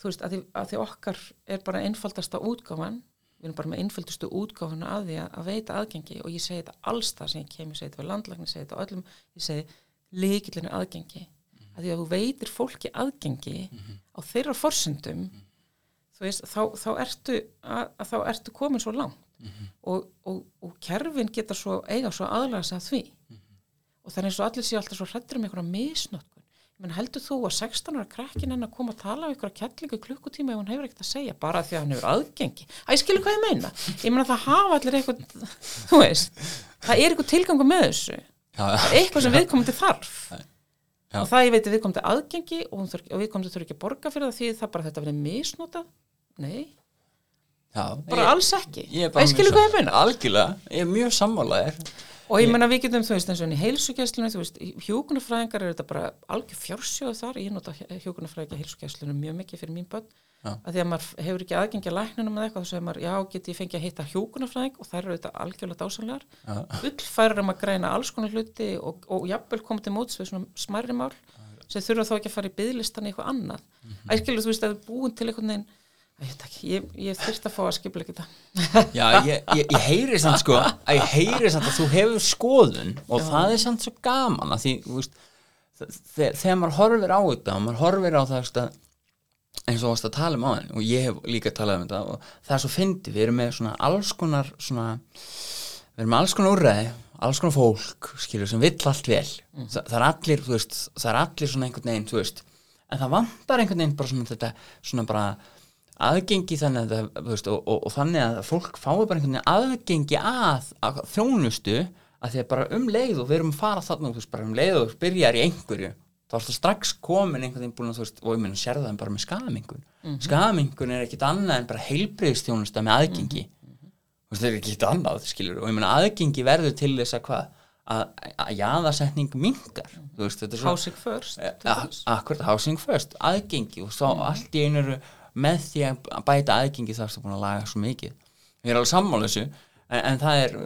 þú 0.00 0.08
veist, 0.08 0.24
að 0.24 0.32
því, 0.32 0.40
að 0.58 0.66
því 0.70 0.80
okkar 0.82 1.20
er 1.46 1.62
bara 1.66 1.82
einfaldasta 1.86 2.40
útgáfan 2.42 2.98
við 3.40 3.48
erum 3.48 3.56
bara 3.56 3.70
með 3.72 3.82
einföldustu 3.84 4.28
útgáfuna 4.36 4.88
að 4.96 5.06
því 5.08 5.18
að, 5.22 5.28
að 5.38 5.46
veita 5.48 5.76
aðgengi 5.80 6.16
og 6.20 6.34
ég 6.34 6.42
segi 6.44 6.60
þetta 6.60 6.74
alls 6.92 7.12
það 7.16 7.30
sem 7.32 7.44
ég 7.44 7.52
kem, 7.54 7.70
ég 7.70 7.78
segi 7.78 7.88
þetta 7.88 8.02
við 8.02 8.10
landlækni, 8.10 8.46
ég 8.46 8.52
segi 8.52 8.64
þetta 8.64 8.80
öllum, 8.84 9.04
ég 9.38 9.46
segi 9.46 9.62
líkillinu 10.24 10.72
aðgengi. 10.76 11.22
Að 11.70 11.84
því 11.84 11.92
að 11.94 12.02
þú 12.02 12.06
veitir 12.10 12.50
fólki 12.52 12.90
aðgengi 13.00 13.56
á 14.12 14.20
þeirra 14.26 14.56
forsendum 14.58 15.22
þú 15.30 15.49
veist, 16.26 16.44
þá, 16.48 16.60
þá 16.76 16.90
ertu 17.04 17.36
að, 17.62 17.86
að 17.96 18.10
þá 18.10 18.16
ertu 18.32 18.54
komin 18.56 18.82
svo 18.82 18.92
langt. 18.96 19.18
Og, 19.88 20.10
og, 20.28 20.42
og 20.60 20.74
kerfin 20.84 21.30
geta 21.32 21.56
svo 21.56 21.78
eiga 21.88 22.10
svo 22.12 22.26
aðlaga 22.28 22.66
sig 22.66 22.76
að 22.76 22.88
því. 22.90 23.00
Og 24.04 24.12
það 24.12 24.20
er 24.20 24.28
eins 24.28 24.40
og 24.40 24.46
allir 24.48 24.66
séu 24.66 24.78
alltaf 24.80 24.98
svo 24.98 25.06
hrættur 25.08 25.38
um 25.40 25.46
einhverja 25.46 25.64
misnotkun. 25.70 26.44
Ég 26.80 26.84
menn 26.84 26.96
heldur 26.96 27.24
þú 27.24 27.38
að 27.48 27.54
16 27.58 27.96
ára 27.96 28.06
krakkin 28.08 28.52
henn 28.54 28.64
að 28.64 28.74
koma 28.76 28.92
að 28.94 29.02
tala 29.02 29.28
um 29.28 29.32
einhverja 29.34 29.56
kettlingu 29.62 29.98
klukkutíma 30.00 30.54
ef 30.54 30.60
hún 30.60 30.70
hefur 30.72 30.86
ekkert 30.88 31.02
að 31.04 31.10
segja 31.10 31.34
bara 31.40 31.60
því 31.64 31.76
að 31.76 31.82
hann 31.82 31.94
hefur 31.96 32.08
aðgengi? 32.12 32.68
Að 32.86 32.94
ég 32.96 33.02
skilur 33.02 33.24
hvað 33.24 33.36
ég 33.36 33.42
meina? 33.46 33.72
Ég 34.00 34.14
meina 34.14 34.28
það 34.28 34.46
hafa 34.46 34.78
allir 34.78 34.96
eitthvað 35.00 35.48
þú 35.90 36.00
veist, 36.00 36.40
það 36.86 37.02
er 37.02 37.10
eitthvað 37.10 37.28
tilgangu 37.34 37.66
með 37.68 37.84
þessu. 37.88 38.16
Eitthvað 38.96 39.26
sem 39.26 39.36
viðkomandi 39.36 39.76
þarf. 39.76 40.14
Já. 41.10 41.20
og 41.24 41.26
það 41.26 41.44
ég 41.44 41.52
veit 41.56 41.64
að 41.66 41.72
viðkomandi 41.74 42.02
aðgengi 42.06 42.60
og, 42.70 42.82
og 42.86 43.20
viðkomandi 43.24 43.50
þurfi 43.50 43.66
ekki 43.66 43.74
að 43.74 43.82
borga 43.82 44.12
fyrir 44.14 44.28
það 44.28 44.36
því 44.36 44.50
það 44.60 44.72
bara 44.76 44.84
þetta 44.86 45.02
verið 45.02 45.16
misnotað 45.24 45.86
nei, 46.40 46.62
já, 47.74 47.84
bara 48.06 48.22
ég, 48.24 48.30
alls 48.34 48.52
ekki. 48.60 48.86
mjög 49.40 49.52
hvað 49.56 49.66
ég 49.68 49.74
meina? 49.78 49.98
Algjörlega, 50.04 50.56
ég 50.70 50.86
er 50.86 50.90
mjög 50.90 51.12
sammálaðir 51.18 51.76
og 52.30 52.38
ég 52.38 52.46
Ég- 52.46 52.52
meina 52.54 52.68
við 52.70 52.82
getum 52.86 53.04
þú 53.06 53.14
veist 53.16 53.30
eins 53.32 53.40
og 53.42 53.50
í 53.50 53.60
veist, 54.44 54.58
hjókunarfræðingar 54.86 55.62
er 55.62 55.72
þetta 55.74 55.86
bara 55.86 56.10
algjör 56.30 56.60
fjársjóð 56.64 57.16
þar, 57.20 57.38
ég 57.42 57.54
nota 57.54 57.74
hjókunarfræðingar 57.74 58.60
heilsugæslunum 58.62 59.18
mjög 59.24 59.38
mikið 59.40 59.62
fyrir 59.64 59.74
mín 59.74 59.88
börn. 59.90 60.06
Að 60.40 60.72
því 60.72 60.80
að 60.80 60.86
maður 60.88 61.08
hefur 61.20 61.42
ekki 61.44 61.56
aðgengi 61.60 61.90
að 61.90 61.96
læknunum 61.98 62.32
með 62.32 62.44
eitthvað 62.46 62.62
þá 62.64 62.70
segir 62.70 62.84
maður, 62.86 63.00
já, 63.04 63.14
geti 63.34 63.50
ég 63.52 63.56
fengið 63.58 63.76
að 63.76 63.82
hitta 63.84 64.06
hjókunarfræðing 64.08 64.78
og 64.80 64.86
þær 64.88 65.00
eru 65.02 65.16
þetta 65.18 65.32
algjörlega 65.42 65.80
dásanlegar 65.82 66.22
Já. 66.46 66.54
fullfærar 66.80 67.42
um 67.42 67.52
að 67.52 67.58
græna 67.60 67.90
alls 67.92 68.12
konar 68.16 68.32
hluti 68.32 68.68
og, 68.80 69.04
og 69.12 69.26
jafnvel 69.28 69.60
komið 69.66 69.84
til 69.84 69.92
móts 69.98 70.16
við 70.16 70.30
svona 70.30 70.48
smærri 70.56 70.96
mál 70.96 71.12
sem 71.68 71.84
þurfa 71.84 72.06
þá 72.08 72.14
ekki 72.16 72.30
að 72.30 72.36
fara 72.38 72.48
í 72.48 72.56
byðlistan 72.56 73.04
í 73.04 73.12
eitthvað 73.12 73.28
annað. 73.34 73.60
Mm 73.60 73.90
-hmm. 73.92 74.14
æskilu 74.16 74.40
þú 74.40 74.50
veist 74.50 74.64
að 74.64 74.78
búin 74.88 75.14
til 75.14 75.28
einhvern 75.28 75.52
veginn 75.52 75.66
ég, 76.20 76.44
ég, 76.68 76.86
ég 77.08 77.18
þyrst 77.20 77.46
að 77.48 77.54
fá 77.54 77.62
að 77.66 77.74
skipla 77.78 78.04
ekki 78.04 78.14
þetta 78.18 78.84
Já, 78.98 79.06
ég, 79.24 79.42
ég, 79.56 79.64
ég 79.72 79.86
heyri 79.86 80.20
samt 80.20 80.42
sko 80.42 80.58
að 80.60 80.98
ég 80.98 81.08
heyri 81.14 81.50
samt 81.54 81.68
að 81.70 81.78
þú 81.78 81.86
hefur 81.94 82.24
skoðun 82.26 82.92
og 83.08 83.24
það 83.30 83.54
er 83.56 83.62
samt 83.64 83.86
svo 83.86 83.92
gaman 84.04 84.52
að 84.56 84.64
því, 84.66 84.74
veist 84.98 85.18
þe- 85.80 86.32
þegar 86.36 86.60
maður 86.60 86.76
horfir 86.80 87.14
á 87.16 87.20
þetta 87.24 87.56
og 87.56 87.64
maður 87.66 87.80
horfir 87.84 88.18
á 88.20 88.22
það 88.28 88.42
veist, 88.42 88.60
að, 88.60 88.78
eins 89.70 89.84
og 89.86 89.96
að 89.96 90.12
tala 90.18 90.36
um 90.40 90.44
á 90.44 90.50
þenn 90.58 90.74
og 90.76 90.84
ég 90.86 91.06
hef 91.08 91.22
líka 91.30 91.54
talað 91.56 91.78
um 91.80 91.86
þetta 91.86 92.02
og 92.14 92.26
það 92.48 92.56
er 92.58 92.64
svo 92.66 92.72
fyndi, 92.74 93.14
við 93.14 93.24
erum 93.26 93.40
með 93.40 93.54
svona 93.56 93.72
alls 93.88 94.12
konar 94.20 94.50
svona, 94.60 94.88
við 95.96 96.04
erum 96.04 96.12
með 96.14 96.20
alls 96.24 96.36
konar 96.36 96.54
úrræði 96.58 96.90
alls 97.20 97.40
konar 97.42 97.52
fólk, 97.52 98.06
skilur, 98.16 98.48
sem 98.48 98.60
vill 98.62 98.78
allt 98.88 99.08
vel. 99.10 99.26
Þa, 99.68 99.82
það 99.84 99.96
er 99.98 100.04
allir, 100.06 100.40
þú 100.46 100.54
veist 100.54 100.76
það 100.96 101.08
er 101.10 101.18
allir 101.20 101.50
svona 101.52 101.66
einhvern 101.68 101.90
veginn, 101.90 102.06
þú 102.08 102.16
veist 102.16 102.38
en 102.90 103.00
það 103.02 103.10
vantar 103.12 103.60
einhvern 103.60 103.82
veginn 103.82 103.96
bara 103.98 104.08
svona 104.12 104.28
þetta 104.30 104.48
svona 104.80 105.04
bara 105.10 105.24
aðgengi 106.08 106.58
þannig 106.60 106.82
að, 106.82 106.92
það, 106.92 107.24
veist, 107.30 107.48
og, 107.50 107.62
og, 107.64 107.80
og 107.86 107.94
þannig 107.94 108.24
að 108.24 108.38
fólk 108.48 108.78
fái 108.80 108.92
bara 108.92 109.18
einhvern 109.18 109.36
veginn 109.36 109.50
aðgengi 109.54 110.20
að, 110.20 110.70
að 110.86 111.02
þjónustu 111.12 111.76
að 112.20 112.34
því 112.34 112.42
að 112.42 112.48
bara 112.52 112.68
um 112.76 112.86
leið 112.92 113.20
og 113.20 113.28
við 113.28 113.38
erum 113.38 113.52
að 113.54 113.60
fara 113.60 113.84
þarna 113.84 114.12
veist, 114.16 114.30
bara 114.32 114.46
um 114.46 114.56
leið 114.56 114.78
og 114.80 114.90
þú 114.90 114.98
byrjar 115.04 115.38
í 115.38 115.44
einhverju 115.46 115.92
þá 116.30 116.36
ertu 116.38 116.54
strax 116.54 116.92
komin 117.02 117.44
einhvern 117.44 117.64
veginn 117.64 117.76
búin 117.78 117.92
að 117.92 118.00
þú 118.00 118.04
veist, 118.04 118.20
og 118.24 118.34
ég 118.36 118.42
meina 118.44 118.60
sér 118.60 118.80
það 118.80 118.98
bara 119.00 119.14
með 119.14 119.24
skamingun 119.26 119.86
mm 120.04 120.18
skamingun 120.24 120.92
er 120.94 121.04
ekkit 121.04 121.24
annað 121.26 121.58
en 121.58 121.66
bara 121.68 121.82
heilbreyðstjónusta 121.84 122.80
með 122.86 122.94
aðgengi. 123.02 123.42
Þú 123.44 124.32
veist, 124.32 124.42
það 124.42 124.50
er 124.50 124.58
ekkit 124.60 124.84
annað, 124.88 125.26
skilur 125.28 125.58
og 125.60 125.68
ég 125.68 125.76
meina 125.76 125.90
aðgengi 125.98 126.44
verður 126.46 126.76
til 126.78 126.92
þess 126.96 127.18
að 127.18 127.26
hvað? 127.26 127.56
Að, 127.90 128.02
jaðarsetning 128.54 129.32
mingar 129.34 129.88
veist, 130.16 130.40
þetta 130.40 130.56
er 130.56 130.60
svo 130.60 130.72
housing 130.72 130.98
first 131.00 131.40
dæmis. 131.64 132.02
akkurat, 132.06 132.44
housing 132.46 132.78
first, 132.78 133.16
aðgengi 133.18 133.82
og 133.82 133.90
svo 133.92 134.12
allt 134.22 134.54
í 134.54 134.62
einu 134.68 134.84
eru 134.84 134.98
með 135.34 135.64
því 135.66 135.86
að 135.86 136.22
bæta 136.26 136.58
aðgengi 136.60 136.96
þar 136.96 137.12
sem 137.14 137.24
búin 137.24 137.36
að 137.36 137.44
laga 137.44 137.66
svo 137.70 137.82
mikið. 137.84 138.14
Ég 138.60 138.72
er 138.72 138.78
alveg 138.78 138.90
sammála 138.90 139.28
þessu 139.28 139.46
en, 139.46 140.00
en 140.00 140.20
það, 140.20 140.44
er, 140.44 140.56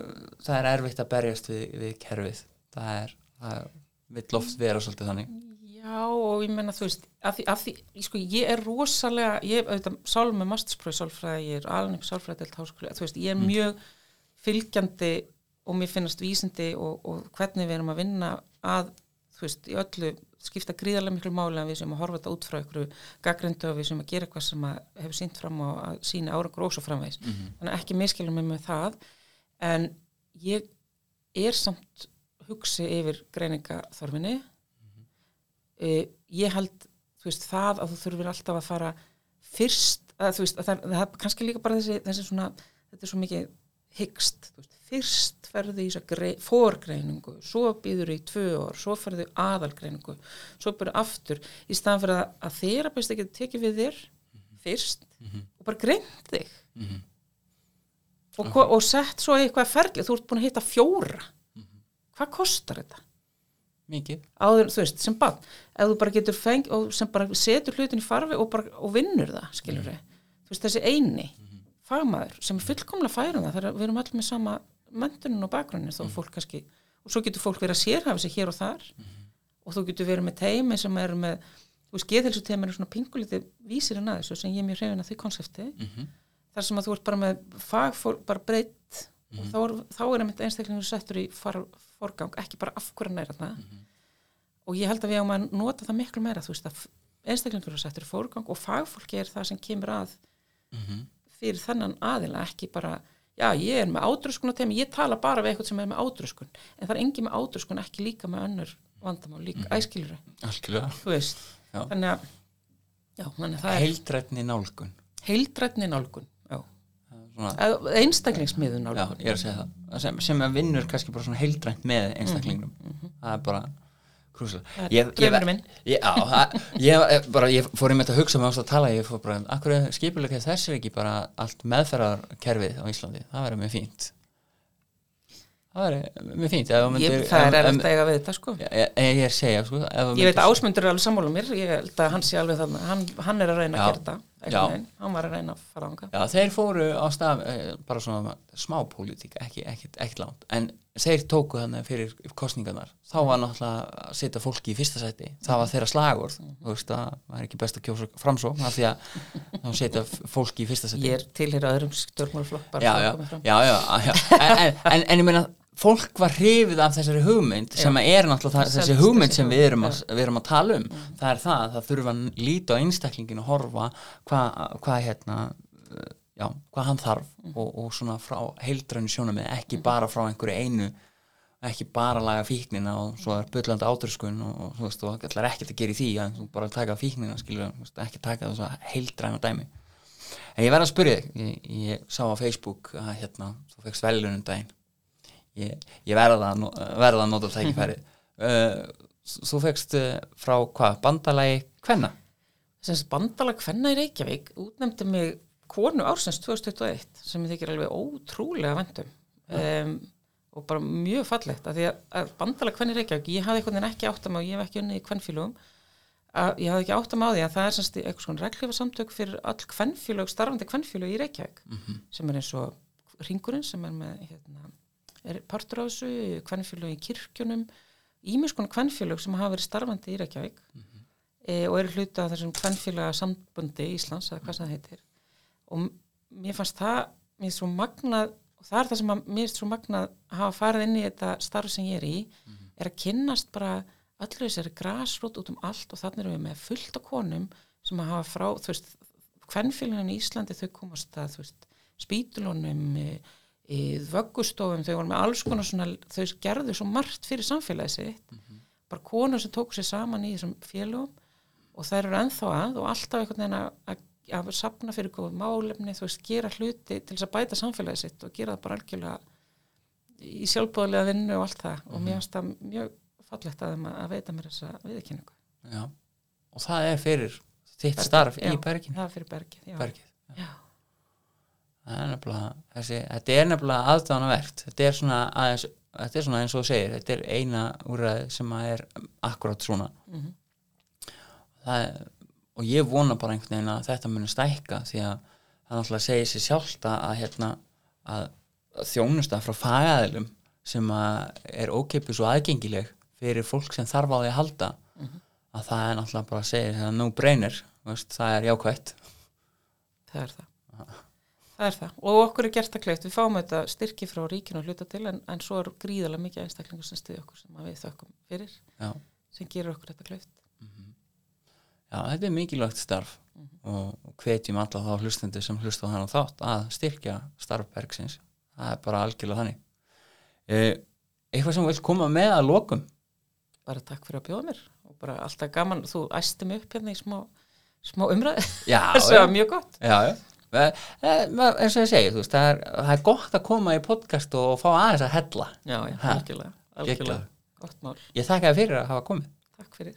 það 0.46 0.58
er 0.58 0.68
erfitt 0.72 1.02
að 1.02 1.10
berjast 1.14 1.50
við, 1.50 1.64
við 1.82 1.96
kerfið. 2.02 2.44
Það 2.74 2.92
er, 3.00 3.16
það 3.44 3.66
vill 4.18 4.38
oft 4.40 4.56
vera 4.60 4.82
svolítið 4.82 5.10
þannig. 5.10 5.34
Já, 5.84 6.00
og 6.08 6.40
ég 6.40 6.52
menna, 6.56 6.72
þú 6.72 6.86
veist, 6.86 7.02
af 7.20 7.36
því, 7.36 7.44
af 7.52 7.60
því 7.60 8.04
sko, 8.06 8.20
ég 8.32 8.50
er 8.54 8.62
rosalega, 8.64 9.34
ég 9.44 9.60
er 9.60 9.66
auðvitað 9.68 9.98
sálum 10.08 10.38
með 10.40 10.48
mastersprófi 10.54 10.96
sálfræði, 10.96 11.48
ég 11.50 11.60
er 11.60 11.66
alveg 11.76 11.98
upp 11.98 12.06
sálfræði 12.08 12.40
delt 12.40 12.56
háskóli, 12.56 12.92
þú 12.96 13.04
veist, 13.04 13.18
ég 13.20 13.34
er 13.34 13.42
mjög 13.42 13.82
fylgjandi 14.46 15.10
og 15.68 15.76
mér 15.76 15.92
finnast 15.92 16.24
vísindi 16.24 16.70
og, 16.72 17.04
og 17.04 17.26
hvernig 17.36 17.68
við 17.68 17.76
erum 17.76 17.92
að 17.92 18.00
vinna 18.00 18.30
að, 18.64 18.94
þú 19.36 19.44
veist, 19.44 19.68
í 19.68 19.76
öllu 19.82 20.10
skipta 20.48 20.76
gríðarlega 20.78 21.16
miklu 21.16 21.32
máli 21.34 21.60
að 21.60 21.70
við 21.72 21.80
sem 21.80 21.92
að 21.94 22.00
horfa 22.02 22.18
þetta 22.18 22.32
út 22.34 22.48
frá 22.48 22.56
ykkur 22.60 22.86
gaggrindu 23.24 23.68
og 23.70 23.76
við 23.78 23.88
sem 23.90 24.00
að 24.02 24.08
gera 24.12 24.28
eitthvað 24.28 24.46
sem 24.48 24.64
að 24.68 24.80
hefur 25.02 25.18
sínt 25.18 25.40
fram 25.40 25.60
á 25.64 25.68
að 25.72 26.00
sína 26.10 26.34
árangur 26.36 26.66
og 26.66 26.74
svo 26.74 26.84
framvegs. 26.84 27.20
Þannig 27.58 27.72
að 27.72 27.78
ekki 27.78 27.98
miskilum 28.00 28.34
mig 28.38 28.48
með 28.48 28.64
það, 28.66 28.98
en 29.60 29.88
ég 30.44 30.68
er 31.34 31.56
samt 31.58 32.08
hugsi 32.48 32.84
yfir 33.00 33.22
greiningaþörfinni. 33.32 34.34
Uh, 35.80 36.04
ég 36.28 36.52
held 36.54 36.88
þú 37.24 37.30
veist, 37.30 37.48
það 37.48 37.80
að 37.80 37.90
þú 37.90 38.00
þurfir 38.04 38.30
alltaf 38.30 38.56
að 38.60 38.66
fara 38.68 38.94
fyrst, 39.54 40.14
að, 40.18 40.36
þú 40.36 40.44
veist, 40.44 40.58
að 40.60 40.66
það, 40.68 40.82
það 40.92 41.00
er 41.00 41.20
kannski 41.24 41.46
líka 41.48 41.62
bara 41.64 41.78
þessi, 41.78 42.00
þessi 42.04 42.24
svona 42.28 42.48
þetta 42.90 43.06
er 43.06 43.10
svo 43.10 43.20
mikið 43.22 43.46
hyggst 43.98 44.50
fyrst 44.84 45.48
ferðu 45.54 45.84
í 45.84 45.88
þess 45.88 46.02
að 46.02 46.42
fórgreiningu, 46.44 47.36
svo 47.44 47.70
býður 47.82 48.12
í 48.14 48.18
tvö 48.26 48.44
ár 48.66 48.78
svo 48.78 48.96
ferðu 48.98 49.26
aðalgreiningu 49.38 50.16
svo 50.58 50.74
byrju 50.74 50.94
aftur, 51.00 51.40
í 51.70 51.78
staðan 51.78 52.02
fyrir 52.02 52.16
að, 52.18 52.34
að 52.46 52.58
þeirra 52.58 52.92
best 52.94 53.14
ekki 53.14 53.26
tekið 53.38 53.64
við 53.64 53.80
þér 53.80 54.02
fyrst 54.64 55.06
og 55.24 55.64
bara 55.68 55.80
greint 55.80 56.30
þig. 56.30 56.52
Mhm. 56.74 57.00
og, 58.42 58.46
uh 58.50 58.74
og 58.76 58.82
sett 58.84 59.22
svo 59.22 59.38
eitthvað 59.38 59.70
ferli, 59.70 60.04
þú 60.04 60.18
ert 60.18 60.28
búin 60.28 60.42
að 60.42 60.46
hitta 60.48 60.64
fjóra. 60.64 61.22
Hvað 62.14 62.30
kostar 62.34 62.82
þetta? 62.82 63.04
mikið. 63.90 64.22
Áður, 64.40 64.70
þú 64.72 64.80
veist, 64.80 65.00
sem 65.04 65.16
bann 65.20 65.38
ef 65.74 65.90
þú 65.90 65.96
bara 66.00 66.14
getur 66.14 66.36
feng 66.36 66.68
og 66.72 66.92
sem 66.96 67.10
bara 67.12 67.26
setur 67.36 67.76
hlutin 67.76 68.00
í 68.00 68.04
farfi 68.04 68.38
og, 68.38 68.46
bara, 68.52 68.70
og 68.80 68.94
vinnur 68.94 69.32
það, 69.34 69.48
skilur 69.60 69.88
við 69.88 69.98
þú 69.98 70.54
veist, 70.54 70.64
þessi 70.64 70.82
eini 70.88 71.26
fagmaður 71.88 72.38
sem 72.44 72.56
er 72.60 72.64
fullkomlega 72.68 73.12
færum 73.14 73.44
það 73.44 73.56
þegar 73.58 73.74
við 73.76 73.82
erum 73.88 74.00
allir 74.00 74.18
með 74.20 74.26
sama 74.28 74.54
möntunin 74.94 75.44
og 75.44 75.50
bakgrunnin 75.52 75.92
þó 75.94 76.04
fólk 76.14 76.30
kannski, 76.36 76.62
og 77.04 77.10
svo 77.12 77.20
getur 77.26 77.42
fólk 77.42 77.60
verið 77.60 77.74
að 77.76 77.82
sérhafa 77.84 78.18
sig 78.22 78.32
hér 78.38 78.48
og 78.52 78.54
þar. 78.56 78.82
Og 79.64 79.74
þú 79.74 79.82
getur 79.88 80.06
verið 80.06 80.24
með 80.28 80.36
teimi 80.40 80.76
sem 80.80 80.96
eru 81.00 81.16
með 81.16 81.38
þú 81.44 81.96
veist, 81.98 82.08
geðhelsu 82.10 82.42
teimi 82.44 82.66
eru 82.68 82.72
svona 82.76 82.90
pingulítið 82.92 83.44
vísir 83.68 83.98
en 84.00 84.08
aðeins 84.12 84.32
sem 84.40 84.52
ég 84.52 84.62
er 84.62 84.68
mjög 84.68 84.80
hrifin 84.80 85.00
að 85.02 85.08
því 85.10 85.16
konsepti. 85.24 85.66
Mhm. 85.78 86.06
þar 86.54 86.62
sem 86.62 86.78
að 86.78 86.84
þú 86.86 86.92
ert 86.94 87.04
bara 87.04 87.16
með 87.18 87.38
fagfólk, 87.58 88.20
bara 88.26 88.38
breytt 88.38 89.08
og 89.34 89.44
þá 89.50 89.56
er, 89.64 89.72
þá 89.90 90.02
er 90.14 90.20
einmitt 90.22 90.40
einstaklingur 90.46 90.84
settur 90.86 91.16
í 91.18 91.24
far, 91.32 91.56
forgang, 91.98 92.30
ekki 92.38 92.56
bara 92.60 92.72
af 92.76 92.92
hverju 92.94 93.10
næra 93.16 93.34
það 93.34 93.56
og 94.66 94.76
ég 94.78 94.86
held 94.86 95.02
að 95.02 95.10
við 95.10 95.18
áum 95.18 95.32
að 95.34 95.48
nota 95.52 95.84
það 95.84 95.96
miklu 95.98 96.22
meira, 96.22 96.40
þú 96.40 96.54
veist 96.54 96.68
að 96.70 96.84
einstaklingur 97.26 97.72
er 97.74 97.82
settur 97.82 98.06
í 98.06 98.06
forgang 98.06 98.46
og 98.46 98.56
fagfólki 98.56 99.18
er 99.18 99.24
það 99.26 99.44
sem 99.50 99.58
kemur 99.58 99.90
að 99.90 100.14
Mhm. 100.74 101.06
Fyrir 101.44 101.60
þennan 101.62 101.94
aðila, 102.00 102.42
ekki 102.48 102.70
bara 102.72 102.94
já, 103.36 103.48
ég 103.58 103.82
er 103.84 103.88
með 103.90 104.06
átröskun 104.08 104.52
á 104.52 104.54
temi, 104.56 104.78
ég 104.80 104.90
tala 104.94 105.16
bara 105.20 105.42
við 105.44 105.52
eitthvað 105.54 105.68
sem 105.72 105.80
er 105.84 105.88
með 105.92 106.02
átröskun, 106.04 106.48
en 106.78 106.86
það 106.88 106.94
er 106.96 107.00
engi 107.04 107.24
með 107.26 107.36
átröskun, 107.40 107.80
ekki 107.84 108.04
líka 108.08 108.30
með 108.32 108.46
önnur 108.48 108.74
vandamál 109.04 109.42
líka, 109.44 109.66
Mhm. 109.68 109.74
æskilur 110.48 110.84
Já. 111.74 111.80
þannig 111.90 112.10
að 112.14 112.20
já, 113.18 113.24
þannig 113.38 113.58
að 113.60 113.80
heildrætni 113.84 114.44
nálgun 114.48 114.92
heildrætni 115.28 115.86
nálgun 115.90 116.26
já. 116.50 116.58
einstaklingsmiðun 118.00 118.84
já, 118.86 118.92
nálgun 118.94 119.18
það 119.90 120.00
sem, 120.06 120.20
sem 120.20 120.44
vinnur 120.54 120.86
kannski 120.90 121.12
bara 121.12 121.34
heildrænt 121.38 121.84
með 121.84 122.14
einstaklingnum 122.20 122.72
það 123.20 123.32
er 123.34 123.38
bara 123.50 123.62
krúslega 124.34 124.88
er 124.90 125.12
draumurinn 125.14 125.46
minn. 125.50 125.62
ég, 125.86 125.98
á, 126.02 126.12
það, 126.32 126.56
ég, 126.82 127.04
eh, 127.16 127.28
bara, 127.36 127.48
ég 127.54 127.68
fór 127.78 127.94
þetta 127.94 128.12
að 128.16 128.20
hugsa 128.22 128.40
með 128.42 128.50
ást 128.50 128.62
að 128.64 128.68
tala 128.72 128.90
ég 128.94 129.06
fór 129.06 129.22
bara, 129.22 129.38
akkur 129.56 129.76
skipulega 129.94 130.40
þess 130.42 130.68
er 130.68 130.78
ekki 130.80 130.90
bara 130.94 131.14
allt 131.38 131.62
meðferðarkerfið 131.64 132.82
á 132.82 132.84
Íslandi 132.90 133.22
það 133.30 133.46
verður 133.48 133.62
mjög 133.64 133.74
fínt 133.78 134.10
það 135.74 135.86
verður 135.88 136.36
mjög 136.38 136.50
fínt 136.52 136.68
ef 136.70 136.76
þú 136.78 136.84
ég, 136.86 136.94
myndir- 136.94 137.24
það 137.30 137.44
er 137.44 137.54
ef- 137.54 137.64
erfitt 137.64 137.84
að 137.86 137.90
eiga 137.94 138.04
við 138.08 138.18
þetta 138.20 138.34
sko 138.36 138.52
ég, 138.60 138.68
ég, 138.78 138.90
ég 138.94 139.22
er 139.24 139.30
að 139.32 139.38
segja 139.38 139.62
sko, 139.66 139.80
ef 139.82 140.04
þú 140.04 140.12
ég 140.14 140.14
veit 140.14 140.20
myndir- 140.20 140.42
að 140.44 140.50
Ásmundur 140.54 140.84
er 140.84 140.90
alveg 140.92 141.04
sammála 141.04 141.32
mér 141.34 141.48
ég 141.58 141.72
held 141.74 142.02
að 142.04 142.10
hann 142.14 142.22
sé 142.28 142.38
alveg 142.38 142.60
þarna 142.60 142.82
hann, 142.90 143.02
hann 143.26 143.42
er 143.42 143.48
að 143.54 143.58
reyna 143.58 143.76
Já. 143.76 143.82
að 143.82 143.88
gera 143.88 143.98
þetta 143.98 144.14
Já. 144.14 144.14
einhvern 144.14 144.22
veginn. 144.22 144.33
Hann 144.52 145.14
var 145.14 145.28
að 145.28 145.36
reyna 145.38 145.54
að 145.54 145.66
fara 145.72 145.88
ánga 145.90 146.08
Já, 146.12 146.24
þeir 146.34 146.50
fóru 146.54 146.86
á 146.92 147.06
stað 147.14 147.44
eh, 147.48 147.68
bara 147.88 148.02
svona 148.04 148.34
smá 148.58 148.76
pólitík, 148.90 149.36
ekki, 149.40 149.64
ekki, 149.70 149.90
ekki 150.04 150.20
langt. 150.20 150.44
En 150.54 150.68
þeir 151.00 151.24
tóku 151.30 151.58
þannig 151.58 151.86
fyrir 151.88 152.12
kostningarnar, 152.38 152.92
þá 153.10 153.16
var 153.26 153.40
náttúrulega 153.42 154.04
að 154.04 154.14
setja 154.20 154.42
fólki 154.44 154.74
í 154.74 154.76
fyrsta 154.78 155.02
sæti, 155.02 155.32
það 155.42 155.62
var 155.62 155.72
þeirra 155.72 155.90
slagorð. 155.90 156.38
Þú 156.60 156.70
veist 156.70 156.94
að 156.94 157.16
það 157.16 157.40
er 157.40 157.48
ekki 157.48 157.60
best 157.64 157.80
að 157.80 157.86
kjósa 157.88 158.08
framsó 158.22 158.54
af 158.54 158.76
því 158.76 158.86
að 158.90 159.10
þá 159.64 159.68
setja 159.80 160.04
fólki 160.36 160.66
í 160.66 160.70
fyrsta 160.70 160.92
sæti. 160.92 161.08
Ég 161.08 161.18
er 161.18 161.26
tilhýra 161.34 161.74
öðrum 161.74 161.96
stjórnmálaflokk 161.98 162.70
bara 162.74 162.86
já, 162.86 162.94
já, 163.02 163.34
já, 163.42 163.58
já, 163.66 164.12
já. 164.12 164.14
En, 164.38 164.80
en, 164.92 165.06
en 165.08 165.24
ég 165.24 165.26
meina 165.26 165.46
fólk 165.78 166.20
var 166.22 166.34
hrifið 166.36 166.80
af 166.82 166.94
þessari 166.96 167.22
hugmynd 167.24 167.74
sem 167.76 167.96
að 167.98 168.10
er 168.12 168.28
náttúrulega 168.30 168.66
þessi 168.70 168.98
hugmynd 168.98 169.34
sem 169.34 169.48
við 169.50 169.64
erum, 169.68 169.86
að, 169.88 170.02
við 170.10 170.24
erum 170.24 170.40
að 170.40 170.46
tala 170.48 170.76
um 170.78 170.84
það 170.92 171.30
er 171.30 171.40
það, 171.42 171.64
það 171.74 171.88
þurfa 171.88 172.12
að 172.14 172.42
líta 172.48 172.76
á 172.76 172.80
einstaklingin 172.80 173.40
og 173.42 173.48
horfa 173.48 173.88
hvað 174.30 174.60
hva, 174.84 174.98
hérna 175.02 175.38
uh, 175.48 176.12
já, 176.38 176.46
hvað 176.46 176.90
hann 176.90 177.02
þarf 177.02 177.32
og, 177.54 177.66
og 177.66 177.88
svona 177.96 178.20
frá 178.22 178.38
heildrænu 178.62 179.10
sjónamið 179.10 179.50
ekki 179.56 179.80
bara 179.82 180.10
frá 180.10 180.28
einhverju 180.28 180.62
einu 180.62 180.92
ekki 181.64 181.86
bara 181.96 182.20
laga 182.22 182.44
fíknina 182.44 182.92
og 183.00 183.18
svo 183.20 183.38
er 183.38 183.48
byllandi 183.52 183.88
átröskun 183.88 184.42
og, 184.44 184.56
og 184.66 184.78
þú 184.78 184.86
veist, 184.86 185.00
þú 185.00 185.12
ætlar 185.30 185.48
ekkert 185.48 185.72
að 185.72 185.78
gera 185.80 185.94
í 185.94 185.96
því 185.96 186.08
að 186.20 186.38
þú 186.38 186.48
bara 186.52 186.68
taka 186.72 186.96
fíknina, 187.00 187.38
skilur, 187.40 187.72
veist, 187.80 187.96
ekki 188.04 188.20
taka 188.20 188.50
þess 188.50 188.66
að 188.66 188.84
heildræna 188.92 189.40
dæmi. 189.40 189.64
En 190.54 190.66
ég 190.66 190.74
verð 190.74 190.84
að 190.84 190.90
spyrja 190.92 191.14
þig, 191.16 191.30
ég, 191.40 191.70
ég 191.88 192.04
sá 192.12 192.26
á 192.28 192.36
Facebook 192.36 192.92
að 193.00 193.14
hérna, 193.22 193.54
þú 193.72 193.86
fegst 193.86 194.04
velunum 194.04 194.44
daginn 194.44 194.68
ég, 195.60 195.86
ég 196.06 196.18
verða 196.18 196.52
að, 196.52 196.66
að 197.08 197.24
nota 197.30 197.50
tækifæri 197.52 197.96
uh, 198.48 198.82
þú 199.24 199.62
fegst 199.64 199.96
uh, 199.98 200.18
frá 200.38 200.56
hvað, 200.64 201.00
bandalagi 201.04 201.58
hvenna? 201.86 202.12
sem 202.84 202.96
sagt 202.98 203.10
bandalag 203.12 203.60
hvenna 203.64 203.94
í 203.94 203.98
Reykjavík 203.98 204.50
útnefndi 204.60 205.06
mig 205.08 205.36
konu 205.72 206.04
ársins 206.06 206.40
2021 206.44 207.22
sem 207.24 207.44
ég 207.46 207.54
þykir 207.54 207.72
alveg 207.74 207.94
ótrúlega 207.94 208.76
vendum 208.76 209.12
um, 209.48 209.94
og 210.54 210.66
bara 210.68 210.82
mjög 210.84 211.24
fallegt 211.26 211.66
að 211.66 211.78
því 211.78 211.86
að, 211.88 212.02
að 212.20 212.34
bandalag 212.42 212.76
hvenna 212.78 212.94
í 212.94 212.98
Reykjavík 213.00 213.30
ég 213.34 213.46
hafði 213.46 213.62
einhvern 213.62 213.78
veginn 213.78 213.88
ekki 213.88 214.10
áttam 214.10 214.36
á, 214.38 214.40
ég 214.44 214.58
hef 214.58 214.66
ekki 214.68 214.82
unnið 214.82 215.00
í 215.00 215.04
hvennfélugum 215.08 215.56
að 216.34 216.62
ég 216.64 216.74
hafði 216.74 216.84
ekki 216.84 216.96
áttam 216.98 217.24
á 217.24 217.28
því 217.30 217.42
að 217.46 217.52
það 217.54 217.68
er 217.68 217.76
semst 217.78 217.98
eitthvað 218.00 218.26
svona 218.26 218.42
reglífa 218.44 218.76
samtök 218.76 219.12
fyrir 219.14 219.40
all 219.46 219.66
hvennfélug, 219.74 220.30
starfandi 220.30 220.68
hvennfélug 220.70 221.14
í 221.14 221.18
Reykjavík 221.22 221.62
sem 222.14 222.30
er 222.30 222.40
eins 222.40 222.52
og 222.58 223.26
ringurinn 223.28 223.66
sem 223.66 223.84
er 223.86 223.94
með 223.94 224.24
hérna, 224.28 224.70
er 225.24 225.40
partur 225.48 225.82
á 225.82 225.84
þessu, 225.86 226.10
hvennfélug 226.48 226.92
í 226.92 227.00
kirkjunum 227.08 227.66
ímis 228.34 228.54
konar 228.56 228.72
hvennfélug 228.74 229.20
sem 229.20 229.36
hafa 229.36 229.54
verið 229.54 229.66
starfandi 229.66 230.14
í 230.14 230.20
Reykjavík 230.20 230.60
e, 231.48 231.66
og 231.68 231.78
eru 231.80 231.92
hluti 231.96 232.22
af 232.22 232.30
þessum 232.32 232.54
kvennfélaga 232.56 233.16
sambundi 233.16 233.90
Íslands 233.96 234.30
eða 234.32 234.44
hvað 234.44 234.58
sem 234.58 234.64
það 234.64 234.74
heitir. 234.74 235.02
Og 235.72 235.88
mér 236.44 236.56
fannst 236.56 236.80
það 236.80 237.00
mér 237.34 237.48
finnst 237.48 237.60
svo 237.60 237.68
magnað 237.70 238.32
og 238.34 238.68
það 238.68 238.80
er 238.80 238.90
það 238.90 239.00
sem 239.00 239.12
að, 239.14 239.24
mér 239.26 239.46
finnst 239.46 239.60
svo 239.60 239.68
magnað 239.70 240.06
að 240.06 240.38
hafa 240.40 240.56
farið 240.60 240.86
inn 240.86 240.96
í 240.96 241.04
þetta 241.04 241.34
starf 241.48 241.74
sem 241.74 241.90
ég 241.90 242.00
er 242.00 242.08
í 242.08 242.16
er 242.80 242.90
að 242.90 242.98
kynnast 243.04 243.52
bara 243.54 243.74
öllu 244.24 244.46
þessari 244.46 244.72
grasrót 244.78 245.38
út 245.40 245.52
um 245.52 245.60
allt 245.66 245.92
og 245.92 246.00
þannig 246.00 246.24
erum 246.24 246.36
við 246.36 246.44
með 246.46 246.62
fullt 246.62 246.98
af 246.98 247.06
konum 247.06 247.46
sem 247.84 248.00
að 248.00 248.10
hafa 248.14 248.28
frá, 248.30 248.46
þú 248.56 248.70
veist 248.72 248.92
kvennfélagin 249.50 250.12
í 250.14 250.18
Íslandi 250.18 250.56
þau 250.56 250.68
komast 250.78 251.18
að 251.20 251.34
þú 251.34 251.42
veist, 251.42 251.66
spítulunum 252.00 252.84
í, 253.68 253.98
vöggustofum, 254.10 254.84
þau 254.84 254.96
voru 254.98 255.10
með 255.10 255.22
alls 255.22 255.44
konar 255.46 255.66
svona, 255.68 255.86
þau 256.12 256.24
gerðu 256.44 256.76
svo 256.76 256.88
margt 256.88 257.28
fyrir 257.28 257.46
samfélagið 257.46 257.96
sitt 257.98 258.40
bara 258.90 259.04
konur 259.04 259.42
sem 259.42 259.52
tóku 259.52 259.74
sér 259.76 259.86
saman 259.88 260.24
í 260.26 260.34
þessum 260.34 260.56
félagum 260.62 261.12
og 261.74 261.86
þær 261.88 262.08
eru 262.08 262.18
ennþá 262.20 262.50
að 262.54 262.80
og 262.80 262.88
alltaf 262.90 263.22
einhvern 263.22 263.42
veginn 263.42 263.56
að, 263.58 263.68
að, 263.90 264.02
að 264.38 264.50
sapna 264.54 264.94
fyrir 264.94 265.12
góð 265.14 265.38
málefni, 265.40 265.94
þú 265.96 266.06
veist, 266.06 266.20
gera 266.26 266.50
hluti 266.54 267.00
til 267.00 267.16
þess 267.16 267.26
að 267.26 267.32
bæta 267.34 267.58
samfélagið 267.58 268.02
sitt 268.04 268.26
og 268.26 268.34
gera 268.36 268.54
það 268.54 268.66
bara 268.66 268.78
algjörlega 268.78 269.16
í 270.24 270.48
sjálfbóðlega 270.50 271.08
vinnu 271.10 271.38
og 271.38 271.46
allt 271.46 271.64
það 271.64 271.82
og 271.90 272.04
mér 272.04 272.20
finnst 272.20 272.36
það 272.36 272.52
mjög 272.60 272.92
fallegt 273.30 273.64
að, 273.64 273.74
þeim 273.74 273.88
að, 273.90 274.04
veita 274.12 274.36
mér 274.36 274.50
þessa 274.50 274.70
viðkynningu. 274.84 275.36
Já, 275.74 275.82
og 276.54 276.64
það 276.68 276.90
er 276.92 277.00
fyrir 277.02 277.40
þitt 277.74 278.04
starf 278.04 278.38
já. 278.38 278.52
í 278.52 278.60
berginu 278.68 279.00
Það 279.00 279.08
er 279.08 279.14
fyrir 279.16 279.32
bergið, 279.32 279.66
já. 279.72 279.78
bergið. 279.80 280.06
Já, 280.38 280.46
Það 280.46 280.63
er 281.86 282.18
þessi, 282.74 283.00
þetta 283.10 283.32
er 283.40 283.46
nefnilega 283.50 283.94
aðdánavert 283.94 284.62
þetta 284.68 284.84
er 284.88 284.92
svona 284.98 285.18
aðeins 285.36 285.66
þetta 285.94 286.18
er 286.18 286.24
svona 286.26 286.38
eins 286.42 286.54
og 286.54 286.62
þú 286.64 286.66
segir, 286.70 286.94
þetta 286.96 287.12
er 287.12 287.22
eina 287.36 287.64
úrræði 287.86 288.30
sem 288.34 288.52
að 288.56 288.70
er 288.72 288.84
akkurat 289.22 289.62
svona 289.62 289.90
Mhm. 290.08 290.32
það 291.64 291.84
er, 291.84 292.08
og 292.56 292.64
ég 292.64 292.88
vona 292.88 293.14
bara 293.18 293.32
einhvern 293.34 293.50
veginn 293.56 293.68
að 293.74 293.86
þetta 293.88 294.08
muni 294.12 294.26
stækka 294.30 294.80
því 294.88 295.00
að 295.04 295.18
það 295.68 295.78
náttúrulega 295.78 296.06
segir 296.06 296.26
sér 296.30 296.44
sjálft 296.46 296.84
að, 296.88 297.14
hérna, 297.20 297.50
að 298.06 298.28
þjónusta 298.84 299.40
frá 299.42 299.54
fagaðilum 299.54 300.26
sem 300.64 300.88
að 300.90 301.30
er 301.52 301.68
ókeipis 301.74 302.20
og 302.20 302.30
aðgengileg 302.32 302.88
fyrir 303.20 303.44
fólk 303.46 303.72
sem 303.74 303.84
þarf 303.86 304.10
á 304.12 304.18
því 304.22 304.28
að 304.32 304.38
halda 304.40 304.68
að 305.54 305.62
það 305.68 305.90
er 305.90 305.96
náttúrulega 306.00 306.28
bara 306.30 306.40
að 306.40 306.50
segja 306.50 306.72
það 306.78 306.86
er 306.88 306.92
no 306.98 307.10
brainer, 307.10 307.62
veist, 307.84 308.08
það 308.16 308.36
er 308.38 308.48
jákvætt 308.50 308.94
það 310.10 310.22
er 310.22 310.32
það. 310.34 310.46
Það 311.54 311.66
er 311.68 311.76
það. 311.78 311.90
Og 312.02 312.20
okkur 312.24 312.48
er 312.48 312.54
gert 312.56 312.76
að 312.76 312.82
kleift. 312.86 313.04
Við 313.06 313.14
fáum 313.14 313.36
þetta 313.38 313.60
styrki 313.70 314.08
frá 314.10 314.22
ríkinu 314.30 314.60
að 314.60 314.70
hluta 314.70 314.86
til 314.90 315.04
en, 315.10 315.20
en 315.30 315.42
svo 315.44 315.60
er 315.60 315.70
gríðarlega 315.84 316.24
mikið 316.24 316.42
einstaklingur 316.44 316.88
sem 316.88 316.98
stiði 316.98 317.20
okkur 317.22 317.42
sem 317.42 317.60
við 317.62 317.76
þökkum 317.78 318.14
fyrir 318.30 318.56
Já. 318.82 318.88
sem 319.36 319.50
gerur 319.52 319.76
okkur 319.76 319.92
þetta 319.92 320.08
kleift. 320.08 320.32
Já, 321.94 322.00
þetta 322.10 322.26
er 322.26 322.34
mikilvægt 322.34 322.80
starf 322.80 323.12
og, 323.62 323.94
og 324.02 324.14
hvetjum 324.24 324.58
alla 324.58 324.82
þá 324.82 325.04
hlustendur 325.04 325.44
sem 325.46 325.58
hlusta 325.62 325.86
á 325.86 325.92
þannig 325.92 326.10
þátt 326.10 326.42
að 326.50 326.64
styrkja 326.74 327.14
starf 327.38 327.70
Bergsins. 327.76 328.18
Það 328.58 328.72
er 328.72 328.82
bara 328.82 329.04
algjörlega 329.06 329.40
þannig. 329.42 329.60
Eh, 330.50 330.72
eitthvað 331.30 331.54
sem 331.56 331.64
þú 331.64 331.70
vilt 331.70 331.84
koma 331.86 332.10
með 332.10 332.34
að 332.34 332.48
lokum? 332.50 332.82
Bara 333.64 333.82
takk 333.86 334.02
fyrir 334.08 334.20
að 334.20 334.26
bjóða 334.28 334.46
mér 334.50 334.60
og 334.90 334.98
bara 335.00 335.20
alltaf 335.22 335.54
gaman. 335.54 335.86
Þú 335.86 336.06
æsti 336.18 336.50
mig 336.50 336.64
upp 336.64 336.74
hérna 336.74 336.94
í 336.94 336.98
smá, 336.98 337.20
smá 337.86 338.08
umræði. 338.10 338.42
Þessu 338.98 339.20
var 339.20 339.30
mjög 339.38 339.52
gott. 339.54 339.78
Já, 339.78 339.98
já. 340.10 340.14
Eh, 340.54 340.86
eh, 341.02 341.22
eins 341.26 341.76
og 341.76 341.84
ég 341.84 341.90
segi, 341.90 342.14
veist, 342.14 342.32
það 342.34 342.48
er, 342.52 342.62
það 342.78 342.94
er 342.96 343.04
gott 343.10 343.38
að 343.38 343.46
koma 343.50 343.76
í 343.76 343.82
podcast 343.84 344.34
og 344.40 344.56
fá 344.62 344.68
aðeins 344.72 345.06
að 345.06 345.14
hella. 345.18 345.50
Já, 345.64 345.78
já, 345.90 345.96
algjörlega. 346.14 346.52
Ég 348.14 348.26
þakka 348.28 348.50
þér 348.50 348.60
fyrir 348.60 348.80
að 348.80 348.90
hafa 348.92 349.06
komið. 349.10 349.30
Takk 349.60 349.80
fyrir. 349.80 349.96